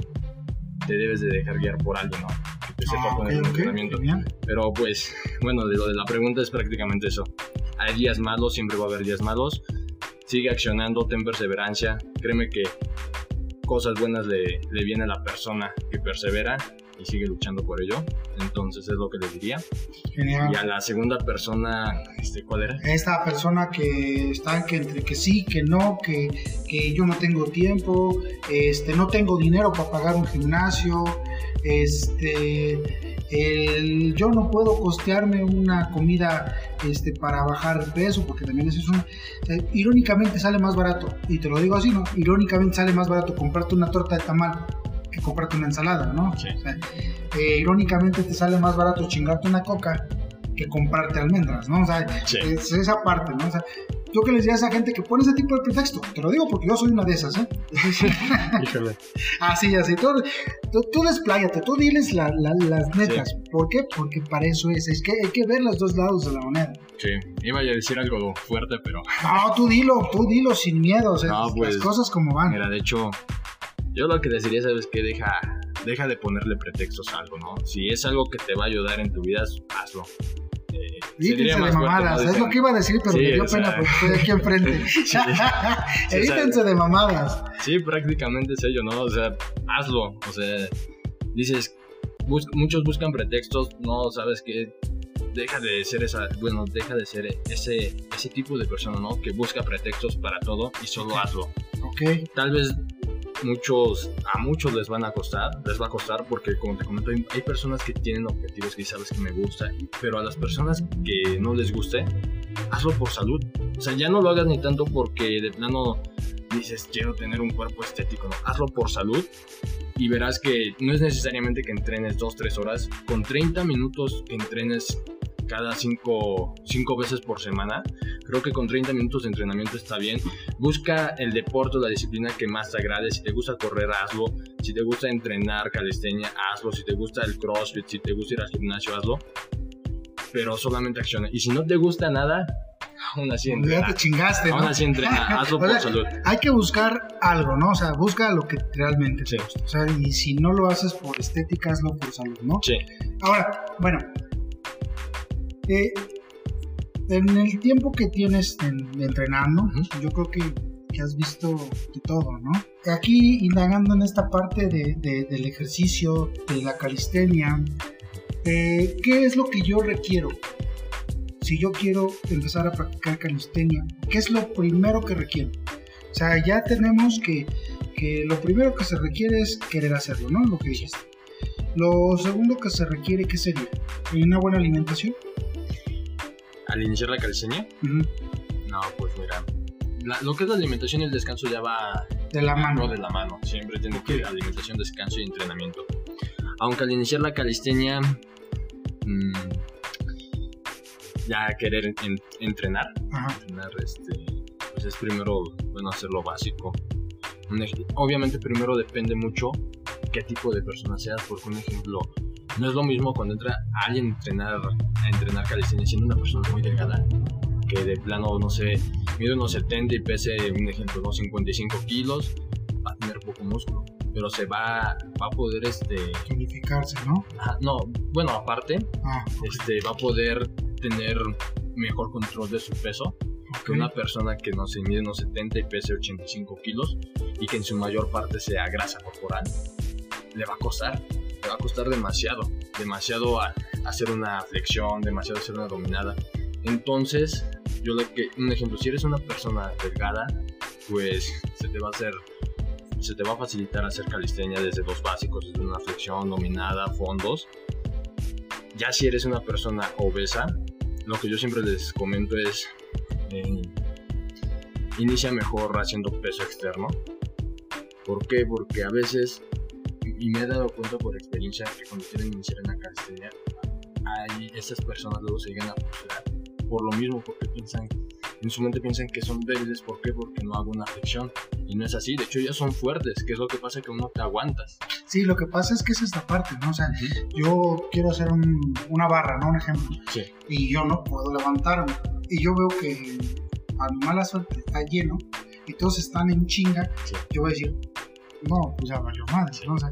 te 0.88 0.98
debes 0.98 1.22
de 1.22 1.28
dejar 1.28 1.60
guiar 1.60 1.78
por 1.78 1.98
alguien, 1.98 2.20
¿no? 2.22 2.28
Que 2.68 2.74
te 2.74 2.86
sepa 2.88 3.10
Ah, 3.12 3.16
poner 3.18 3.38
un 3.38 3.46
entrenamiento. 3.46 3.98
Pero 4.46 4.74
pues, 4.74 5.16
bueno, 5.42 5.68
de 5.68 5.78
lo 5.78 5.88
de 5.88 5.94
la 5.94 6.04
pregunta 6.06 6.42
es 6.42 6.50
prácticamente 6.50 7.08
eso. 7.08 7.24
Hay 7.78 7.94
días 7.94 8.18
malos, 8.18 8.56
siempre 8.56 8.76
va 8.76 8.86
a 8.86 8.88
haber 8.88 9.06
días 9.06 9.22
malos. 9.22 9.62
Sigue 10.26 10.50
accionando, 10.50 11.08
ten 11.08 11.24
perseverancia. 11.24 11.98
Créeme 12.20 12.50
que 12.50 12.64
cosas 13.68 13.94
buenas 14.00 14.26
le, 14.26 14.62
le 14.72 14.84
viene 14.84 15.04
a 15.04 15.08
la 15.08 15.24
persona 15.24 15.72
que 15.92 16.00
persevera 16.00 16.58
y 17.00 17.06
sigue 17.06 17.26
luchando 17.28 17.64
por 17.64 17.82
ello. 17.82 18.04
Entonces 18.40 18.88
es 18.88 18.96
lo 18.96 19.10
que 19.10 19.18
le 19.18 19.28
diría. 19.30 19.58
Genial. 20.14 20.50
Y 20.52 20.56
a 20.56 20.66
la 20.66 20.82
segunda 20.82 21.18
persona, 21.18 22.04
este, 22.18 22.44
¿cuál 22.44 22.64
era? 22.64 22.76
esta 22.84 23.24
persona 23.24 23.70
que 23.70 24.32
está 24.32 24.66
que 24.66 24.78
entre 24.78 25.04
que 25.04 25.16
sí, 25.16 25.46
que 25.46 25.64
no, 25.64 25.98
que, 26.04 26.30
que 26.68 26.94
yo 26.94 27.06
no 27.06 27.16
tengo 27.16 27.46
tiempo, 27.46 28.22
este, 28.50 28.96
no 28.96 29.08
tengo 29.08 29.38
dinero 29.38 29.72
para 29.72 29.92
pagar 29.92 30.16
un 30.16 30.26
gimnasio, 30.26 31.04
este, 31.64 32.80
el, 33.32 34.14
yo 34.16 34.30
no 34.30 34.52
puedo 34.52 34.80
costearme 34.80 35.44
una 35.44 35.90
comida 35.92 36.56
este, 36.88 37.14
para 37.14 37.44
bajar 37.44 37.94
peso, 37.94 38.26
porque 38.26 38.46
también 38.46 38.70
eso 38.70 38.80
es 38.80 39.50
eh, 39.50 39.66
irónicamente 39.74 40.40
sale 40.40 40.60
más 40.60 40.76
barato, 40.76 41.08
y 41.28 41.40
te 41.40 41.50
lo 41.50 41.60
digo 41.60 41.76
así, 41.76 41.90
¿no? 41.90 42.04
Irónicamente 42.16 42.76
sale 42.76 42.94
más 42.94 43.10
barato 43.10 43.36
comprarte 43.36 43.76
una 43.76 43.92
torta 43.92 44.18
de 44.18 44.24
tamal 44.24 44.66
que 45.16 45.22
comprarte 45.22 45.58
una 45.58 45.68
ensalada, 45.68 46.12
¿no? 46.14 46.34
Sí. 46.38 46.48
O 46.56 46.60
sea, 46.60 46.78
eh, 47.40 47.58
irónicamente 47.60 48.24
te 48.24 48.34
sale 48.34 48.58
más 48.60 48.76
barato 48.76 49.08
chingarte 49.08 49.48
una 49.48 49.64
coca 49.64 50.08
que 50.56 50.68
comprarte 50.68 51.20
almendras, 51.20 51.68
¿no? 51.70 51.82
O 51.82 51.86
sea, 51.86 52.06
Sí. 52.26 52.38
es 52.44 52.72
esa 52.72 53.02
parte, 53.04 53.34
¿no? 53.38 53.48
O 53.48 53.52
sea, 53.52 53.62
yo 54.14 54.22
que 54.22 54.32
les 54.32 54.44
diría 54.44 54.54
a 54.54 54.58
esa 54.58 54.72
gente 54.72 54.94
que 54.94 55.02
pone 55.02 55.24
ese 55.24 55.34
tipo 55.34 55.54
de 55.56 55.62
pretexto, 55.64 56.00
te 56.14 56.22
lo 56.22 56.32
digo 56.32 56.48
porque 56.48 56.68
yo 56.70 56.78
soy 56.78 56.92
una 56.92 57.04
de 57.04 57.12
esas, 57.14 57.36
¿eh? 57.38 57.48
Así, 59.42 59.76
así, 59.76 59.96
tú, 59.96 60.08
tú, 60.72 60.82
tú 60.92 61.04
despláyate, 61.04 61.60
tú 61.62 61.76
diles 61.76 62.14
la- 62.14 62.30
la- 62.30 62.54
las 62.70 62.96
netas. 62.96 63.36
¿Por 63.52 63.68
qué? 63.70 63.82
Porque 63.96 64.22
para 64.30 64.46
eso 64.46 64.70
es, 64.70 64.88
es 64.88 65.02
que 65.02 65.12
hay 65.24 65.30
que 65.32 65.46
ver 65.46 65.62
los 65.62 65.78
dos 65.78 65.96
lados 65.98 66.26
de 66.26 66.32
la 66.34 66.40
moneda. 66.40 66.72
Sí, 66.98 67.10
iba 67.44 67.60
a 67.60 67.64
decir 67.64 68.00
algo 68.00 68.34
fuerte, 68.36 68.76
pero 68.84 69.02
No, 69.24 69.54
tú 69.56 69.68
dilo, 69.68 70.10
tú 70.12 70.26
dilo 70.28 70.56
sin 70.56 70.80
miedo, 70.80 71.12
o 71.14 71.18
sea, 71.18 71.30
No, 71.32 71.54
pues, 71.54 71.76
las 71.76 71.84
cosas 71.84 72.10
como 72.10 72.34
van. 72.34 72.52
Mira, 72.52 72.70
de 72.70 72.78
hecho, 72.78 73.12
yo 73.96 74.08
lo 74.08 74.20
que 74.22 74.30
les 74.30 74.44
diría, 74.44 74.62
¿sabes 74.62 74.88
que 74.92 75.02
Deja, 75.04 75.32
deja 75.86 76.08
de 76.08 76.18
ponerle 76.18 76.56
pretextos 76.58 77.14
a 77.14 77.20
algo, 77.20 77.38
¿no? 77.40 77.56
Si 77.66 77.88
es 77.90 78.06
algo 78.06 78.26
que 78.30 78.38
te 78.46 78.54
va 78.56 78.66
a 78.66 78.68
ayudar 78.68 79.00
en 79.00 79.12
tu 79.14 79.22
vida, 79.22 79.44
hazlo. 79.70 80.04
Eh, 80.74 81.00
Evítense 81.20 81.44
de 81.44 81.58
más 81.58 81.72
fuerte, 81.74 81.78
mamadas, 81.88 82.24
¿no? 82.26 82.32
es 82.32 82.40
lo 82.40 82.50
que 82.50 82.58
iba 82.58 82.70
a 82.70 82.74
decir, 82.74 83.00
pero 83.02 83.12
Sí, 83.14 83.20
me 83.20 83.32
dio 83.34 83.48
sea. 83.48 83.60
pena 83.64 83.76
porque 83.78 83.92
estoy 83.92 84.20
aquí 84.20 84.32
enfrente. 84.32 84.82
Sí, 85.06 85.18
Evítense 86.12 86.64
de 86.64 86.76
mamadas. 86.76 87.44
Sí, 87.62 87.80
prácticamente 87.80 88.54
es 88.54 88.64
ello, 88.64 88.84
¿no? 88.84 89.02
O 89.04 89.10
sea, 89.10 89.36
hazlo. 89.78 90.20
O 90.28 90.32
sea, 90.34 90.68
dices, 91.34 91.76
bus- 92.28 92.48
muchos 92.54 92.84
buscan 92.84 93.12
pretextos, 93.12 93.70
no, 93.80 94.12
¿sabes 94.12 94.42
qué? 94.46 94.74
Deja 95.34 95.60
de 95.60 95.84
ser 95.84 96.04
esa, 96.04 96.28
bueno, 96.40 96.64
deja 96.72 96.96
de 96.96 97.06
ser 97.06 97.28
ese, 97.50 97.96
ese 98.16 98.30
tipo 98.30 98.58
de 98.58 98.66
persona, 98.66 99.00
¿no? 99.00 99.22
Que 99.22 99.32
busca 99.32 99.64
pretextos 99.64 100.16
para 100.18 100.40
todo 100.40 100.72
y 100.82 100.88
solo 100.88 101.18
hazlo. 101.18 101.44
Ok, 101.84 102.02
tal 102.34 102.52
vez 102.52 102.74
muchos 103.46 104.10
a 104.34 104.40
muchos 104.40 104.74
les 104.74 104.90
van 104.90 105.06
a 105.06 105.12
costar 105.12 105.52
les 105.66 105.80
va 105.80 105.88
a 105.88 105.90
costar 105.90 106.26
porque 106.28 106.58
como 106.58 106.78
te 106.78 106.86
comento 106.86 107.12
hay, 107.12 107.42
personas 107.42 107.84
que 107.84 107.94
tienen 107.94 108.26
objetivos 108.26 108.76
que 108.76 108.84
sabes 108.84 109.10
que 109.10 109.20
me 109.20 109.32
gusta 109.32 109.72
pero 110.02 110.20
a 110.20 110.24
las 110.24 110.36
personas 110.36 110.84
que 111.04 111.40
no 111.40 111.54
les 111.54 111.72
guste 111.72 112.06
hazlo 112.72 112.92
por 112.92 113.10
salud. 113.10 113.44
O 113.78 113.82
sea 113.82 113.94
ya 113.94 114.10
no 114.10 114.22
lo 114.22 114.30
hagas 114.30 114.48
ni 114.48 114.60
tanto 114.60 114.86
porque 114.86 115.42
de 115.42 115.52
plano 115.52 116.02
dices 116.52 116.90
quiero 116.92 117.14
tener 117.14 117.42
un 117.42 117.52
cuerpo 117.52 117.84
estético 117.84 118.28
no 118.28 118.36
hazlo 118.46 118.66
por 118.68 118.90
salud 118.90 119.24
y 119.98 120.10
verás 120.10 120.40
que 120.40 120.76
no 120.80 120.94
es 120.94 121.02
necesariamente 121.02 121.62
que 121.62 121.72
entrenes 121.72 122.18
2-3 122.18 122.58
horas. 122.58 122.90
Con 123.08 123.24
30 123.24 123.64
minutos 123.64 124.24
que 124.28 124.36
entrenes 124.36 125.02
cada 125.48 125.74
5 125.74 126.56
veces 126.98 127.22
por 127.22 127.40
semana 127.40 127.84
creo 128.26 128.42
que 128.42 128.52
con 128.52 128.68
30 128.68 128.94
minutos 128.94 129.24
de 129.24 129.30
entrenamiento 129.30 129.78
está 129.78 129.98
bien 129.98 130.20
busca 130.60 131.16
el 131.18 131.32
deporte 131.32 131.78
o 131.78 131.80
la 131.82 131.90
disciplina 131.90 132.30
que 132.38 132.48
más 132.48 132.72
te 132.72 132.78
agrade. 132.80 133.12
Si 133.12 133.22
te 133.24 133.32
gusta 133.32 133.56
correr, 133.58 133.90
hazlo. 133.92 134.26
Si 134.62 134.74
te 134.74 134.82
gusta 134.84 135.08
entrenar 135.10 135.70
calistenia, 135.72 136.32
hazlo. 136.54 136.72
Si 136.72 136.84
te 136.84 136.94
gusta 136.94 137.24
el 137.26 137.38
crossfit, 137.38 137.88
si 137.88 138.00
te 138.00 138.14
gusta 138.14 138.34
ir 138.36 138.42
al 138.42 138.50
gimnasio, 138.50 138.96
hazlo. 138.96 139.20
Pero 140.34 140.58
solamente 140.58 141.00
acciona. 141.00 141.30
Y 141.32 141.40
si 141.40 141.50
no 141.50 141.66
te 141.66 141.76
gusta 141.76 142.10
nada, 142.10 142.46
aún 143.16 143.32
así 143.32 143.50
ya 143.50 143.56
entrena. 143.56 143.88
te 143.88 143.94
chingaste, 143.94 144.50
¿no? 144.50 144.56
Aún 144.58 144.68
así 144.68 144.84
entrena. 144.84 145.28
Hazlo 145.40 145.58
O 145.58 145.60
por 145.60 145.70
sea, 145.70 145.80
salud. 145.80 146.06
Hay 146.26 146.38
que 146.40 146.50
buscar 146.50 147.08
algo, 147.22 147.56
¿no? 147.56 147.70
O 147.72 147.76
sea, 147.76 147.94
busca 147.94 148.32
lo 148.32 148.48
que 148.48 148.58
realmente 148.74 149.24
te 149.24 149.30
Sí. 149.32 149.38
gusta. 149.38 149.62
O 149.64 149.68
sea, 149.68 149.86
y 150.00 150.12
si 150.12 150.34
no 150.36 150.52
lo 150.52 150.68
haces 150.68 150.94
por 150.94 151.20
estética, 151.20 151.72
hazlo 151.72 151.96
por 151.98 152.12
salud, 152.12 152.38
¿no? 152.42 152.60
Sí. 152.64 152.78
Ahora, 153.22 153.66
bueno, 153.80 154.00
eh, 155.68 155.94
en 157.10 157.30
el 157.38 157.60
tiempo 157.60 157.92
que 157.92 158.08
tienes 158.08 158.58
en- 158.64 159.02
entrenando, 159.02 159.64
Ujú. 159.64 159.84
yo 160.02 160.10
creo 160.10 160.32
que, 160.32 160.42
que 160.92 161.02
has 161.02 161.16
visto 161.16 161.56
de 161.94 162.00
todo, 162.02 162.38
¿no? 162.40 162.52
Aquí 162.92 163.40
indagando 163.46 163.94
en 163.96 164.02
esta 164.02 164.30
parte 164.30 164.68
de- 164.68 164.96
de- 165.00 165.26
del 165.30 165.46
ejercicio, 165.46 166.32
de 166.48 166.62
la 166.62 166.78
calistenia, 166.78 167.64
eh, 168.46 168.96
¿qué 169.04 169.26
es 169.26 169.36
lo 169.36 169.46
que 169.46 169.62
yo 169.62 169.80
requiero? 169.80 170.30
Si 171.42 171.60
yo 171.60 171.72
quiero 171.72 172.08
empezar 172.30 172.68
a 172.68 172.72
practicar 172.72 173.20
calistenia, 173.20 173.84
¿qué 174.10 174.18
es 174.18 174.30
lo 174.32 174.52
primero 174.54 175.02
que 175.02 175.14
requiero? 175.16 175.52
O 176.12 176.14
sea, 176.14 176.44
ya 176.44 176.64
tenemos 176.64 177.20
que, 177.20 177.46
que 177.96 178.24
lo 178.26 178.40
primero 178.42 178.74
que 178.74 178.84
se 178.84 178.98
requiere 178.98 179.42
es 179.42 179.58
querer 179.58 179.94
hacerlo, 179.94 180.30
¿no? 180.30 180.44
Lo 180.46 180.58
que 180.58 180.70
dijiste. 180.70 180.98
Lo 181.76 182.18
segundo 182.18 182.56
que 182.58 182.70
se 182.70 182.86
requiere, 182.86 183.26
¿qué 183.26 183.38
sería? 183.38 183.68
¿Una 184.14 184.40
buena 184.40 184.58
alimentación? 184.58 185.14
Al 186.76 186.84
iniciar 186.84 187.10
la 187.10 187.16
calistenia, 187.18 187.66
no, 187.82 188.82
pues 188.98 189.14
mira. 189.18 189.42
la- 190.04 190.20
lo 190.22 190.36
que 190.36 190.44
es 190.44 190.50
la 190.50 190.56
alimentación 190.58 191.02
y 191.04 191.06
el 191.06 191.12
descanso 191.12 191.48
ya 191.50 191.62
va 191.62 192.06
De 192.34 192.42
la 192.42 192.54
mano. 192.54 192.82
no 192.82 192.88
de 192.90 192.98
la 192.98 193.08
mano. 193.10 193.40
Siempre 193.44 193.80
tiene 193.80 194.04
que 194.04 194.16
ir 194.18 194.26
alimentación, 194.26 194.78
descanso 194.78 195.22
y 195.22 195.24
entrenamiento. 195.24 195.86
Aunque 196.60 196.84
al 196.84 196.92
iniciar 196.92 197.22
la 197.22 197.34
calistenia, 197.34 198.02
mm, 199.06 199.34
ya 201.30 201.48
querer 201.58 201.94
en- 202.04 202.20
entrenar, 202.42 202.88
Ajá. 203.14 203.34
entrenar 203.42 203.72
este, 203.82 204.26
pues 204.74 204.86
es 204.86 204.96
primero, 204.98 205.44
bueno, 205.72 205.90
hacer 205.90 206.10
lo 206.12 206.22
básico. 206.24 206.74
Obviamente 207.96 208.40
primero 208.40 208.76
depende 208.76 209.16
mucho 209.16 209.52
qué 210.12 210.22
tipo 210.22 210.54
de 210.54 210.62
persona 210.62 210.98
seas, 210.98 211.22
porque 211.28 211.50
un 211.50 211.58
ejemplo, 211.58 212.00
no 212.60 212.70
es 212.70 212.74
lo 212.74 212.84
mismo 212.84 213.14
cuando 213.14 213.34
entra 213.34 213.56
alguien 213.86 214.06
a 214.06 214.16
entrenar, 214.16 214.62
a 214.96 215.10
entrenar 215.10 215.48
calistenia 215.48 215.86
siendo 215.86 216.06
una 216.08 216.16
persona 216.16 216.50
muy 216.52 216.62
delgada, 216.62 217.06
que 217.68 217.84
de 217.84 217.98
plano, 217.98 218.40
no 218.40 218.50
sé, 218.50 218.80
mide 219.20 219.34
unos 219.34 219.52
70 219.52 219.96
y 219.96 220.00
pese, 220.00 220.36
un 220.52 220.70
ejemplo, 220.70 221.02
unos 221.02 221.18
55 221.18 221.78
kilos, 221.86 222.36
va 222.86 222.92
a 222.92 222.96
tener 222.96 223.20
poco 223.20 223.44
músculo, 223.44 223.84
pero 224.14 224.30
se 224.30 224.46
va, 224.46 224.98
va 225.22 225.28
a 225.28 225.30
poder, 225.32 225.66
este, 225.66 225.96
Unificarse, 226.32 226.98
¿no? 227.06 227.26
ajá, 227.40 227.58
no, 227.62 227.78
bueno, 228.14 228.32
aparte, 228.32 228.78
Ah, 229.04 229.26
este, 229.44 229.80
va 229.86 229.92
a 229.92 229.96
poder 229.96 230.48
tener 230.82 231.18
mejor 231.76 232.12
control 232.12 232.50
de 232.50 232.60
su 232.60 232.72
peso 232.74 233.16
que 233.64 233.72
una 233.72 233.90
persona 233.90 234.38
que 234.38 234.52
no 234.52 234.68
se 234.68 234.82
mide 234.82 235.00
unos 235.02 235.18
70 235.18 235.60
y 235.60 235.64
pese 235.64 235.94
85 235.94 236.60
kilos 236.64 236.98
y 237.40 237.46
que 237.48 237.58
en 237.58 237.64
su 237.64 237.78
mayor 237.78 238.10
parte 238.10 238.40
sea 238.40 238.68
grasa 238.70 239.00
corporal, 239.00 239.44
le 240.36 240.46
va 240.46 240.54
a 240.54 240.58
costar, 240.58 241.02
le 241.10 241.48
va 241.48 241.56
a 241.56 241.58
costar 241.58 241.90
demasiado, 241.90 242.50
demasiado 242.78 243.42
a- 243.42 243.54
hacer 243.86 244.10
una 244.12 244.42
flexión, 244.42 245.02
demasiado 245.02 245.40
hacer 245.40 245.56
una 245.56 245.68
dominada. 245.68 246.16
Entonces, 246.64 247.46
yo 247.84 247.94
lo 247.94 248.02
que, 248.14 248.30
un 248.38 248.52
ejemplo, 248.52 248.78
si 248.78 248.90
eres 248.90 249.04
una 249.04 249.18
persona 249.18 249.72
delgada, 249.84 250.26
pues 250.90 251.32
se 251.60 251.68
te 251.68 251.80
va 251.80 251.88
a 251.88 251.92
hacer, 251.92 252.14
se 253.00 253.14
te 253.16 253.24
va 253.24 253.34
a 253.34 253.38
facilitar 253.38 253.86
hacer 253.86 254.06
calistenia 254.06 254.60
desde 254.60 254.84
los 254.84 255.02
básicos, 255.02 255.46
desde 255.46 255.66
una 255.66 255.80
flexión, 255.80 256.30
dominada, 256.30 256.88
fondos. 256.94 257.48
Ya 258.78 258.92
si 258.92 259.08
eres 259.08 259.26
una 259.26 259.40
persona 259.40 259.90
obesa, 259.98 260.46
lo 261.06 261.16
que 261.20 261.30
yo 261.30 261.38
siempre 261.38 261.62
les 261.62 261.94
comento 261.94 262.36
es, 262.38 262.68
eh, 263.32 263.62
inicia 264.98 265.32
mejor 265.32 265.78
haciendo 265.78 266.12
peso 266.22 266.44
externo. 266.44 266.88
¿Por 268.06 268.26
qué? 268.28 268.46
Porque 268.46 268.84
a 268.84 268.90
veces, 268.90 269.42
y 270.04 270.30
me 270.30 270.42
he 270.42 270.48
dado 270.48 270.70
cuenta 270.70 270.98
por 270.98 271.16
experiencia, 271.16 271.66
que 271.78 271.84
cuando 271.90 272.06
quieren 272.06 272.34
iniciar 272.34 272.58
en 272.60 272.72
la 272.72 272.78
calistenia, 272.78 273.30
hay 274.06 274.52
esas 274.56 274.80
personas 274.82 275.22
luego 275.22 275.40
se 275.40 275.50
llegan 275.50 275.70
a 275.70 275.74
frustrar 275.74 276.24
por 276.70 276.84
lo 276.84 276.92
mismo, 276.98 277.22
porque 277.24 277.48
piensan, 277.50 277.88
en 278.42 278.50
su 278.50 278.62
mente 278.62 278.82
piensan 278.82 279.08
que 279.08 279.22
son 279.22 279.40
débiles, 279.42 279.82
¿por 279.82 280.02
qué? 280.02 280.14
Porque 280.14 280.44
no 280.44 280.54
hago 280.54 280.72
una 280.72 280.86
flexión. 280.86 281.32
Y 281.68 281.76
no 281.76 281.86
es 281.86 281.96
así, 281.96 282.16
de 282.16 282.24
hecho 282.26 282.40
ya 282.40 282.54
son 282.54 282.72
fuertes, 282.72 283.24
que 283.26 283.34
es 283.34 283.40
lo 283.40 283.48
que 283.48 283.58
pasa 283.58 283.82
que 283.82 283.90
uno 283.92 284.12
te 284.14 284.22
aguantas. 284.22 284.78
Sí, 285.06 285.24
lo 285.24 285.36
que 285.36 285.48
pasa 285.48 285.74
es 285.74 285.82
que 285.84 285.94
es 285.94 286.02
esta 286.04 286.26
parte, 286.26 286.56
¿no? 286.62 286.70
O 286.70 286.74
sea, 286.74 286.88
yo 287.36 287.88
quiero 287.92 288.12
hacer 288.12 288.32
un- 288.32 288.74
una 288.90 289.08
barra, 289.08 289.38
¿no? 289.40 289.50
Un 289.50 289.56
ejemplo. 289.58 289.90
Sí. 290.12 290.24
Y 290.48 290.72
yo 290.72 290.86
no 290.86 291.04
puedo 291.04 291.34
levantarme. 291.36 291.94
Y 292.30 292.44
yo 292.44 292.54
veo 292.56 292.68
que 292.80 293.18
a 293.80 293.92
mi 293.92 294.06
mala 294.06 294.24
suerte 294.26 294.60
está 294.60 294.84
lleno 294.84 295.18
y 295.68 295.74
todos 295.74 295.98
están 296.00 296.30
en 296.30 296.46
chinga. 296.46 296.90
Sí. 297.06 297.16
Yo 297.32 297.42
voy 297.42 297.52
a 297.52 297.54
decir, 297.54 297.76
no, 298.50 298.76
pues 298.78 298.90
ya 298.90 299.00
valió 299.00 299.26
madre, 299.32 299.58
¿no? 299.68 299.74
O 299.74 299.78
sea, 299.80 299.92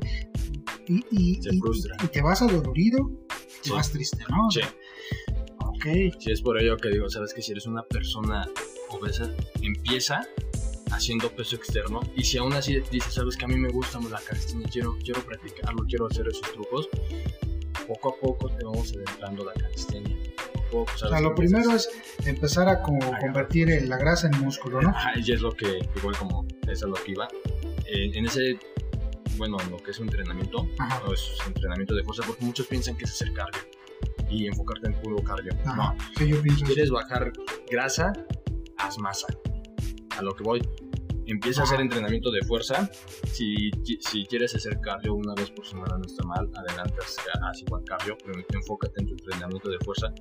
y, 0.88 1.04
y, 1.12 1.42
Se 1.42 1.56
y- 1.56 1.60
frustra. 1.60 1.96
y 2.04 2.08
te 2.08 2.22
vas 2.22 2.42
adolorido, 2.44 3.10
te 3.28 3.70
Sí. 3.70 3.72
vas 3.72 3.92
triste, 3.92 4.24
¿no? 4.30 4.50
Sí. 4.52 4.62
Ok, 5.60 5.86
Sí, 6.20 6.32
es 6.32 6.42
por 6.42 6.62
ello 6.62 6.78
que 6.78 6.90
digo, 6.90 7.10
sabes 7.10 7.34
que 7.34 7.42
si 7.42 7.52
eres 7.52 7.66
una 7.66 7.84
persona 7.84 8.48
obesa, 8.90 9.30
empieza 9.62 10.22
haciendo 10.94 11.30
peso 11.32 11.56
externo 11.56 12.00
y 12.16 12.24
si 12.24 12.38
aún 12.38 12.54
así 12.54 12.80
dices, 12.92 13.14
sabes 13.14 13.36
que 13.38 13.46
a 13.46 13.48
mí 13.48 13.56
me 13.58 13.70
gusta 13.70 14.00
la 14.10 14.20
calistenia, 14.20 14.68
quiero, 14.72 14.98
quiero 15.04 15.22
practicarlo, 15.26 15.84
quiero 15.88 16.08
hacer 16.08 16.28
esos 16.28 16.42
trucos, 16.54 16.88
poco 17.88 18.10
a 18.16 18.20
poco 18.20 18.50
te 18.50 18.64
vamos 18.66 18.94
adentrando 18.94 19.44
la 19.46 19.54
calistenia. 19.54 20.16
Poco 20.72 20.92
o 20.94 20.98
sea, 20.98 21.20
lo 21.20 21.36
primero 21.36 21.72
es 21.72 21.90
empezar 22.26 22.68
a 22.70 22.82
como 22.82 23.00
convertir 23.20 23.70
el- 23.70 23.90
la 23.90 23.98
grasa 23.98 24.28
en 24.28 24.40
músculo, 24.40 24.82
¿no? 24.82 24.94
Y 25.16 25.32
es 25.32 25.42
lo 25.42 25.52
que, 25.52 25.80
igual 25.98 26.16
como 26.18 26.48
es 26.68 26.82
a 26.84 26.88
lo 26.88 26.94
que 26.96 27.12
iba. 27.12 27.28
Eh, 27.86 28.12
en 28.14 28.26
ese, 28.26 28.58
bueno, 29.38 29.58
en 29.62 29.70
lo 29.72 29.78
que 29.78 29.92
es 29.92 30.00
un 30.00 30.08
entrenamiento, 30.08 30.68
Ajá. 30.80 31.02
no 31.06 31.14
es 31.14 31.30
entrenamiento 31.46 31.94
de 31.94 32.04
fuerza, 32.04 32.24
porque 32.26 32.44
muchos 32.46 32.66
piensan 32.68 32.96
que 32.98 33.04
es 33.06 33.12
hacer 33.12 33.34
cardio 33.34 33.62
y 34.30 34.48
enfocarte 34.48 34.88
en 34.88 34.94
puro 35.02 35.18
cardio. 35.24 35.54
Ajá. 35.66 35.76
No, 35.76 35.96
Sí, 36.18 36.28
yo 36.28 36.42
pienso 36.42 36.66
si 36.66 36.74
quieres 36.74 36.90
bajar 36.90 37.32
grasa, 37.70 38.14
haz 38.78 38.98
masa. 38.98 39.28
A 40.18 40.22
lo 40.22 40.34
que 40.36 40.44
voy. 40.44 40.62
Empieza 41.26 41.62
a 41.62 41.64
hacer 41.64 41.80
entrenamiento 41.82 42.32
de 42.32 42.42
fuerza. 42.42 42.90
Si, 43.32 43.70
si 44.02 44.26
quieres 44.26 44.54
hacer 44.56 44.80
cardio 44.82 45.14
una 45.16 45.34
vez 45.36 45.50
por 45.52 45.66
semana 45.66 45.98
no 45.98 46.06
está 46.06 46.24
mal, 46.26 46.50
adelante, 46.56 46.96
haz, 47.42 47.62
igual 47.62 47.84
cardio, 47.86 48.18
pero 48.26 48.40
enfócate 48.54 48.94
en 49.02 49.08
tu 49.08 49.14
entrenamiento 49.14 49.70
de 49.70 49.78
fuerza. 49.80 50.14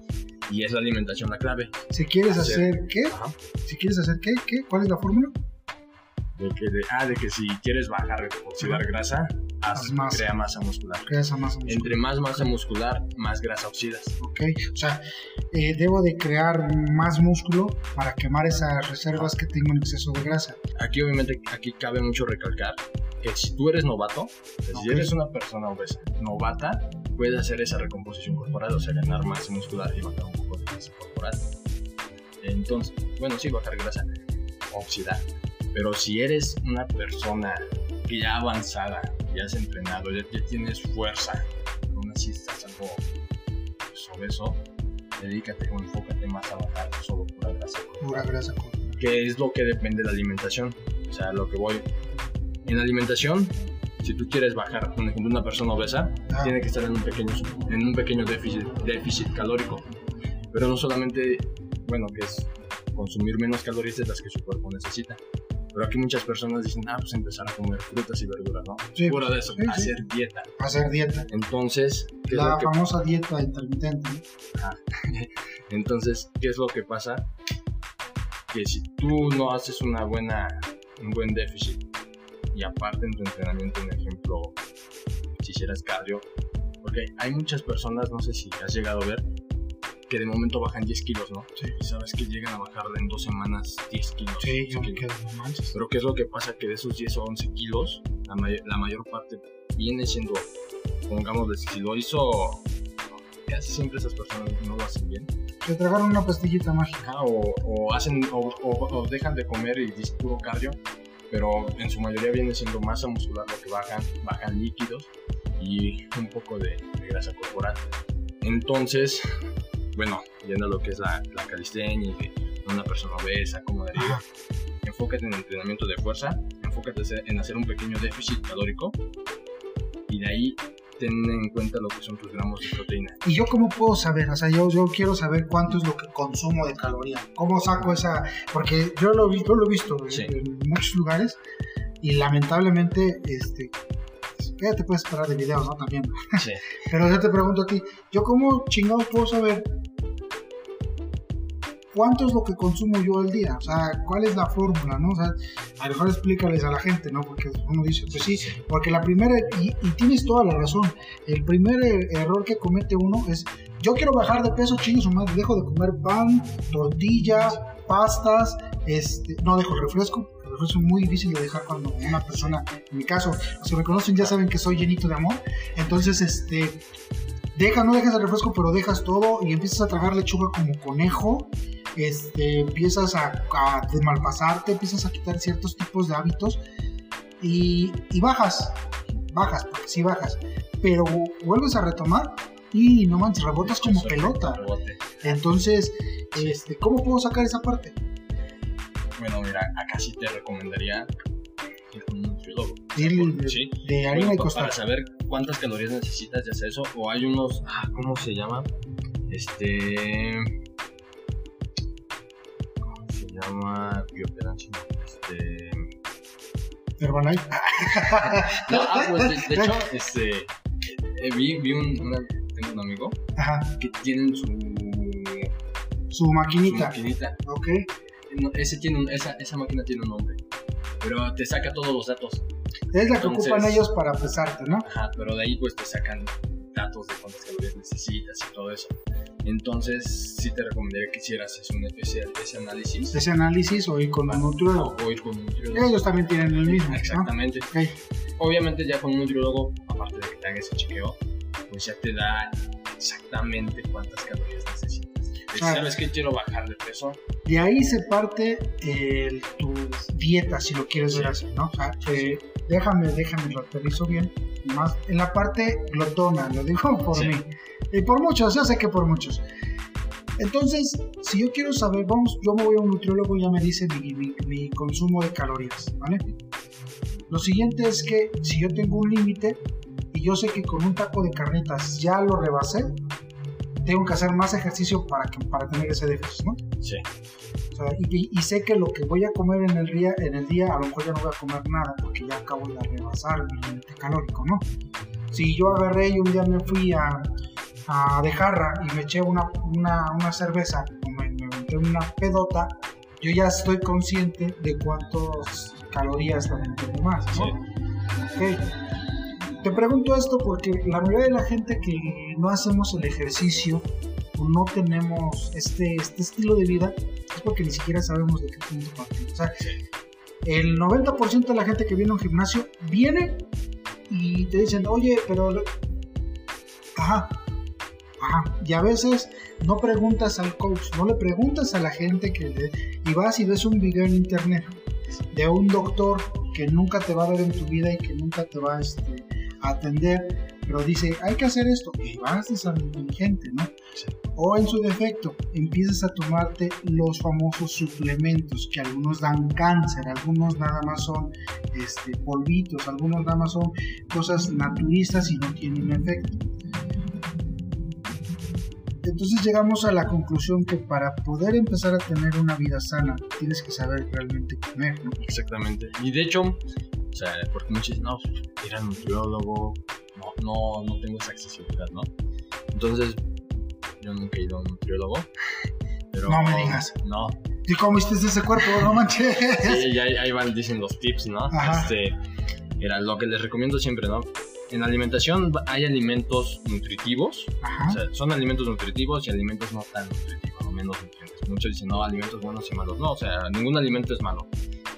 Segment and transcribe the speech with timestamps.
[0.50, 1.68] Y es la alimentación la clave.
[1.90, 3.32] Si quieres hacer- hacer qué, Ajá.
[3.66, 5.28] si quieres hacer qué, qué, ¿cuál es la fórmula?
[6.38, 9.26] De que, de, ah, de que si quieres bajar, oxidar grasa,
[9.62, 10.16] haz, masa.
[10.16, 11.04] crea masa muscular.
[11.04, 11.76] Crea esa masa muscular.
[11.76, 14.02] Entre más masa muscular, más grasa oxidas.
[14.20, 14.40] Ok,
[14.72, 15.00] o sea,
[15.52, 20.22] eh, debo de crear más músculo para quemar esas reservas que tengo en exceso de
[20.22, 20.54] grasa.
[20.80, 22.74] Aquí obviamente aquí cabe mucho recalcar
[23.22, 27.60] que si tú eres novato, o sea, si eres una persona obesa, novata, puedes hacer
[27.60, 31.38] esa recomposición corporal, o sea, ganar masa muscular y bajar un poco de grasa corporal.
[32.42, 34.04] Entonces, bueno, sí, bajar grasa,
[34.74, 35.18] oxidar.
[35.74, 37.54] Pero si eres una persona
[38.10, 39.00] ya avanzada,
[39.34, 41.44] ya has entrenado, ya, ya tienes fuerza,
[41.94, 42.90] aún así estás algo
[43.76, 44.54] pues, obeso,
[45.20, 48.54] dedícate o enfócate más a bajar solo pura grasa Pura grasa
[49.02, 50.72] que es lo que depende de la alimentación.
[51.10, 51.80] O sea, lo que voy.
[52.66, 53.48] En la alimentación,
[54.04, 56.44] si tú quieres bajar, por ejemplo, una persona obesa, Ah.
[56.44, 57.34] tiene que estar en un pequeño,
[57.68, 59.82] en un pequeño déficit, déficit calórico.
[60.52, 61.36] Pero no solamente,
[61.88, 62.46] bueno, que es
[62.94, 65.16] consumir menos calorías de las que su cuerpo necesita.
[65.72, 68.76] Pero aquí muchas personas dicen, ah, pues empezar a comer frutas y verduras, ¿no?
[68.94, 69.68] Sí, Fuera de eso, sí, sí.
[69.70, 70.42] hacer dieta.
[70.58, 71.26] Hacer dieta.
[71.30, 74.10] Entonces, ¿qué es La que famosa dieta intermitente.
[74.60, 74.70] ¿no?
[75.70, 77.16] Entonces, ¿qué es lo que pasa?
[78.52, 80.48] Que si tú no haces una buena,
[81.00, 81.92] un buen déficit
[82.54, 84.52] y aparte en tu entrenamiento, un ejemplo,
[85.42, 86.20] si hicieras cardio,
[86.82, 89.24] porque hay muchas personas, no sé si has llegado a ver,
[90.12, 91.42] que de momento bajan 10 kilos, ¿no?
[91.58, 91.68] Sí.
[91.80, 94.34] Y sabes que llegan a bajar en dos semanas 10 kilos.
[94.42, 95.00] Sí, 11 yo me kilos.
[95.16, 95.44] quedo, no.
[95.72, 96.54] Pero ¿qué es lo que pasa?
[96.58, 99.40] Que de esos 10 o 11 kilos, la, may- la mayor parte
[99.76, 100.34] viene siendo,
[101.08, 102.20] pongámosle, si lo hizo,
[103.46, 105.26] casi siempre esas personas no lo hacen bien.
[105.66, 107.14] Se tragaron una pastillita mágica.
[107.22, 110.72] O, o hacen o, o- o dejan de comer y dicen puro cardio,
[111.30, 115.06] pero en su mayoría viene siendo masa muscular lo que bajan, bajan líquidos
[115.62, 117.74] y un poco de, de grasa corporal.
[118.42, 119.22] Entonces,
[119.96, 122.32] bueno, yendo a lo que es la, la calistenia y
[122.70, 124.22] una persona obesa, como diría, Ajá.
[124.86, 126.30] enfócate en el entrenamiento de fuerza,
[126.62, 128.90] enfócate en hacer un pequeño déficit calórico
[130.08, 130.56] y de ahí
[130.98, 133.14] ten en cuenta lo que son tus gramos de proteína.
[133.26, 134.30] ¿Y yo cómo puedo saber?
[134.30, 137.28] O sea, yo, yo quiero saber cuánto es lo que consumo de calorías.
[137.34, 138.22] ¿Cómo saco esa...?
[138.52, 140.22] Porque yo lo, yo lo he visto en- Sí.
[140.28, 141.36] en muchos lugares
[142.02, 143.70] y lamentablemente, este...
[144.60, 145.74] Ya te puedes esperar de videos, ¿no?
[145.74, 146.02] También.
[146.38, 146.52] Sí.
[146.90, 149.62] Pero yo te pregunto a ti, ¿yo cómo chingados puedo saber
[151.94, 153.56] cuánto es lo que consumo yo al día?
[153.56, 155.10] O sea, ¿cuál es la fórmula, no?
[155.10, 155.32] O sea,
[155.80, 157.20] a lo mejor explícales a la gente, ¿no?
[157.20, 158.38] Porque uno dice, pues sí,
[158.68, 160.92] porque la primera, y, y tienes toda la razón,
[161.26, 163.44] el primer eh, error que comete uno es,
[163.80, 169.36] yo quiero bajar de peso, chingo su madre, dejo de comer pan, tortillas, pastas, este,
[169.44, 173.04] no dejo el refresco, refresco es muy difícil de dejar cuando una persona, en mi
[173.04, 175.34] caso, los que me conocen ya saben que soy llenito de amor,
[175.76, 176.70] entonces, este,
[177.56, 181.48] deja, no dejas el refresco, pero dejas todo y empiezas a tragar lechuga como conejo,
[181.96, 186.58] este, empiezas a, a desmalpasarte, empiezas a quitar ciertos tipos de hábitos
[187.42, 188.72] y, y bajas,
[189.32, 190.38] bajas, porque sí bajas,
[190.80, 191.04] pero
[191.44, 192.34] vuelves a retomar
[192.72, 194.54] y no manches, rebotas como pelota.
[195.22, 195.92] Entonces,
[196.42, 197.92] este, ¿cómo puedo sacar esa parte?
[199.22, 201.06] Bueno, mira, acá sí te recomendaría
[201.94, 202.74] ir con un nutriólogo.
[202.96, 203.70] De, Sí.
[203.86, 204.64] de harina Bueno, y costal.
[204.64, 208.64] Para saber cuántas calorías necesitas, ya sea eso, o hay unos, ah, ¿cómo se llama?
[209.30, 210.34] Este...
[212.80, 214.04] ¿Cómo se llama?
[214.12, 214.70] Biopedancia.
[215.06, 215.70] Este...
[216.98, 217.48] Herbalife.
[218.70, 220.30] No, ah, pues de, de hecho, este...
[220.38, 222.18] eh, vi, vi un, una,
[222.56, 223.60] tengo un amigo, Ajá.
[223.78, 224.46] que tienen su,
[226.08, 226.86] Su su maquinita.
[226.88, 227.36] maquinita.
[227.46, 227.68] Ok.
[228.40, 230.36] No, ese tiene un- esa, esa máquina tiene un nombre,
[231.02, 232.42] pero te saca todos los datos.
[232.94, 234.78] Es la que Entonces- ocupan ellos para pesarte, ¿no?
[234.86, 236.24] Ajá, pero de ahí pues te sacan
[236.74, 238.88] datos de cuántas calorías necesitas y todo eso.
[239.44, 244.30] Entonces sí te recomendaría que hicieras ese, ese, ese análisis Ese análisis o ir con
[244.34, 244.96] un nutriólogo.
[245.04, 245.86] o ir con un nutriólogo.
[245.88, 246.96] Ellos también tienen el mismo, ¿no?
[246.96, 247.60] Exactamente.
[248.38, 251.16] Obviamente ya con un nutriólogo, aparte de que te haga ese chequeo,
[251.70, 252.50] pues ya te da
[252.96, 255.11] exactamente cuántas calorías necesitas.
[255.58, 257.12] Sabes que quiero bajar de peso,
[257.44, 259.72] De ahí se parte el- tu
[260.14, 261.70] dieta, si lo quieres ver así, ¿no?
[261.72, 262.38] O sea, eh,
[262.68, 264.32] déjame, déjame, lo aterrizo bien.
[264.76, 267.26] Más en la parte glotona, lo digo por Sí.
[267.28, 267.36] mí.
[267.92, 269.42] Y por muchos, yo sé que por muchos.
[270.38, 270.92] Entonces,
[271.22, 273.86] si yo quiero saber, vamos, yo me voy a un nutriólogo y ya me dice
[274.00, 276.18] mi, mi- mi consumo de calorías, ¿vale?
[277.28, 279.56] Lo siguiente es que si yo tengo un límite
[280.14, 282.84] y yo sé que con un taco de carnitas ya lo rebasé,
[283.84, 286.56] tengo que hacer más ejercicio para, que, para tener ese déficit, ¿no?
[286.80, 286.96] sí,
[287.72, 290.34] O sea, y, y sé que lo que voy a comer en el, día, en
[290.34, 292.78] el día, a lo mejor ya no voy a comer nada porque ya acabo de
[292.88, 294.58] rebasar mi límite calórico, ¿no?
[295.30, 297.22] Si yo agarré y un día me fui a,
[297.88, 302.00] a de jarra y me eché una, una, una cerveza o me, me aventé una
[302.16, 302.68] pedota,
[303.20, 307.46] yo ya estoy consciente de cuántas calorías también tengo más, ¿no?
[308.38, 308.56] sí.
[308.56, 308.81] Ok.
[309.62, 313.80] Te pregunto esto porque la mayoría de la gente que no hacemos el ejercicio
[314.36, 318.58] o no tenemos este, este estilo de vida es porque ni siquiera sabemos de qué
[318.68, 319.28] punto partir.
[319.32, 319.52] O sea,
[320.46, 323.38] el 90% de la gente que viene a un gimnasio viene
[324.10, 325.62] y te dicen, oye, pero...
[326.96, 327.28] Ajá.
[328.20, 328.58] Ajá.
[328.66, 329.28] Y a veces
[329.64, 333.00] no preguntas al coach, no le preguntas a la gente que le...
[333.08, 334.64] Y vas y ves un video en internet
[335.34, 336.20] de un doctor
[336.54, 339.02] que nunca te va a ver en tu vida y que nunca te va este,
[339.02, 339.21] a
[339.62, 343.64] atender, pero dice, hay que hacer esto, y vas de San inteligente, ¿no?
[344.36, 350.58] O en su defecto, empiezas a tomarte los famosos suplementos, que algunos dan cáncer, algunos
[350.58, 351.30] nada más son
[351.74, 353.72] este, polvitos, algunos nada más son
[354.12, 356.51] cosas naturistas y no tienen efecto.
[359.22, 363.62] Entonces llegamos a la conclusión que para poder empezar a tener una vida sana, tienes
[363.62, 365.12] que saber realmente comer, ¿no?
[365.20, 365.90] Exactamente.
[366.02, 368.18] Y de hecho, o sea, porque muchos dicen, no,
[368.66, 369.74] ir al nutriólogo,
[370.16, 372.00] no, no, no tengo esa accesibilidad, ¿no?
[372.72, 373.14] Entonces,
[374.00, 375.14] yo nunca he ido a un nutriólogo.
[376.12, 376.92] Pero, No me digas.
[377.04, 377.28] No,
[377.68, 378.66] ¿Y cómo viste ese cuerpo?
[378.82, 379.36] No manches.
[379.38, 381.44] sí, ahí, ahí van, dicen los tips, ¿no?
[381.44, 381.80] Ajá.
[381.80, 382.12] Este,
[382.80, 384.20] era lo que les recomiendo siempre, ¿no?
[384.72, 387.92] En la alimentación hay alimentos nutritivos, o Ajá.
[387.92, 391.48] sea, son alimentos nutritivos y alimentos no tan nutritivos, o menos nutrientes.
[391.48, 392.98] Muchos dicen, no, alimentos buenos y malos.
[392.98, 394.48] No, o sea, ningún alimento es malo,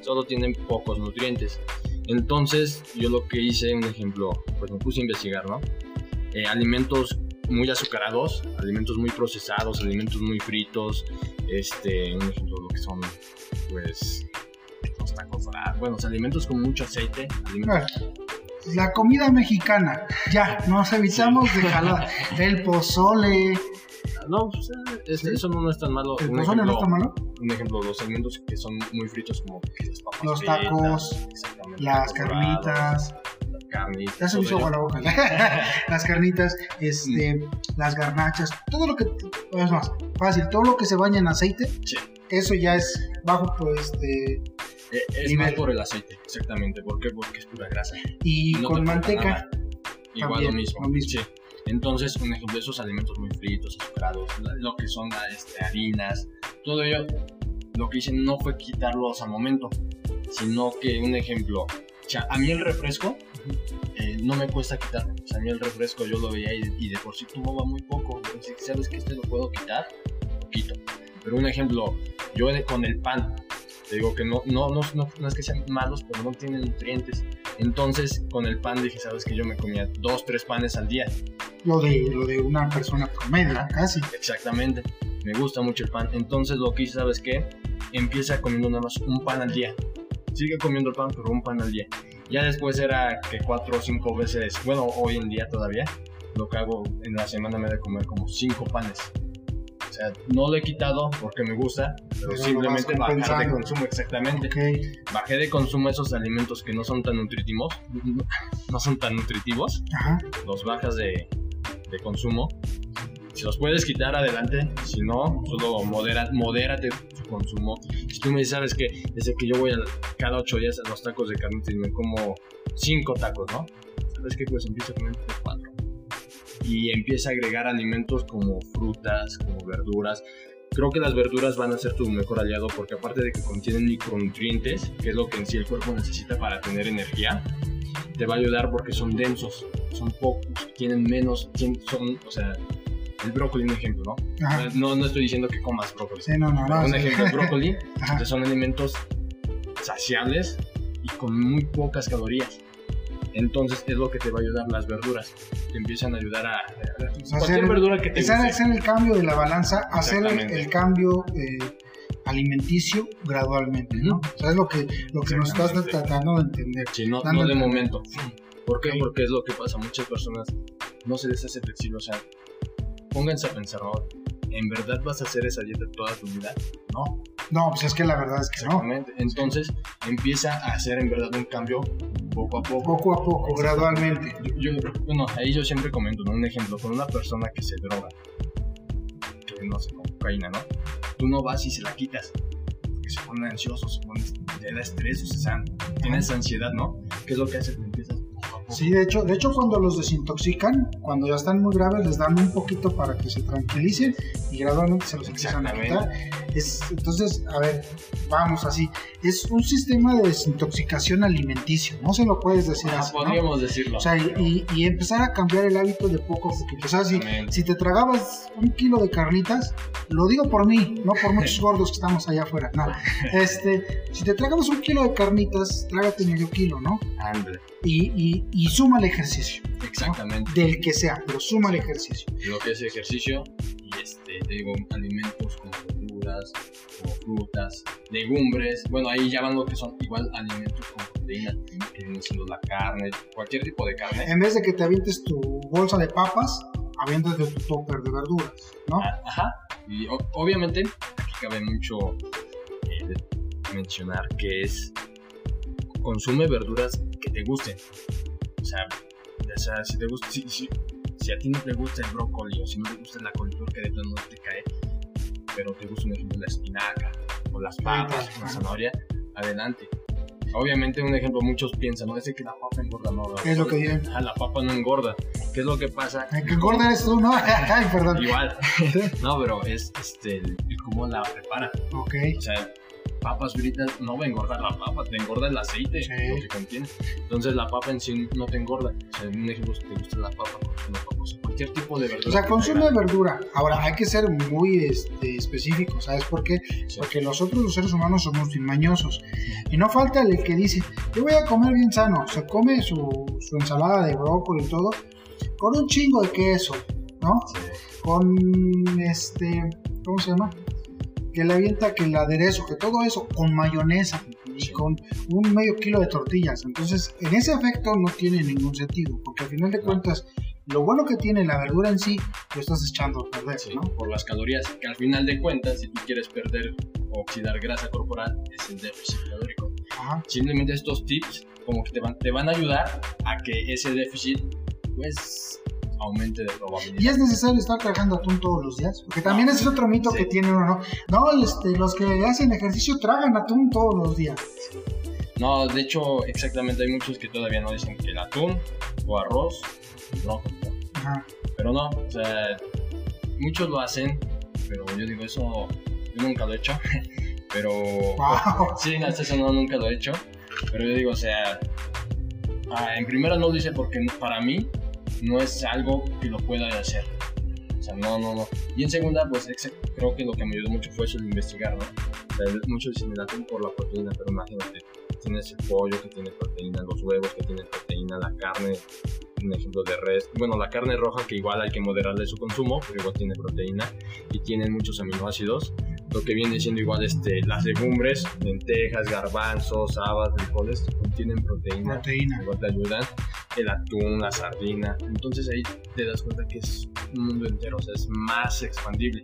[0.00, 1.58] solo tienen pocos nutrientes.
[2.06, 5.60] Entonces, yo lo que hice, un ejemplo, pues me puse a investigar, ¿no?
[6.34, 7.18] Eh, alimentos
[7.48, 11.04] muy azucarados, alimentos muy procesados, alimentos muy fritos,
[11.48, 13.00] este, un ejemplo, lo que son,
[13.70, 14.24] pues,
[15.00, 18.14] los tacos dorados, bueno, o sea, alimentos con mucho aceite, alimentos Bueno,
[18.74, 22.08] La comida mexicana, ya, nos evitamos de jalar.
[22.38, 23.58] El pozole,
[24.28, 25.28] No, pues, eh, es- ¿Sí?
[25.34, 26.16] eso no es tan malo.
[26.18, 27.14] el un, pozole ejemplo, no está malo.
[27.42, 31.26] un ejemplo, los alimentos que son muy fritos, como que las papas Los tacos,
[31.78, 33.14] Las carnitas,
[33.50, 35.00] las carnitas, ya se me hizo todo agua ello.
[35.00, 35.64] la boca.
[35.88, 37.40] las carnitas, este,
[37.76, 39.04] las garnachas, todo lo que,
[39.52, 41.96] es más, fácil, todo lo que se baña en aceite, Sí.
[42.30, 44.42] eso ya es bajo, pues, este,
[45.08, 45.46] es Nivel.
[45.46, 46.82] más por el aceite, exactamente.
[46.82, 47.10] ¿Por qué?
[47.10, 47.96] Porque es pura grasa.
[48.22, 49.48] y No con manteca.
[50.14, 50.80] Igual También, lo mismo.
[50.82, 51.22] lo mismo.
[51.22, 51.28] Sí.
[51.66, 56.28] Entonces, un ejemplo de esos alimentos muy fritos, azucarados, lo que son este, harinas,
[56.64, 57.06] todo ello,
[57.76, 59.70] lo que hice no fue quitarlos al momento,
[60.30, 61.66] sino que, un ejemplo,
[62.28, 63.16] a mí el refresco
[63.96, 65.06] eh, no me cuesta quitar.
[65.10, 67.64] O sea, a mí el refresco yo lo veía y, y de por sí tomaba
[67.64, 68.20] muy poco.
[68.24, 69.88] Entonces, ¿sabes que este lo puedo quitar?
[70.42, 70.74] Lo quito.
[71.24, 71.96] Pero un ejemplo,
[72.34, 73.34] yo con el pan,
[73.88, 76.62] te digo que no, no, no, no, no es que sean malos, pero no tienen
[76.62, 77.24] nutrientes.
[77.58, 81.06] Entonces, con el pan dije, ¿sabes que Yo me comía dos, tres panes al día.
[81.64, 84.00] lo de, lo de una persona promedio, casi.
[84.14, 84.82] Exactamente.
[85.24, 86.08] Me gusta mucho el pan.
[86.12, 87.46] Entonces, lo que hice, ¿sabes qué?
[87.92, 89.74] Empieza comiendo nada más un pan al día.
[90.32, 91.86] Sigue comiendo el pan, pero un pan al día.
[92.30, 95.84] Ya después era que cuatro o cinco veces, bueno, hoy en día todavía,
[96.36, 98.98] lo que hago en la semana me de comer como cinco panes.
[99.94, 104.50] O sea, no lo he quitado porque me gusta, pero, simplemente bajar de consumo, exactamente.
[105.12, 107.72] Bajé de consumo esos alimentos que no son tan nutritivos,
[108.72, 110.18] no son tan nutritivos, ajá.
[110.46, 111.28] los bajas de,
[111.92, 112.48] de consumo.
[113.34, 114.68] Si los puedes quitar, adelante.
[114.82, 117.76] Si no, solo modera, modérate su consumo.
[118.08, 119.76] Si tú me dices, sabes que desde que yo voy a
[120.18, 122.34] cada ocho días a los tacos de carnitas y me como
[122.74, 123.64] cinco tacos, ¿no?
[124.16, 124.44] ¿Sabes qué?
[124.44, 125.14] Pues empiezo a comer
[125.44, 125.73] cuatro.
[126.64, 130.22] Y empieza a agregar alimentos como frutas, como verduras.
[130.70, 133.84] Creo que las verduras van a ser tu mejor aliado porque aparte de que contienen
[133.84, 137.44] micronutrientes, que es lo que en sí el cuerpo necesita para tener energía,
[138.16, 140.46] te va a ayudar porque son densos, son pocos,
[140.76, 142.54] tienen menos, son, o sea,
[143.24, 144.70] el brócoli, un ejemplo, ¿no?
[144.74, 146.22] No, no estoy diciendo que comas brócoli.
[146.22, 146.84] Sí, no, no, no.
[146.84, 147.76] Un ejemplo, el brócoli,
[148.24, 148.94] son alimentos
[149.82, 150.58] saciables
[151.02, 152.58] y con muy pocas calorías.
[153.34, 155.32] Entonces es lo que te va a ayudar las verduras.
[155.72, 156.60] Te empiezan a ayudar a,
[157.36, 161.58] hacer, verdura que te hacer el cambio de la balanza, hacer el, cambio eh,
[162.24, 164.20] alimenticio gradualmente, ¿no?
[164.34, 166.86] O sea, es lo que, lo que nos estás tratando de entender.
[166.92, 168.02] Sí, no, no de momento.
[168.64, 168.92] ¿Por qué?
[168.98, 169.76] Porque es lo que pasa.
[169.78, 170.46] Muchas personas
[171.04, 171.98] no se les hace flexible.
[171.98, 172.18] O sea,
[173.10, 173.80] pónganse a pensar,
[174.54, 176.54] ¿En verdad vas a hacer esa dieta toda tu vida?
[176.92, 177.22] No.
[177.50, 178.82] No, pues es que la verdad es que no.
[179.18, 179.70] Entonces
[180.06, 181.80] empieza a hacer en verdad un cambio
[182.32, 182.96] poco a poco.
[182.96, 184.34] Poco a poco, gradualmente.
[184.56, 184.70] Yo,
[185.04, 186.32] bueno, ahí yo siempre comento, ¿no?
[186.32, 188.08] Un ejemplo, con una persona que se droga,
[189.46, 190.58] que no sé, con cocaína, ¿no?
[191.18, 192.32] Tú no vas y se la quitas,
[192.82, 194.22] porque se pone ansioso, se pone,
[194.60, 195.62] te da estrés, o sea,
[196.00, 197.02] tienes ansiedad, ¿no?
[197.26, 197.74] ¿Qué es lo que hace?
[197.74, 198.13] Te empiezas
[198.68, 202.38] Sí, de hecho, de hecho cuando los desintoxican, cuando ya están muy graves, les dan
[202.38, 204.14] un poquito para que se tranquilicen
[204.50, 206.10] y gradualmente se los empiezan a quitar.
[206.54, 207.84] Es, entonces, a ver,
[208.28, 208.88] vamos así.
[209.22, 213.12] Es un sistema de desintoxicación alimenticio, no se lo puedes decir así.
[213.12, 213.98] Podríamos decirlo.
[213.98, 216.86] O sea, y, y, empezar a cambiar el hábito de poco a poquito.
[216.86, 219.74] O sea, si, si te tragabas un kilo de carnitas,
[220.14, 222.70] lo digo por mí, no por muchos gordos que estamos allá afuera.
[222.74, 222.86] No.
[223.32, 227.00] Este, si te tragabas un kilo de carnitas, trágate medio kilo, ¿no?
[227.82, 229.62] Y, y, y, suma el ejercicio.
[229.86, 230.50] Exactamente.
[230.54, 232.26] Del que sea, pero suma el ejercicio.
[232.46, 233.44] Lo que es ejercicio
[233.84, 236.52] y este, te digo, alimentos como verduras,
[237.02, 238.84] como frutas, legumbres.
[238.90, 241.56] Bueno, ahí ya van lo que son igual alimentos como proteína,
[241.92, 244.24] que siendo la carne, cualquier tipo de carne.
[244.24, 245.40] En vez de que te avientes tu
[245.70, 246.64] bolsa de papas,
[247.36, 248.52] de tu topper de verduras,
[248.88, 249.00] ¿no?
[249.00, 249.54] Ah, ajá.
[249.88, 250.82] Y obviamente
[251.16, 252.16] aquí cabe mucho
[252.88, 253.14] eh,
[253.74, 254.92] mencionar que es
[256.02, 257.76] consume verduras que te gusten.
[258.60, 260.68] O sea, si te gusta, si,
[261.32, 263.80] a ti no te gusta el brócoli o si no te gusta la coliflor que
[263.80, 264.62] de plano no te cae,
[265.56, 267.12] pero te gusta un ejemplo la espinaca
[267.52, 268.92] o las papas o la zanahoria,
[269.34, 269.88] adelante.
[270.54, 273.24] Obviamente un ejemplo muchos piensan, no es que la papa engorda, no.
[273.44, 274.02] es lo que dicen?
[274.14, 275.14] Ah, la papa no engorda.
[275.52, 276.28] ¿Qué es lo que pasa?
[276.32, 277.32] El que engorda eres tú, ¿no?
[277.44, 278.22] Ay, perdón.
[278.22, 278.56] Igual.
[279.22, 281.70] no, pero es este, el, cómo la prepara.
[281.92, 282.14] Ok.
[282.38, 282.72] O sea,
[283.24, 286.86] papas fritas no va a engordar la papa, te engorda el aceite lo que contiene.
[287.16, 288.90] Entonces la papa en sí no te engorda.
[288.90, 290.58] O sea, ejemplo, si te gusta la papa,
[291.42, 292.28] cualquier tipo de verdura.
[292.28, 293.40] O sea, consume verdura.
[293.54, 296.58] Ahora, hay que ser muy este, específicos, ¿sabes por qué?
[296.98, 299.22] Porque nosotros los seres humanos somos mañosos.
[299.70, 300.82] Y no falta el que dice,
[301.14, 302.28] yo voy a comer bien sano.
[302.28, 304.90] Se come su, su ensalada de brócoli y todo,
[305.58, 306.74] con un chingo de queso,
[307.22, 307.40] ¿no?
[308.02, 309.70] Con este,
[310.04, 310.50] ¿cómo se llama?
[311.34, 314.24] Que le avienta que el aderezo, que todo eso con mayonesa
[314.56, 314.96] y con
[315.28, 316.64] un medio kilo de tortillas.
[316.64, 320.26] Entonces, en ese efecto no tiene ningún sentido, porque al final de cuentas,
[320.66, 322.16] lo bueno que tiene la verdura en sí,
[322.54, 323.82] lo estás echando a perder, ¿no?
[323.82, 326.74] Por las calorías, que al final de cuentas, si tú quieres perder
[327.10, 329.72] o oxidar grasa corporal, es el déficit calórico.
[330.28, 334.40] Simplemente estos tips como que te van, te van a ayudar a que ese déficit,
[334.96, 335.60] pues,
[336.04, 337.00] aumente de probabilidad.
[337.00, 339.02] ¿Y es necesario estar tragando atún todos los días?
[339.02, 340.80] Porque también ese es otro mito que tiene uno, ¿no?
[341.08, 344.40] No, este, los que hacen ejercicio tragan atún todos los días.
[345.38, 348.58] No, de hecho, exactamente hay muchos que todavía no dicen que el atún
[349.06, 349.60] o arroz,
[350.24, 350.40] no.
[350.94, 351.26] Ajá.
[351.56, 352.56] Pero no, o sea,
[353.40, 354.18] muchos lo hacen,
[354.68, 355.68] pero yo digo, eso
[356.14, 356.78] yo nunca lo he hecho.
[357.52, 357.72] pero.
[357.72, 358.74] Wow.
[358.78, 360.12] Sí, no, eso no, nunca lo he hecho.
[360.70, 361.58] Pero yo digo, o sea,
[362.70, 364.68] ah, en primera no lo dice porque para mí
[365.22, 367.04] no es algo que lo pueda hacer.
[367.78, 368.48] O sea, no, no, no.
[368.76, 369.46] Y en segunda, pues
[369.96, 371.84] creo que lo que me ayudó mucho fue eso de investigar, ¿no?
[371.84, 374.78] O sea, dicen el por la proteína, pero imagínate,
[375.22, 378.72] tienes el pollo que tiene proteína, los huevos que tienen proteína, la carne,
[379.42, 380.30] un ejemplo de res.
[380.38, 383.90] Bueno, la carne roja que igual hay que moderarle su consumo, pero igual tiene proteína
[384.32, 385.74] y tienen muchos aminoácidos
[386.14, 392.40] lo que viene siendo igual este, las legumbres, lentejas, garbanzos, habas, frijoles, contienen proteína, proteína.
[392.40, 393.02] igual te ayudan,
[393.56, 395.62] el atún, la sardina, entonces ahí
[395.94, 399.22] te das cuenta que es un mundo entero, o sea, es más expandible.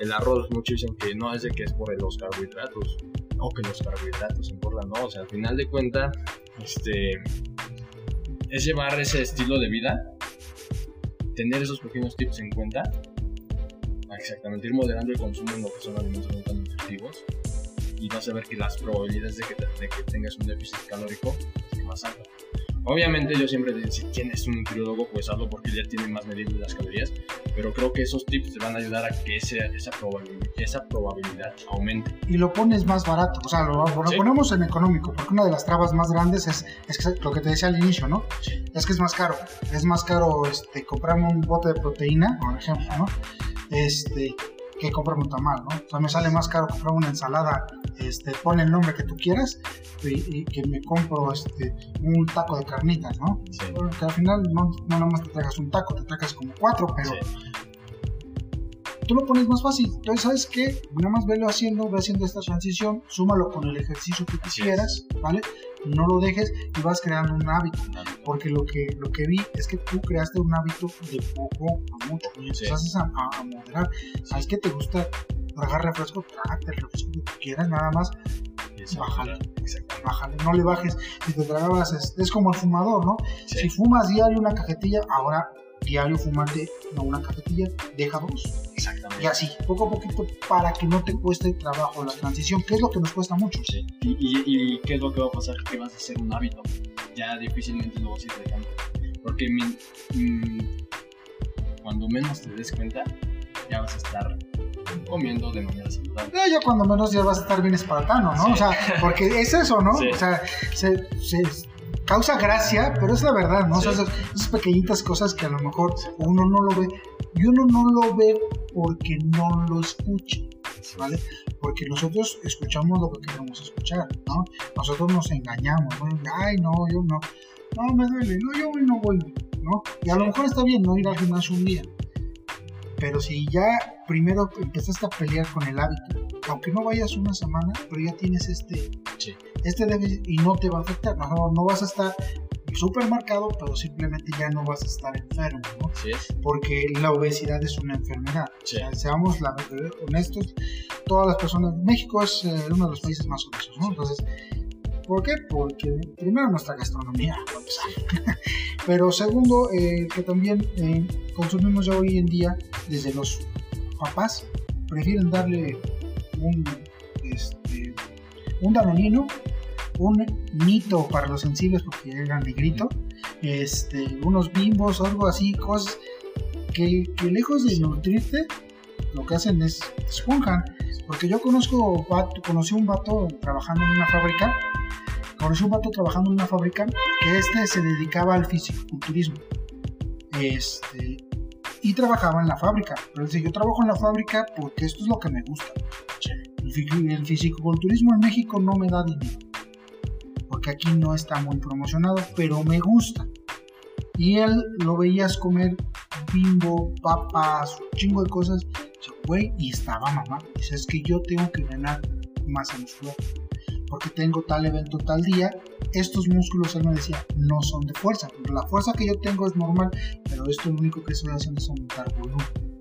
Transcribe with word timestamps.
El 0.00 0.12
arroz, 0.12 0.48
muchos 0.50 0.80
dicen 0.80 0.96
que 0.96 1.14
no 1.14 1.32
es 1.34 1.42
de 1.42 1.50
que 1.50 1.64
es 1.64 1.72
por 1.72 2.00
los 2.00 2.16
carbohidratos, 2.18 2.96
o 3.38 3.48
que 3.50 3.62
los 3.62 3.80
carbohidratos 3.80 4.50
engordan, 4.50 4.88
no, 4.88 5.04
o 5.06 5.10
sea, 5.10 5.22
al 5.22 5.28
final 5.28 5.56
de 5.56 5.66
cuentas, 5.66 6.16
este, 6.62 7.22
es 8.50 8.64
llevar 8.64 8.98
ese 9.00 9.22
estilo 9.22 9.58
de 9.58 9.68
vida, 9.68 10.10
tener 11.36 11.62
esos 11.62 11.80
pequeños 11.80 12.16
tips 12.16 12.40
en 12.40 12.50
cuenta 12.50 12.82
exactamente, 14.18 14.66
ir 14.66 14.74
moderando 14.74 15.12
el 15.12 15.18
consumo 15.18 15.52
en 15.54 15.62
lo 15.62 15.68
que 15.72 15.80
son 15.80 15.98
alimentos 15.98 16.34
no 16.34 16.42
tan 16.42 16.58
nutritivos 16.58 17.24
y 17.98 18.08
vas 18.08 18.28
a 18.28 18.32
ver 18.32 18.44
que 18.44 18.56
las 18.56 18.76
probabilidades 18.78 19.36
de 19.36 19.44
que, 19.44 19.54
de 19.54 19.88
que 19.88 20.02
tengas 20.10 20.36
un 20.36 20.46
déficit 20.46 20.78
calórico 20.88 21.34
es 21.72 21.84
más 21.84 22.04
alta. 22.04 22.22
Obviamente 22.86 23.34
yo 23.38 23.48
siempre 23.48 23.72
digo, 23.72 23.90
si 23.90 24.04
tienes 24.06 24.46
un 24.46 24.56
nutriólogo, 24.58 25.08
pues 25.12 25.28
hazlo 25.30 25.48
porque 25.48 25.70
ya 25.70 25.82
tiene 25.88 26.08
más 26.08 26.26
medidas 26.26 26.52
las 26.54 26.74
calorías, 26.74 27.12
pero 27.56 27.72
creo 27.72 27.92
que 27.92 28.02
esos 28.02 28.26
tips 28.26 28.52
te 28.52 28.58
van 28.58 28.74
a 28.76 28.78
ayudar 28.78 29.04
a 29.04 29.24
que 29.24 29.36
ese, 29.36 29.58
esa, 29.74 29.90
probabilidad, 29.92 30.46
esa 30.56 30.86
probabilidad 30.88 31.54
aumente. 31.70 32.14
Y 32.28 32.36
lo 32.36 32.52
pones 32.52 32.84
más 32.84 33.06
barato, 33.06 33.40
o 33.44 33.48
sea, 33.48 33.62
lo, 33.64 33.84
lo 33.86 34.06
Sí. 34.08 34.16
ponemos 34.16 34.52
en 34.52 34.62
económico, 34.64 35.12
porque 35.14 35.32
una 35.32 35.44
de 35.46 35.50
las 35.50 35.64
trabas 35.64 35.92
más 35.94 36.10
grandes 36.10 36.46
es, 36.46 36.66
es 36.88 37.20
lo 37.22 37.30
que 37.32 37.40
te 37.40 37.48
decía 37.50 37.68
al 37.68 37.78
inicio, 37.78 38.06
¿no? 38.06 38.24
Es 38.74 38.84
que 38.86 38.92
es 38.92 39.00
más 39.00 39.14
caro, 39.14 39.34
es 39.72 39.84
más 39.84 40.04
caro 40.04 40.44
este, 40.46 40.84
comprarme 40.84 41.28
un 41.28 41.40
bote 41.40 41.68
de 41.68 41.74
proteína, 41.80 42.38
por 42.40 42.58
ejemplo, 42.58 42.86
¿no? 42.98 43.06
Este, 43.70 44.34
que 44.88 44.92
comprarme 44.92 45.24
un 45.24 45.30
tamal, 45.30 45.64
¿no? 45.68 45.76
O 45.76 45.88
sea, 45.88 46.00
me 46.00 46.08
sale 46.08 46.30
más 46.30 46.48
caro 46.48 46.66
comprar 46.68 46.94
una 46.94 47.08
ensalada, 47.08 47.66
este, 47.98 48.32
pon 48.42 48.60
el 48.60 48.70
nombre 48.70 48.94
que 48.94 49.02
tú 49.04 49.16
quieras, 49.16 49.58
y, 50.02 50.38
y 50.40 50.44
que 50.44 50.66
me 50.66 50.82
compro 50.82 51.32
este, 51.32 51.74
un 52.02 52.26
taco 52.26 52.56
de 52.58 52.64
carnitas, 52.64 53.18
¿no? 53.20 53.40
Sí. 53.50 53.72
Bueno, 53.74 53.90
que 53.98 54.04
al 54.04 54.12
final 54.12 54.42
no, 54.52 54.64
no 54.64 54.86
nada 54.88 55.06
más 55.06 55.22
te 55.22 55.30
tragas 55.30 55.58
un 55.58 55.70
taco, 55.70 55.94
te 55.94 56.04
tragas 56.04 56.34
como 56.34 56.52
cuatro, 56.58 56.86
pero 56.96 57.10
Sí. 57.10 57.18
Tú 59.04 59.14
lo 59.14 59.24
pones 59.26 59.46
más 59.48 59.62
fácil. 59.62 59.86
Entonces, 59.94 60.20
¿sabes 60.22 60.46
qué? 60.46 60.80
Nada 60.94 61.10
más 61.10 61.26
velo 61.26 61.48
haciendo, 61.48 61.88
ve 61.88 61.98
haciendo 61.98 62.24
esta 62.26 62.40
transición, 62.40 63.02
súmalo 63.08 63.50
con 63.50 63.64
el 63.68 63.76
ejercicio 63.76 64.24
que 64.26 64.38
quieras, 64.38 65.06
¿vale? 65.20 65.40
No 65.86 66.06
lo 66.06 66.18
dejes 66.20 66.52
y 66.78 66.80
vas 66.82 67.00
creando 67.00 67.34
un 67.34 67.48
hábito. 67.48 67.78
Porque 68.24 68.48
lo 68.48 68.64
que, 68.64 68.86
lo 68.98 69.10
que 69.10 69.26
vi 69.26 69.36
es 69.54 69.66
que 69.66 69.76
tú 69.78 70.00
creaste 70.00 70.40
un 70.40 70.54
hábito 70.54 70.86
de 71.10 71.20
poco 71.34 71.82
a 72.00 72.06
mucho. 72.06 72.28
Y 72.40 72.54
Sí. 72.54 72.64
empezaste 72.66 72.98
a, 72.98 73.02
a- 73.02 73.40
a 73.40 73.44
moderar. 73.44 73.90
¿Sabes 74.24 74.46
qué 74.46 74.56
te 74.58 74.70
gusta? 74.70 75.06
Tragar 75.54 75.84
refresco, 75.84 76.22
trágate 76.22 76.66
el 76.72 76.76
refresco 76.82 77.10
que 77.12 77.38
quieras, 77.40 77.68
nada 77.68 77.90
más 77.92 78.10
Bájale. 78.98 79.38
Bájale, 80.04 80.36
no 80.44 80.52
le 80.52 80.62
bajes. 80.62 80.96
Si 81.24 81.32
te 81.32 81.42
tragabas, 81.44 81.92
es, 81.94 82.14
es 82.18 82.30
como 82.30 82.50
el 82.52 82.56
fumador, 82.58 83.04
¿no? 83.06 83.16
Sí. 83.46 83.60
Si 83.60 83.70
fumas 83.70 84.08
diario 84.08 84.38
una 84.38 84.52
cajetilla, 84.52 85.00
ahora 85.08 85.48
diario 85.94 86.18
fumarte 86.18 86.68
no 86.96 87.02
una 87.02 87.22
cajetilla, 87.22 87.68
deja 87.96 88.18
dos. 88.18 88.42
Exactamente. 88.74 89.22
Y 89.22 89.26
así, 89.26 89.48
poco 89.66 89.86
a 89.86 89.90
poquito, 89.92 90.26
para 90.48 90.72
que 90.72 90.86
no 90.86 91.02
te 91.04 91.12
cueste 91.14 91.52
trabajo 91.54 92.04
la 92.04 92.12
transición, 92.12 92.62
que 92.66 92.74
es 92.74 92.80
lo 92.80 92.90
que 92.90 92.98
nos 93.00 93.12
cuesta 93.12 93.36
mucho. 93.36 93.60
Sí. 93.70 93.86
¿Y, 94.02 94.10
y, 94.18 94.74
y 94.74 94.80
qué 94.80 94.94
es 94.96 95.00
lo 95.00 95.12
que 95.12 95.20
va 95.20 95.28
a 95.28 95.30
pasar? 95.30 95.54
Que 95.70 95.78
vas 95.78 95.92
a 95.92 95.96
hacer 95.96 96.20
un 96.20 96.32
hábito. 96.34 96.62
Ya 97.14 97.36
difícilmente 97.38 98.00
lo 98.00 98.10
vas 98.10 98.22
a 98.22 98.26
ir 98.26 98.32
dejando. 98.44 98.66
Porque 99.22 99.46
mi- 99.48 100.76
cuando 101.82 102.08
menos 102.08 102.40
te 102.40 102.50
des 102.50 102.72
cuenta, 102.72 103.04
ya 103.70 103.80
vas 103.82 103.94
a 103.94 103.96
estar 103.98 104.36
comiendo 105.08 105.52
de 105.52 105.62
manera 105.62 105.90
saludable. 105.90 106.32
Ya, 106.34 106.48
ya 106.48 106.60
cuando 106.60 106.84
menos 106.84 107.12
ya 107.12 107.22
vas 107.22 107.38
a 107.38 107.42
estar 107.42 107.62
bien 107.62 107.74
espartano, 107.74 108.34
¿no? 108.34 108.46
Sí. 108.46 108.52
O 108.52 108.56
sea, 108.56 108.70
porque 109.00 109.26
es 109.40 109.54
eso, 109.54 109.80
¿no? 109.80 109.92
Sí. 109.96 110.08
O 110.12 110.16
sea, 110.16 110.42
se, 110.74 110.96
se 111.20 111.42
causa 112.06 112.38
gracia, 112.38 112.94
pero 113.00 113.14
es 113.14 113.22
la 113.22 113.32
verdad, 113.32 113.66
¿no? 113.68 113.78
O 113.78 113.80
sea, 113.80 113.92
Sí. 113.92 114.02
esas, 114.02 114.14
esas 114.34 114.48
pequeñitas 114.48 115.02
cosas 115.02 115.34
que 115.34 115.46
a 115.46 115.48
lo 115.48 115.58
mejor 115.58 115.94
uno 116.18 116.44
no 116.44 116.62
lo 116.62 116.80
ve. 116.80 116.88
Y 117.36 117.46
uno 117.46 117.64
no 117.66 117.84
lo 117.90 118.14
ve 118.14 118.38
porque 118.72 119.18
no 119.24 119.64
lo 119.68 119.80
escucha, 119.80 120.38
¿vale? 120.98 121.18
Porque 121.60 121.84
nosotros 121.88 122.38
escuchamos 122.44 123.00
lo 123.00 123.10
que 123.10 123.26
queremos 123.26 123.60
escuchar, 123.60 124.06
¿no? 124.26 124.44
Nosotros 124.76 125.12
nos 125.12 125.30
engañamos, 125.32 125.94
¿no? 126.00 126.06
Ay, 126.36 126.56
no, 126.56 126.72
yo 126.92 127.02
no. 127.02 127.18
No, 127.76 127.94
me 127.94 128.06
duele, 128.06 128.38
no, 128.40 128.52
yo 128.58 128.70
hoy 128.70 128.82
no 128.82 129.00
voy, 129.00 129.18
¿no? 129.62 129.82
Y 130.02 130.10
a 130.10 130.16
lo 130.16 130.26
mejor 130.26 130.44
está 130.44 130.62
bien 130.62 130.82
no 130.82 130.96
ir 130.96 131.08
al 131.08 131.18
gimnasio 131.18 131.56
un 131.56 131.64
día. 131.64 131.82
Pero 132.98 133.20
si 133.20 133.46
ya 133.50 133.66
primero 134.06 134.48
empezaste 134.60 135.06
a 135.06 135.08
pelear 135.08 135.46
con 135.52 135.66
el 135.66 135.78
hábito, 135.80 136.20
aunque 136.48 136.70
no 136.70 136.84
vayas 136.84 137.16
una 137.16 137.34
semana, 137.34 137.72
pero 137.90 138.00
ya 138.00 138.12
tienes 138.12 138.48
este, 138.48 138.90
Sí. 139.18 139.34
Este 139.64 139.86
déficit 139.86 140.26
y 140.28 140.36
no 140.36 140.54
te 140.56 140.68
va 140.68 140.78
a 140.78 140.82
afectar. 140.82 141.16
No, 141.16 141.50
no 141.52 141.64
vas 141.64 141.82
a 141.82 141.86
estar 141.86 142.14
súper 142.74 143.08
marcado, 143.08 143.48
pero 143.58 143.74
simplemente 143.76 144.30
ya 144.38 144.50
no 144.50 144.64
vas 144.64 144.82
a 144.82 144.86
estar 144.86 145.16
enfermo, 145.16 145.60
¿no? 145.80 145.90
Porque 146.42 146.86
la 147.00 147.12
obesidad 147.12 147.62
es 147.62 147.78
una 147.78 147.94
enfermedad. 147.94 148.46
Sí. 148.64 148.76
O 148.76 148.78
sea, 148.80 148.94
seamos 148.94 149.40
la, 149.40 149.54
honestos, 150.06 150.54
todas 151.06 151.26
las 151.26 151.36
personas, 151.36 151.74
México 151.82 152.22
es 152.22 152.44
eh, 152.44 152.54
uno 152.70 152.86
de 152.86 152.90
los 152.90 153.00
países 153.00 153.26
más 153.26 153.46
obesos, 153.46 153.76
¿no? 153.78 153.88
Entonces, 153.88 154.24
¿por 155.06 155.22
qué? 155.22 155.34
Porque 155.48 156.00
primero 156.16 156.50
nuestra 156.50 156.74
gastronomía, 156.76 157.36
empezar. 157.56 158.36
pero 158.86 159.12
segundo, 159.12 159.70
eh, 159.72 160.06
que 160.14 160.22
también 160.22 160.66
eh, 160.76 161.06
consumimos 161.34 161.86
ya 161.86 161.96
hoy 161.96 162.18
en 162.18 162.26
día, 162.26 162.56
desde 162.88 163.14
los 163.14 163.40
papás, 163.98 164.46
prefieren 164.88 165.30
darle 165.30 165.78
un, 166.40 166.64
este, 167.22 167.94
un 168.60 168.72
danonino, 168.72 169.26
un 169.98 170.24
nito 170.52 171.06
para 171.08 171.26
los 171.28 171.42
sensibles 171.42 171.82
porque 171.82 172.10
llegan 172.10 172.42
negrito, 172.42 172.88
este, 173.42 174.18
unos 174.24 174.52
bimbos 174.52 175.00
o 175.00 175.06
algo 175.06 175.26
así, 175.26 175.52
cosas 175.52 175.98
que, 176.72 177.04
que 177.16 177.30
lejos 177.30 177.64
de 177.64 177.78
nutrirte, 177.78 178.46
lo 179.14 179.24
que 179.24 179.34
hacen 179.34 179.62
es 179.62 179.80
esponjan. 180.06 180.64
Porque 181.06 181.28
yo 181.28 181.40
conozco, 181.40 182.06
conocí 182.46 182.74
un 182.74 182.86
vato 182.86 183.28
trabajando 183.40 183.82
en 183.84 183.90
una 183.90 184.06
fábrica, 184.06 184.56
conocí 185.38 185.64
un 185.64 185.70
vato 185.70 185.90
trabajando 185.90 186.30
en 186.30 186.34
una 186.34 186.46
fábrica 186.46 186.86
que 187.20 187.38
este 187.38 187.66
se 187.66 187.82
dedicaba 187.82 188.34
al 188.34 188.46
fisiculturismo. 188.46 189.36
Este, 190.40 191.18
y 191.82 191.92
trabajaba 191.92 192.40
en 192.40 192.48
la 192.48 192.56
fábrica. 192.56 192.94
Pero 193.12 193.26
dice, 193.26 193.42
yo 193.42 193.52
trabajo 193.52 193.82
en 193.82 193.88
la 193.88 193.96
fábrica 193.96 194.46
porque 194.56 194.86
esto 194.86 195.02
es 195.02 195.08
lo 195.08 195.18
que 195.18 195.28
me 195.28 195.42
gusta. 195.42 195.66
El 196.62 197.26
fisiculturismo 197.26 198.14
en 198.14 198.20
México 198.20 198.58
no 198.58 198.72
me 198.72 198.88
da 198.88 199.04
dinero. 199.04 199.38
Porque 200.54 200.70
aquí 200.70 200.92
no 200.94 201.16
está 201.16 201.40
muy 201.40 201.56
promocionado, 201.56 202.14
pero 202.36 202.62
me 202.62 202.78
gusta. 202.78 203.26
Y 204.16 204.36
él 204.36 204.62
lo 204.78 204.96
veías 204.96 205.36
comer 205.36 205.76
bimbo, 206.32 206.94
papas, 207.02 207.76
un 207.80 207.98
chingo 207.98 208.22
de 208.22 208.30
cosas. 208.30 208.64
Güey, 209.26 209.52
y 209.58 209.70
estaba 209.70 210.12
mamá. 210.12 210.38
Dice, 210.54 210.76
es 210.76 210.86
que 210.86 211.02
yo 211.02 211.20
tengo 211.22 211.50
que 211.50 211.64
ganar 211.64 212.00
masa 212.46 212.78
muscular. 212.78 213.16
Porque 213.88 214.10
tengo 214.10 214.42
tal 214.42 214.64
evento 214.64 214.96
tal 214.98 215.22
día. 215.22 215.50
Estos 215.92 216.28
músculos, 216.28 216.76
él 216.76 216.84
me 216.84 216.94
decía, 216.94 217.26
no 217.34 217.60
son 217.60 217.84
de 217.88 217.94
fuerza. 217.94 218.28
La 218.48 218.64
fuerza 218.68 218.92
que 218.92 219.08
yo 219.08 219.18
tengo 219.20 219.48
es 219.48 219.56
normal, 219.56 219.90
pero 220.30 220.48
esto 220.48 220.70
lo 220.70 220.78
único 220.78 221.02
que 221.02 221.14
estoy 221.14 221.32
haciendo 221.32 221.60
es 221.60 221.68
aumentar 221.68 222.14
volumen. 222.16 222.73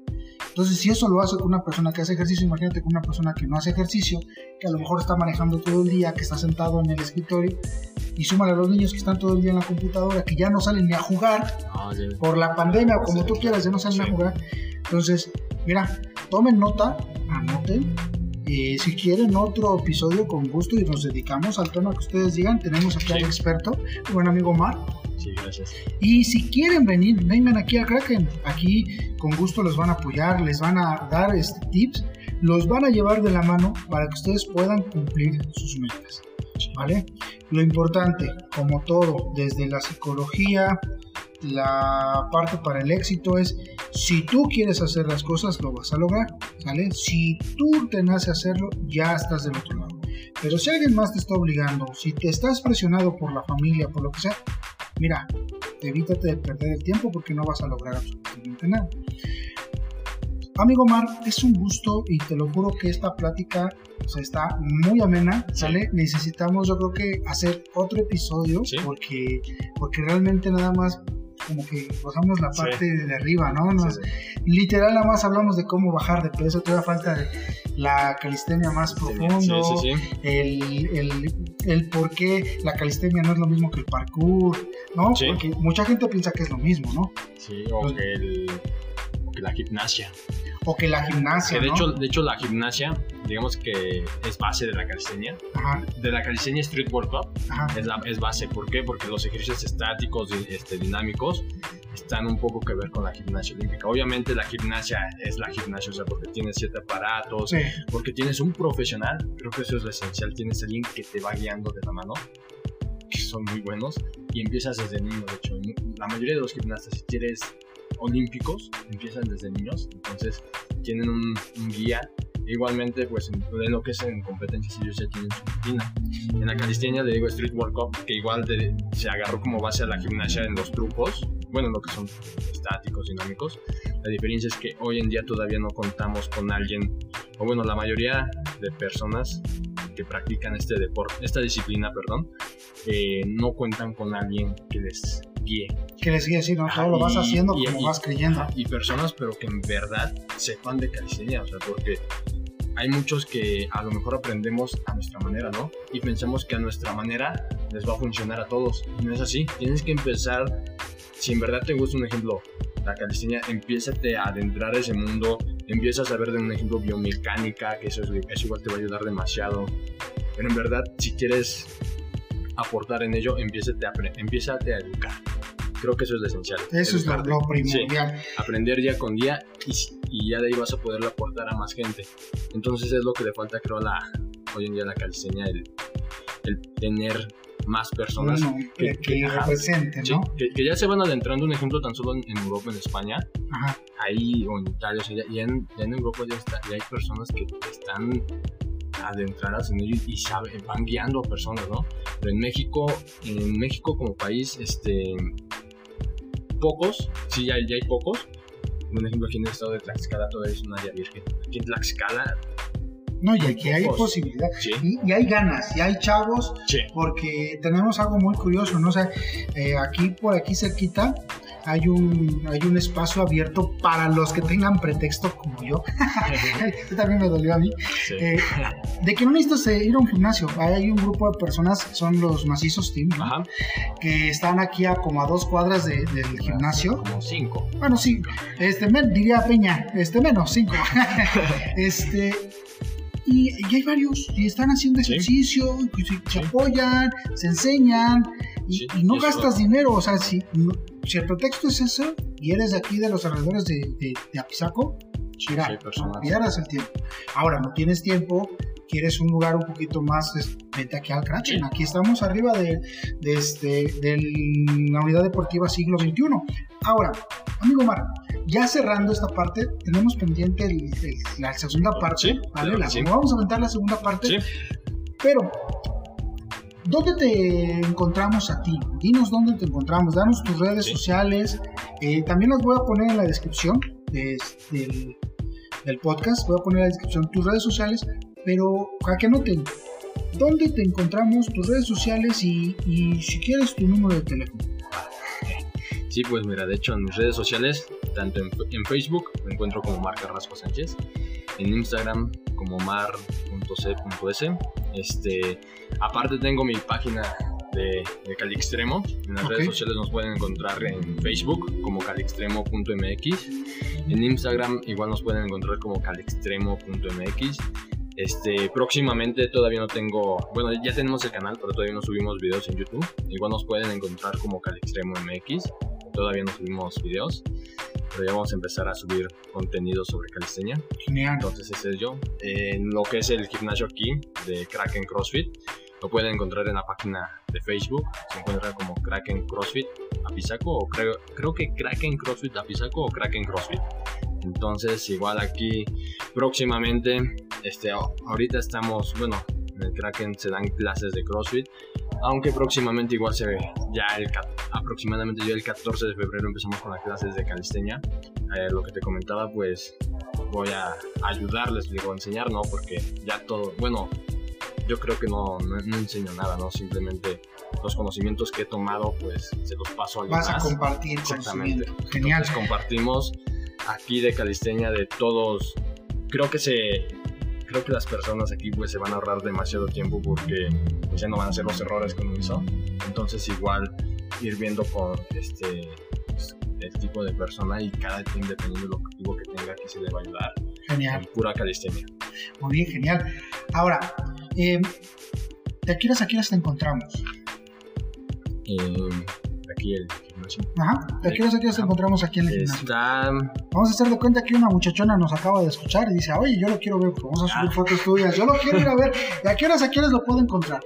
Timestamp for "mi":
24.07-24.13, 306.63-306.75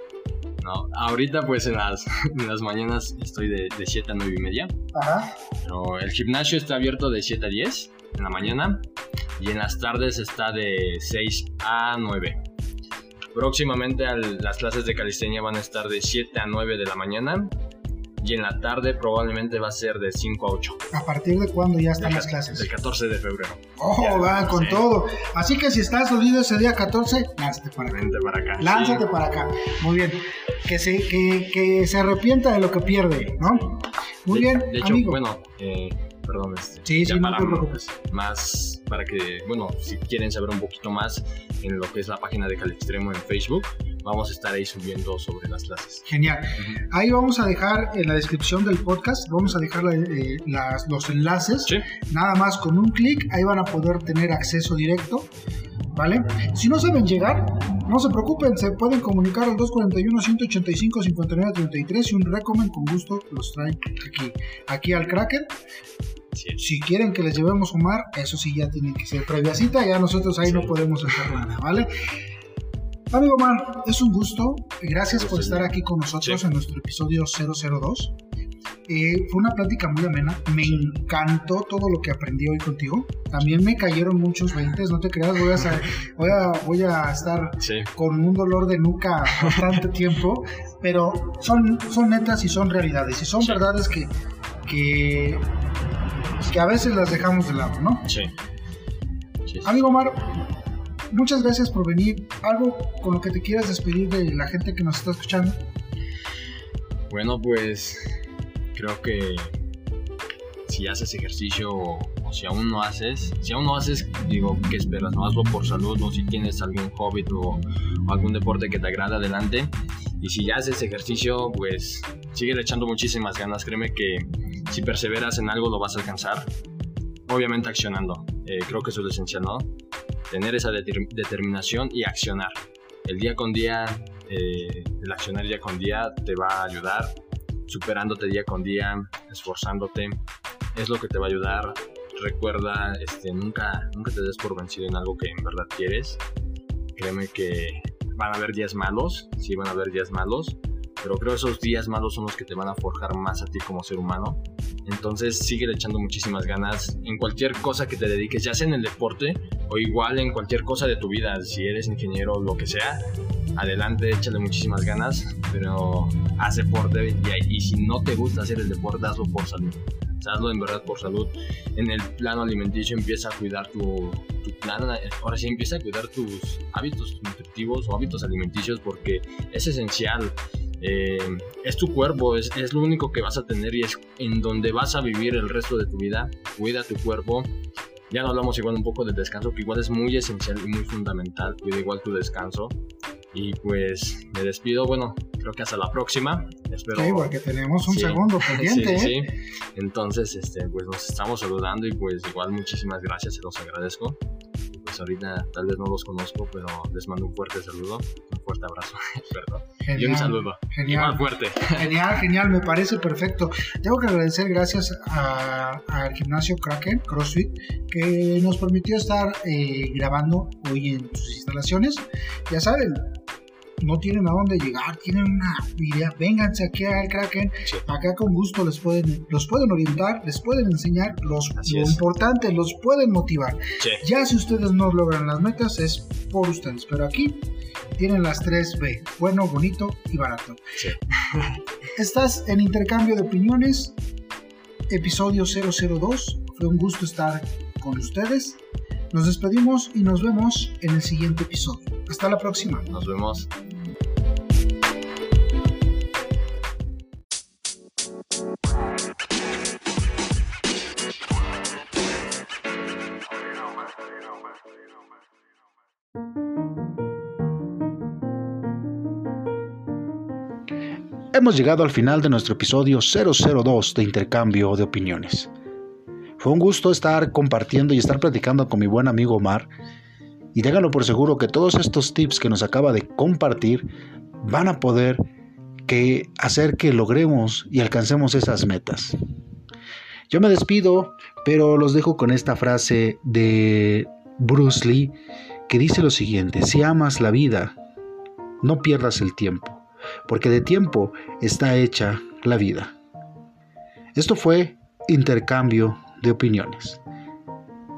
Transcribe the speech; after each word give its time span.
No, 0.63 0.89
ahorita 0.95 1.43
pues 1.43 1.65
en 1.67 1.73
las, 1.75 2.05
en 2.39 2.47
las 2.47 2.61
mañanas 2.61 3.15
estoy 3.21 3.47
de, 3.49 3.69
de 3.77 3.85
7 3.85 4.11
a 4.11 4.15
9 4.15 4.35
y 4.37 4.41
media. 4.41 4.67
Ajá. 4.99 5.33
Pero 5.63 5.99
el 5.99 6.09
gimnasio 6.11 6.57
está 6.57 6.75
abierto 6.75 7.09
de 7.09 7.21
7 7.21 7.45
a 7.45 7.49
10 7.49 7.91
en 8.17 8.23
la 8.23 8.29
mañana 8.29 8.81
y 9.39 9.51
en 9.51 9.59
las 9.59 9.77
tardes 9.79 10.17
está 10.19 10.51
de 10.51 10.97
6 10.99 11.45
a 11.63 11.95
9. 11.99 12.41
Próximamente 13.33 14.05
al- 14.07 14.37
las 14.39 14.57
clases 14.57 14.85
de 14.85 14.95
calistenia 14.95 15.41
van 15.41 15.55
a 15.55 15.59
estar 15.59 15.87
de 15.87 16.01
7 16.01 16.39
a 16.39 16.47
9 16.47 16.77
de 16.77 16.85
la 16.85 16.95
mañana 16.95 17.47
y 18.27 18.33
en 18.33 18.41
la 18.41 18.59
tarde 18.59 18.93
probablemente 18.93 19.57
va 19.59 19.69
a 19.69 19.71
ser 19.71 19.97
de 19.99 20.11
5 20.11 20.47
a 20.47 20.51
8. 20.51 20.77
¿A 20.93 21.05
partir 21.05 21.39
de 21.39 21.47
cuándo 21.47 21.79
ya 21.79 21.91
están 21.91 22.09
Del 22.09 22.15
las 22.15 22.27
clases? 22.27 22.59
Del 22.59 22.67
14 22.67 23.07
de 23.07 23.17
febrero. 23.17 23.55
Ojo, 23.77 24.03
Ya, 24.03 24.17
va 24.17 24.47
con 24.47 24.63
sí. 24.63 24.69
todo. 24.69 25.05
Así 25.33 25.57
que 25.57 25.71
si 25.71 25.79
estás 25.81 26.09
dolido 26.11 26.41
ese 26.41 26.57
día 26.57 26.73
14, 26.73 27.25
lánzate 27.37 27.69
para 27.71 27.89
acá. 27.89 27.97
Vente 27.99 28.17
para 28.23 28.39
acá. 28.39 28.61
Lánzate 28.61 29.03
Sí. 29.05 29.09
para 29.11 29.25
acá. 29.27 29.47
Muy 29.81 29.95
bien. 29.95 30.11
Que 30.67 30.77
se, 30.77 30.97
que, 31.07 31.49
que 31.53 31.87
se 31.87 31.97
arrepienta 31.99 32.51
de 32.51 32.59
lo 32.59 32.69
que 32.71 32.81
pierde, 32.81 33.37
¿no? 33.39 33.79
Muy 34.25 34.39
De- 34.41 34.45
bien, 34.47 34.59
De 34.71 34.77
hecho, 34.79 34.87
amigo. 34.93 35.11
bueno, 35.11 35.41
eh, 35.59 35.89
perdón. 36.25 36.53
Este, 36.57 36.81
Sí, 36.83 37.05
ya 37.05 37.15
sí, 37.15 37.21
no 37.21 37.29
te 37.37 37.45
preocupes. 37.45 37.87
Más 38.11 38.81
para 38.89 39.05
que, 39.05 39.39
bueno, 39.47 39.67
si 39.81 39.97
quieren 39.97 40.31
saber 40.31 40.49
un 40.49 40.59
poquito 40.59 40.89
más 40.89 41.23
en 41.61 41.77
lo 41.77 41.91
que 41.93 42.01
es 42.01 42.07
la 42.09 42.17
página 42.17 42.47
de 42.47 42.57
Calextremo 42.57 43.11
en 43.13 43.17
Facebook, 43.21 43.63
vamos 44.07 44.29
a 44.29 44.31
estar 44.33 44.53
ahí 44.53 44.65
subiendo 44.65 45.19
sobre 45.19 45.47
las 45.49 45.63
clases. 45.65 46.01
Genial. 46.05 46.39
Ahí 46.91 47.11
vamos 47.11 47.39
a 47.39 47.45
dejar 47.45 47.91
en 47.95 48.07
la 48.07 48.13
descripción 48.15 48.63
del 48.65 48.77
podcast, 48.79 49.27
vamos 49.29 49.55
a 49.55 49.59
dejar 49.59 49.83
la- 49.83 49.93
eh, 49.95 50.37
las- 50.47 50.87
los 50.89 51.07
enlaces. 51.09 51.65
Sí. 51.67 51.77
Nada 52.13 52.33
más 52.35 52.57
con 52.57 52.77
un 52.79 52.89
clic, 52.91 53.27
ahí 53.31 53.43
van 53.43 53.59
a 53.59 53.65
poder 53.65 53.99
tener 53.99 54.31
acceso 54.31 54.75
directo. 54.75 55.23
¿Vale? 55.95 56.21
Si 56.53 56.69
no 56.69 56.79
saben 56.79 57.07
llegar, 57.07 57.43
no 57.89 57.97
se 57.97 58.09
preocupen, 58.09 58.55
se 58.55 58.69
pueden 58.73 58.99
comunicar 59.01 59.45
al 59.49 59.57
241-185-5933 59.57 62.11
y 62.11 62.15
un 62.15 62.21
recomen 62.21 62.69
con 62.69 62.85
gusto 62.85 63.19
los 63.31 63.51
trae 63.53 63.71
aquí, 63.71 64.31
aquí 64.67 64.93
al 64.93 65.07
es. 65.07 65.47
Si 66.57 66.79
quieren 66.79 67.13
que 67.13 67.23
les 67.23 67.35
llevemos 67.35 67.73
Omar, 67.73 68.03
eso 68.15 68.37
sí 68.37 68.53
ya 68.55 68.69
tiene 68.69 68.93
que 68.93 69.07
ser 69.07 69.25
previa 69.25 69.55
cita, 69.55 69.83
ya 69.87 69.97
nosotros 69.97 70.37
ahí 70.37 70.51
no 70.51 70.61
podemos 70.61 71.03
hacer 71.03 71.31
nada, 71.33 71.57
¿vale? 71.57 71.87
Amigo 73.11 73.35
Omar, 73.35 73.83
es 73.85 74.01
un 74.01 74.11
gusto, 74.11 74.55
gracias 74.81 75.23
por 75.25 75.39
estar 75.39 75.63
aquí 75.63 75.81
con 75.81 75.99
nosotros 75.99 76.41
Sí. 76.41 76.47
en 76.47 76.53
nuestro 76.53 76.77
episodio 76.79 77.23
002. 77.25 78.13
Eh, 78.89 79.25
fue 79.31 79.39
una 79.39 79.51
plática 79.51 79.87
muy 79.89 80.05
amena, 80.05 80.37
me 80.53 80.63
encantó 80.63 81.65
todo 81.69 81.89
lo 81.89 82.01
que 82.01 82.11
aprendí 82.11 82.47
hoy 82.49 82.57
contigo. 82.57 83.05
También 83.31 83.63
me 83.63 83.75
cayeron 83.75 84.19
muchos 84.19 84.53
20, 84.53 84.83
no 84.89 84.99
te 84.99 85.09
creas, 85.09 85.31
voy 85.39 85.51
a, 85.51 85.55
voy 86.17 86.29
a, 86.29 86.51
voy 86.65 86.83
a 86.83 87.11
estar 87.11 87.49
Sí, 87.59 87.75
con 87.95 88.19
un 88.19 88.33
dolor 88.33 88.67
de 88.67 88.77
nuca 88.77 89.23
bastante 89.41 89.87
tiempo, 89.89 90.43
pero 90.81 91.13
son, 91.39 91.77
son 91.89 92.09
netas 92.09 92.43
y 92.43 92.49
son 92.49 92.69
realidades, 92.69 93.21
y 93.21 93.25
son 93.25 93.41
Sí. 93.41 93.47
verdades 93.49 93.87
que, 93.87 94.07
que, 94.69 95.39
que 96.51 96.59
a 96.59 96.65
veces 96.65 96.93
las 96.95 97.09
dejamos 97.09 97.47
de 97.47 97.53
lado, 97.53 97.79
¿no? 97.81 98.01
sí. 98.07 98.23
Amigo 99.65 99.87
Omar, 99.87 100.11
muchas 101.11 101.43
gracias 101.43 101.69
por 101.69 101.87
venir. 101.87 102.27
Algo 102.43 102.77
con 103.01 103.15
lo 103.15 103.21
que 103.21 103.31
te 103.31 103.41
quieras 103.41 103.67
despedir 103.67 104.09
de 104.09 104.33
la 104.33 104.47
gente 104.47 104.73
que 104.73 104.83
nos 104.83 104.97
está 104.97 105.11
escuchando. 105.11 105.53
Bueno, 107.09 107.41
pues 107.41 107.97
creo 108.75 109.01
que 109.01 109.35
si 110.67 110.87
haces 110.87 111.13
ejercicio 111.13 111.69
o, 111.71 111.99
si 112.31 112.45
aún 112.45 112.69
no 112.69 112.81
haces, 112.81 113.33
si 113.41 113.53
aún 113.53 113.65
no 113.65 113.75
haces, 113.75 114.07
digo, 114.27 114.57
¿qué 114.69 114.77
esperas? 114.77 115.13
No 115.15 115.25
hazlo 115.25 115.43
por 115.43 115.65
salud 115.65 115.99
o 116.01 116.11
si 116.11 116.25
tienes 116.25 116.61
algún 116.61 116.89
hobby 116.91 117.23
o, 117.33 117.59
o 118.07 118.11
algún 118.11 118.33
deporte 118.33 118.69
que 118.69 118.79
te 118.79 118.87
agrada, 118.87 119.15
adelante. 119.15 119.67
Y 120.21 120.29
si 120.29 120.45
ya 120.45 120.55
haces 120.55 120.81
ejercicio, 120.81 121.51
pues 121.51 122.01
sigue 122.33 122.59
echando 122.59 122.85
muchísimas 122.85 123.37
ganas. 123.37 123.63
Créeme 123.63 123.93
que 123.93 124.17
si 124.71 124.81
perseveras 124.81 125.39
en 125.39 125.49
algo 125.49 125.69
lo 125.69 125.79
vas 125.79 125.95
a 125.95 125.99
alcanzar. 125.99 126.45
Obviamente 127.29 127.69
accionando. 127.69 128.25
Eh, 128.45 128.59
creo 128.67 128.81
que 128.81 128.91
eso 128.91 129.01
es 129.01 129.05
lo 129.05 129.09
esencial, 129.09 129.43
¿no? 129.43 129.57
Tener 130.31 130.55
esa 130.55 130.71
deter- 130.71 131.07
determinación 131.13 131.89
y 131.91 132.03
accionar. 132.03 132.51
El 133.05 133.17
día 133.17 133.35
con 133.35 133.53
día, 133.53 133.85
eh, 134.29 134.83
el 135.03 135.11
accionar 135.11 135.45
día 135.45 135.59
con 135.59 135.77
día 135.79 136.13
te 136.25 136.35
va 136.35 136.47
a 136.47 136.65
ayudar 136.65 137.05
superándote 137.67 138.27
día 138.27 138.43
con 138.43 138.63
día, 138.63 138.95
esforzándote, 139.31 140.09
es 140.77 140.89
lo 140.89 140.97
que 140.97 141.07
te 141.07 141.17
va 141.19 141.25
a 141.27 141.29
ayudar. 141.29 141.73
Recuerda, 142.23 142.93
este, 143.01 143.31
nunca, 143.31 143.89
nunca 143.95 144.11
te 144.11 144.21
des 144.21 144.37
por 144.37 144.57
vencido 144.57 144.87
en 144.87 144.95
algo 144.95 145.15
que 145.17 145.29
en 145.29 145.43
verdad 145.43 145.65
quieres. 145.75 146.17
Créeme 146.95 147.27
que 147.27 147.81
van 148.15 148.33
a 148.33 148.37
haber 148.37 148.53
días 148.53 148.73
malos, 148.73 149.29
sí 149.37 149.55
van 149.55 149.67
a 149.67 149.71
haber 149.71 149.91
días 149.91 150.11
malos, 150.11 150.57
pero 151.01 151.17
creo 151.17 151.31
que 151.31 151.37
esos 151.37 151.59
días 151.59 151.87
malos 151.87 152.15
son 152.15 152.25
los 152.25 152.35
que 152.35 152.45
te 152.45 152.55
van 152.55 152.67
a 152.67 152.75
forjar 152.75 153.15
más 153.15 153.41
a 153.41 153.45
ti 153.45 153.59
como 153.59 153.83
ser 153.83 153.97
humano. 153.97 154.41
Entonces 154.85 155.37
sigue 155.37 155.65
echando 155.71 155.99
muchísimas 155.99 156.45
ganas 156.45 156.97
en 157.03 157.17
cualquier 157.17 157.53
cosa 157.53 157.87
que 157.87 157.97
te 157.97 158.07
dediques, 158.07 158.43
ya 158.43 158.53
sea 158.53 158.67
en 158.67 158.73
el 158.73 158.81
deporte 158.81 159.33
o 159.69 159.77
igual 159.77 160.19
en 160.19 160.31
cualquier 160.31 160.63
cosa 160.63 160.87
de 160.87 160.95
tu 160.95 161.09
vida, 161.09 161.41
si 161.41 161.65
eres 161.65 161.87
ingeniero 161.87 162.41
lo 162.41 162.55
que 162.55 162.65
sea, 162.65 162.99
adelante, 163.57 164.09
échale 164.11 164.39
muchísimas 164.39 164.85
ganas, 164.85 165.35
pero 165.51 166.07
haz 166.37 166.55
deporte 166.55 167.15
y, 167.47 167.59
si 167.59 167.85
no 167.85 168.01
te 168.03 168.15
gusta 168.15 168.43
hacer 168.43 168.59
el 168.59 168.69
deporte, 168.69 169.05
hazlo 169.05 169.25
por 169.25 169.45
salud. 169.45 169.73
O 170.17 170.21
sea, 170.21 170.33
hazlo 170.33 170.51
en 170.51 170.59
verdad 170.59 170.83
por 170.83 170.99
salud. 170.99 171.27
En 171.75 171.91
el 171.91 172.01
plano 172.15 172.43
alimenticio 172.43 172.97
empieza 172.97 173.29
a 173.29 173.37
cuidar 173.37 173.67
tu, 173.67 174.11
tu 174.43 174.51
plan, 174.59 174.83
ahora 175.21 175.37
sí 175.37 175.47
empieza 175.47 175.75
a 175.75 175.79
cuidar 175.79 176.07
tus 176.07 176.59
hábitos 176.73 177.19
nutritivos 177.23 177.87
o 177.89 177.95
hábitos 177.95 178.23
alimenticios 178.23 178.79
porque 178.79 179.21
es 179.51 179.67
esencial. 179.67 180.31
Eh, 180.81 181.17
es 181.63 181.75
tu 181.77 181.87
cuerpo, 181.93 182.35
es, 182.37 182.49
es 182.55 182.73
lo 182.73 182.81
único 182.81 183.11
que 183.11 183.21
vas 183.21 183.37
a 183.37 183.45
tener 183.45 183.73
y 183.73 183.81
es 183.81 183.97
en 184.19 184.41
donde 184.41 184.71
vas 184.71 184.95
a 184.95 185.01
vivir 185.01 185.35
el 185.35 185.49
resto 185.49 185.77
de 185.77 185.85
tu 185.87 185.97
vida. 185.97 186.29
Cuida 186.57 186.83
tu 186.83 186.95
cuerpo, 186.95 187.43
ya 188.11 188.21
no 188.21 188.29
hablamos 188.29 188.57
igual 188.59 188.75
un 188.75 188.83
poco 188.83 189.03
del 189.03 189.15
descanso, 189.15 189.51
que 189.53 189.61
igual 189.61 189.79
es 189.79 189.89
muy 189.89 190.15
esencial 190.15 190.57
y 190.63 190.67
muy 190.67 190.83
fundamental. 190.85 191.55
Cuida 191.61 191.79
igual 191.79 192.01
tu 192.03 192.13
descanso. 192.13 192.69
Y 193.33 193.51
pues 193.53 194.25
me 194.33 194.43
despido. 194.43 194.85
Bueno, 194.85 195.13
creo 195.39 195.51
que 195.51 195.61
hasta 195.61 195.77
la 195.77 195.91
próxima. 195.91 196.47
Espero. 196.71 197.03
Sí, 197.03 197.11
porque 197.13 197.39
tenemos 197.39 197.87
un 197.87 197.93
Sí. 197.95 197.99
segundo 197.99 198.39
pendiente, 198.47 198.97
Sí, 198.97 199.09
¿eh? 199.13 199.25
sí. 199.27 199.51
Entonces, 199.75 200.35
este, 200.35 200.67
pues 200.69 200.85
nos 200.85 201.07
estamos 201.09 201.41
saludando 201.41 201.85
y 201.85 201.91
pues 201.91 202.21
igual 202.29 202.51
muchísimas 202.51 203.01
gracias, 203.01 203.35
se 203.35 203.41
los 203.43 203.55
agradezco. 203.59 204.17
Pues 204.97 205.09
ahorita 205.09 205.45
tal 205.53 205.67
vez 205.67 205.77
no 205.77 205.85
los 205.85 206.03
conozco, 206.03 206.49
pero 206.51 206.65
les 206.91 207.07
mando 207.07 207.27
un 207.27 207.35
fuerte 207.35 207.61
saludo, 207.61 207.97
un 207.97 208.39
fuerte 208.43 208.65
abrazo, 208.65 208.97
perdón. 209.31 209.61
Y 209.81 209.85
Genial, 209.85 210.09
un 210.09 210.17
saludo. 210.17 210.57
Genial. 210.71 211.17
Fuerte. 211.19 211.45
Genial, 211.77 212.15
genial, 212.17 212.49
me 212.49 212.61
parece 212.61 212.97
perfecto. 212.97 213.51
Tengo 213.83 213.99
que 213.99 214.07
agradecer 214.07 214.49
gracias 214.49 214.97
al 215.05 216.15
gimnasio 216.15 216.55
Kraken 216.55 216.97
CrossFit 217.05 217.51
que 217.91 218.39
nos 218.41 218.57
permitió 218.57 218.97
estar 218.97 219.35
eh, 219.45 219.91
grabando 219.93 220.49
hoy 220.71 220.95
en 220.95 221.15
sus 221.15 221.35
instalaciones. 221.35 221.95
Ya 222.49 222.59
saben, 222.59 222.95
no 223.83 223.99
tienen 223.99 224.27
a 224.27 224.31
dónde 224.31 224.57
llegar, 224.57 224.97
tienen 224.97 225.23
una 225.25 225.55
idea, 225.77 226.13
vénganse 226.19 226.65
aquí 226.65 226.83
al 226.85 227.07
Kraken, 227.07 227.51
Sí. 227.65 227.75
acá 227.87 228.15
con 228.15 228.33
gusto 228.33 228.65
les 228.65 228.79
pueden, 228.79 229.25
los 229.29 229.47
pueden 229.47 229.71
orientar, 229.71 230.21
les 230.25 230.41
pueden 230.41 230.65
enseñar, 230.65 231.15
los, 231.21 231.51
Así 231.57 231.75
lo 231.75 231.83
es. 231.83 231.91
importante, 231.91 232.51
los 232.51 232.73
pueden 232.81 233.11
motivar. 233.11 233.55
Sí. 233.81 233.89
Ya 234.07 234.25
si 234.25 234.35
ustedes 234.35 234.71
no 234.71 234.91
logran 234.91 235.27
las 235.27 235.39
metas 235.41 235.77
es 235.79 236.07
por 236.31 236.49
ustedes, 236.49 236.85
pero 236.89 237.05
aquí 237.05 237.39
tienen 237.97 238.23
las 238.23 238.39
3 238.39 238.77
B, 238.79 239.03
bueno, 239.19 239.47
bonito 239.47 239.95
y 240.11 240.17
barato. 240.17 240.55
Sí. 240.75 240.89
Estás 241.97 242.45
en 242.47 242.59
intercambio 242.61 243.15
de 243.15 243.21
opiniones, 243.21 243.93
episodio 244.89 245.45
002. 245.45 246.39
Fue 246.57 246.67
un 246.67 246.77
gusto 246.77 247.05
estar 247.05 247.41
con 247.81 247.97
ustedes. 247.99 248.55
Nos 249.13 249.25
despedimos 249.25 249.89
y 249.95 250.03
nos 250.03 250.21
vemos 250.21 250.73
en 250.81 250.95
el 250.95 251.01
siguiente 251.01 251.43
episodio. 251.43 251.87
Hasta 252.09 252.29
la 252.29 252.37
próxima. 252.37 252.81
Nos 252.89 253.05
vemos. 253.05 253.47
Hemos 271.33 271.55
llegado 271.55 271.83
al 271.83 271.91
final 271.91 272.21
de 272.21 272.29
nuestro 272.29 272.55
episodio 272.55 272.99
002 272.99 273.93
de 273.93 274.03
Intercambio 274.03 274.75
de 274.75 274.83
Opiniones. 274.83 275.49
Fue 276.39 276.51
un 276.51 276.59
gusto 276.59 276.91
estar 276.91 277.31
compartiendo 277.31 277.93
y 277.93 277.97
estar 277.97 278.19
platicando 278.19 278.67
con 278.67 278.79
mi 278.79 278.87
buen 278.87 279.07
amigo 279.07 279.35
Omar. 279.35 279.67
Y 280.53 280.61
ténganlo 280.61 280.91
por 280.91 281.03
seguro 281.03 281.37
que 281.37 281.47
todos 281.47 281.75
estos 281.75 282.13
tips 282.13 282.39
que 282.39 282.49
nos 282.49 282.63
acaba 282.63 282.91
de 282.93 283.07
compartir 283.07 283.87
van 284.45 284.67
a 284.67 284.79
poder 284.79 285.17
que 285.87 286.29
hacer 286.39 286.77
que 286.77 286.93
logremos 286.93 287.67
y 287.71 287.79
alcancemos 287.79 288.35
esas 288.35 288.65
metas. 288.65 289.17
Yo 290.29 290.41
me 290.41 290.49
despido, 290.49 291.15
pero 291.45 291.77
los 291.77 291.93
dejo 291.93 292.17
con 292.17 292.31
esta 292.31 292.55
frase 292.55 293.17
de 293.23 294.05
Bruce 294.39 294.87
Lee 294.87 295.11
que 295.69 295.79
dice 295.79 296.01
lo 296.01 296.09
siguiente, 296.09 296.61
si 296.63 296.83
amas 296.83 297.19
la 297.19 297.31
vida, 297.31 297.75
no 298.61 298.81
pierdas 298.81 299.21
el 299.21 299.35
tiempo, 299.35 299.81
porque 300.27 300.49
de 300.49 300.61
tiempo 300.61 301.11
está 301.41 301.75
hecha 301.75 302.21
la 302.43 302.57
vida. 302.57 302.93
Esto 304.15 304.35
fue 304.35 304.77
intercambio 305.07 305.97
de 306.21 306.31
opiniones. 306.31 306.99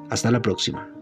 Hasta 0.09 0.31
la 0.31 0.41
próxima. 0.41 0.98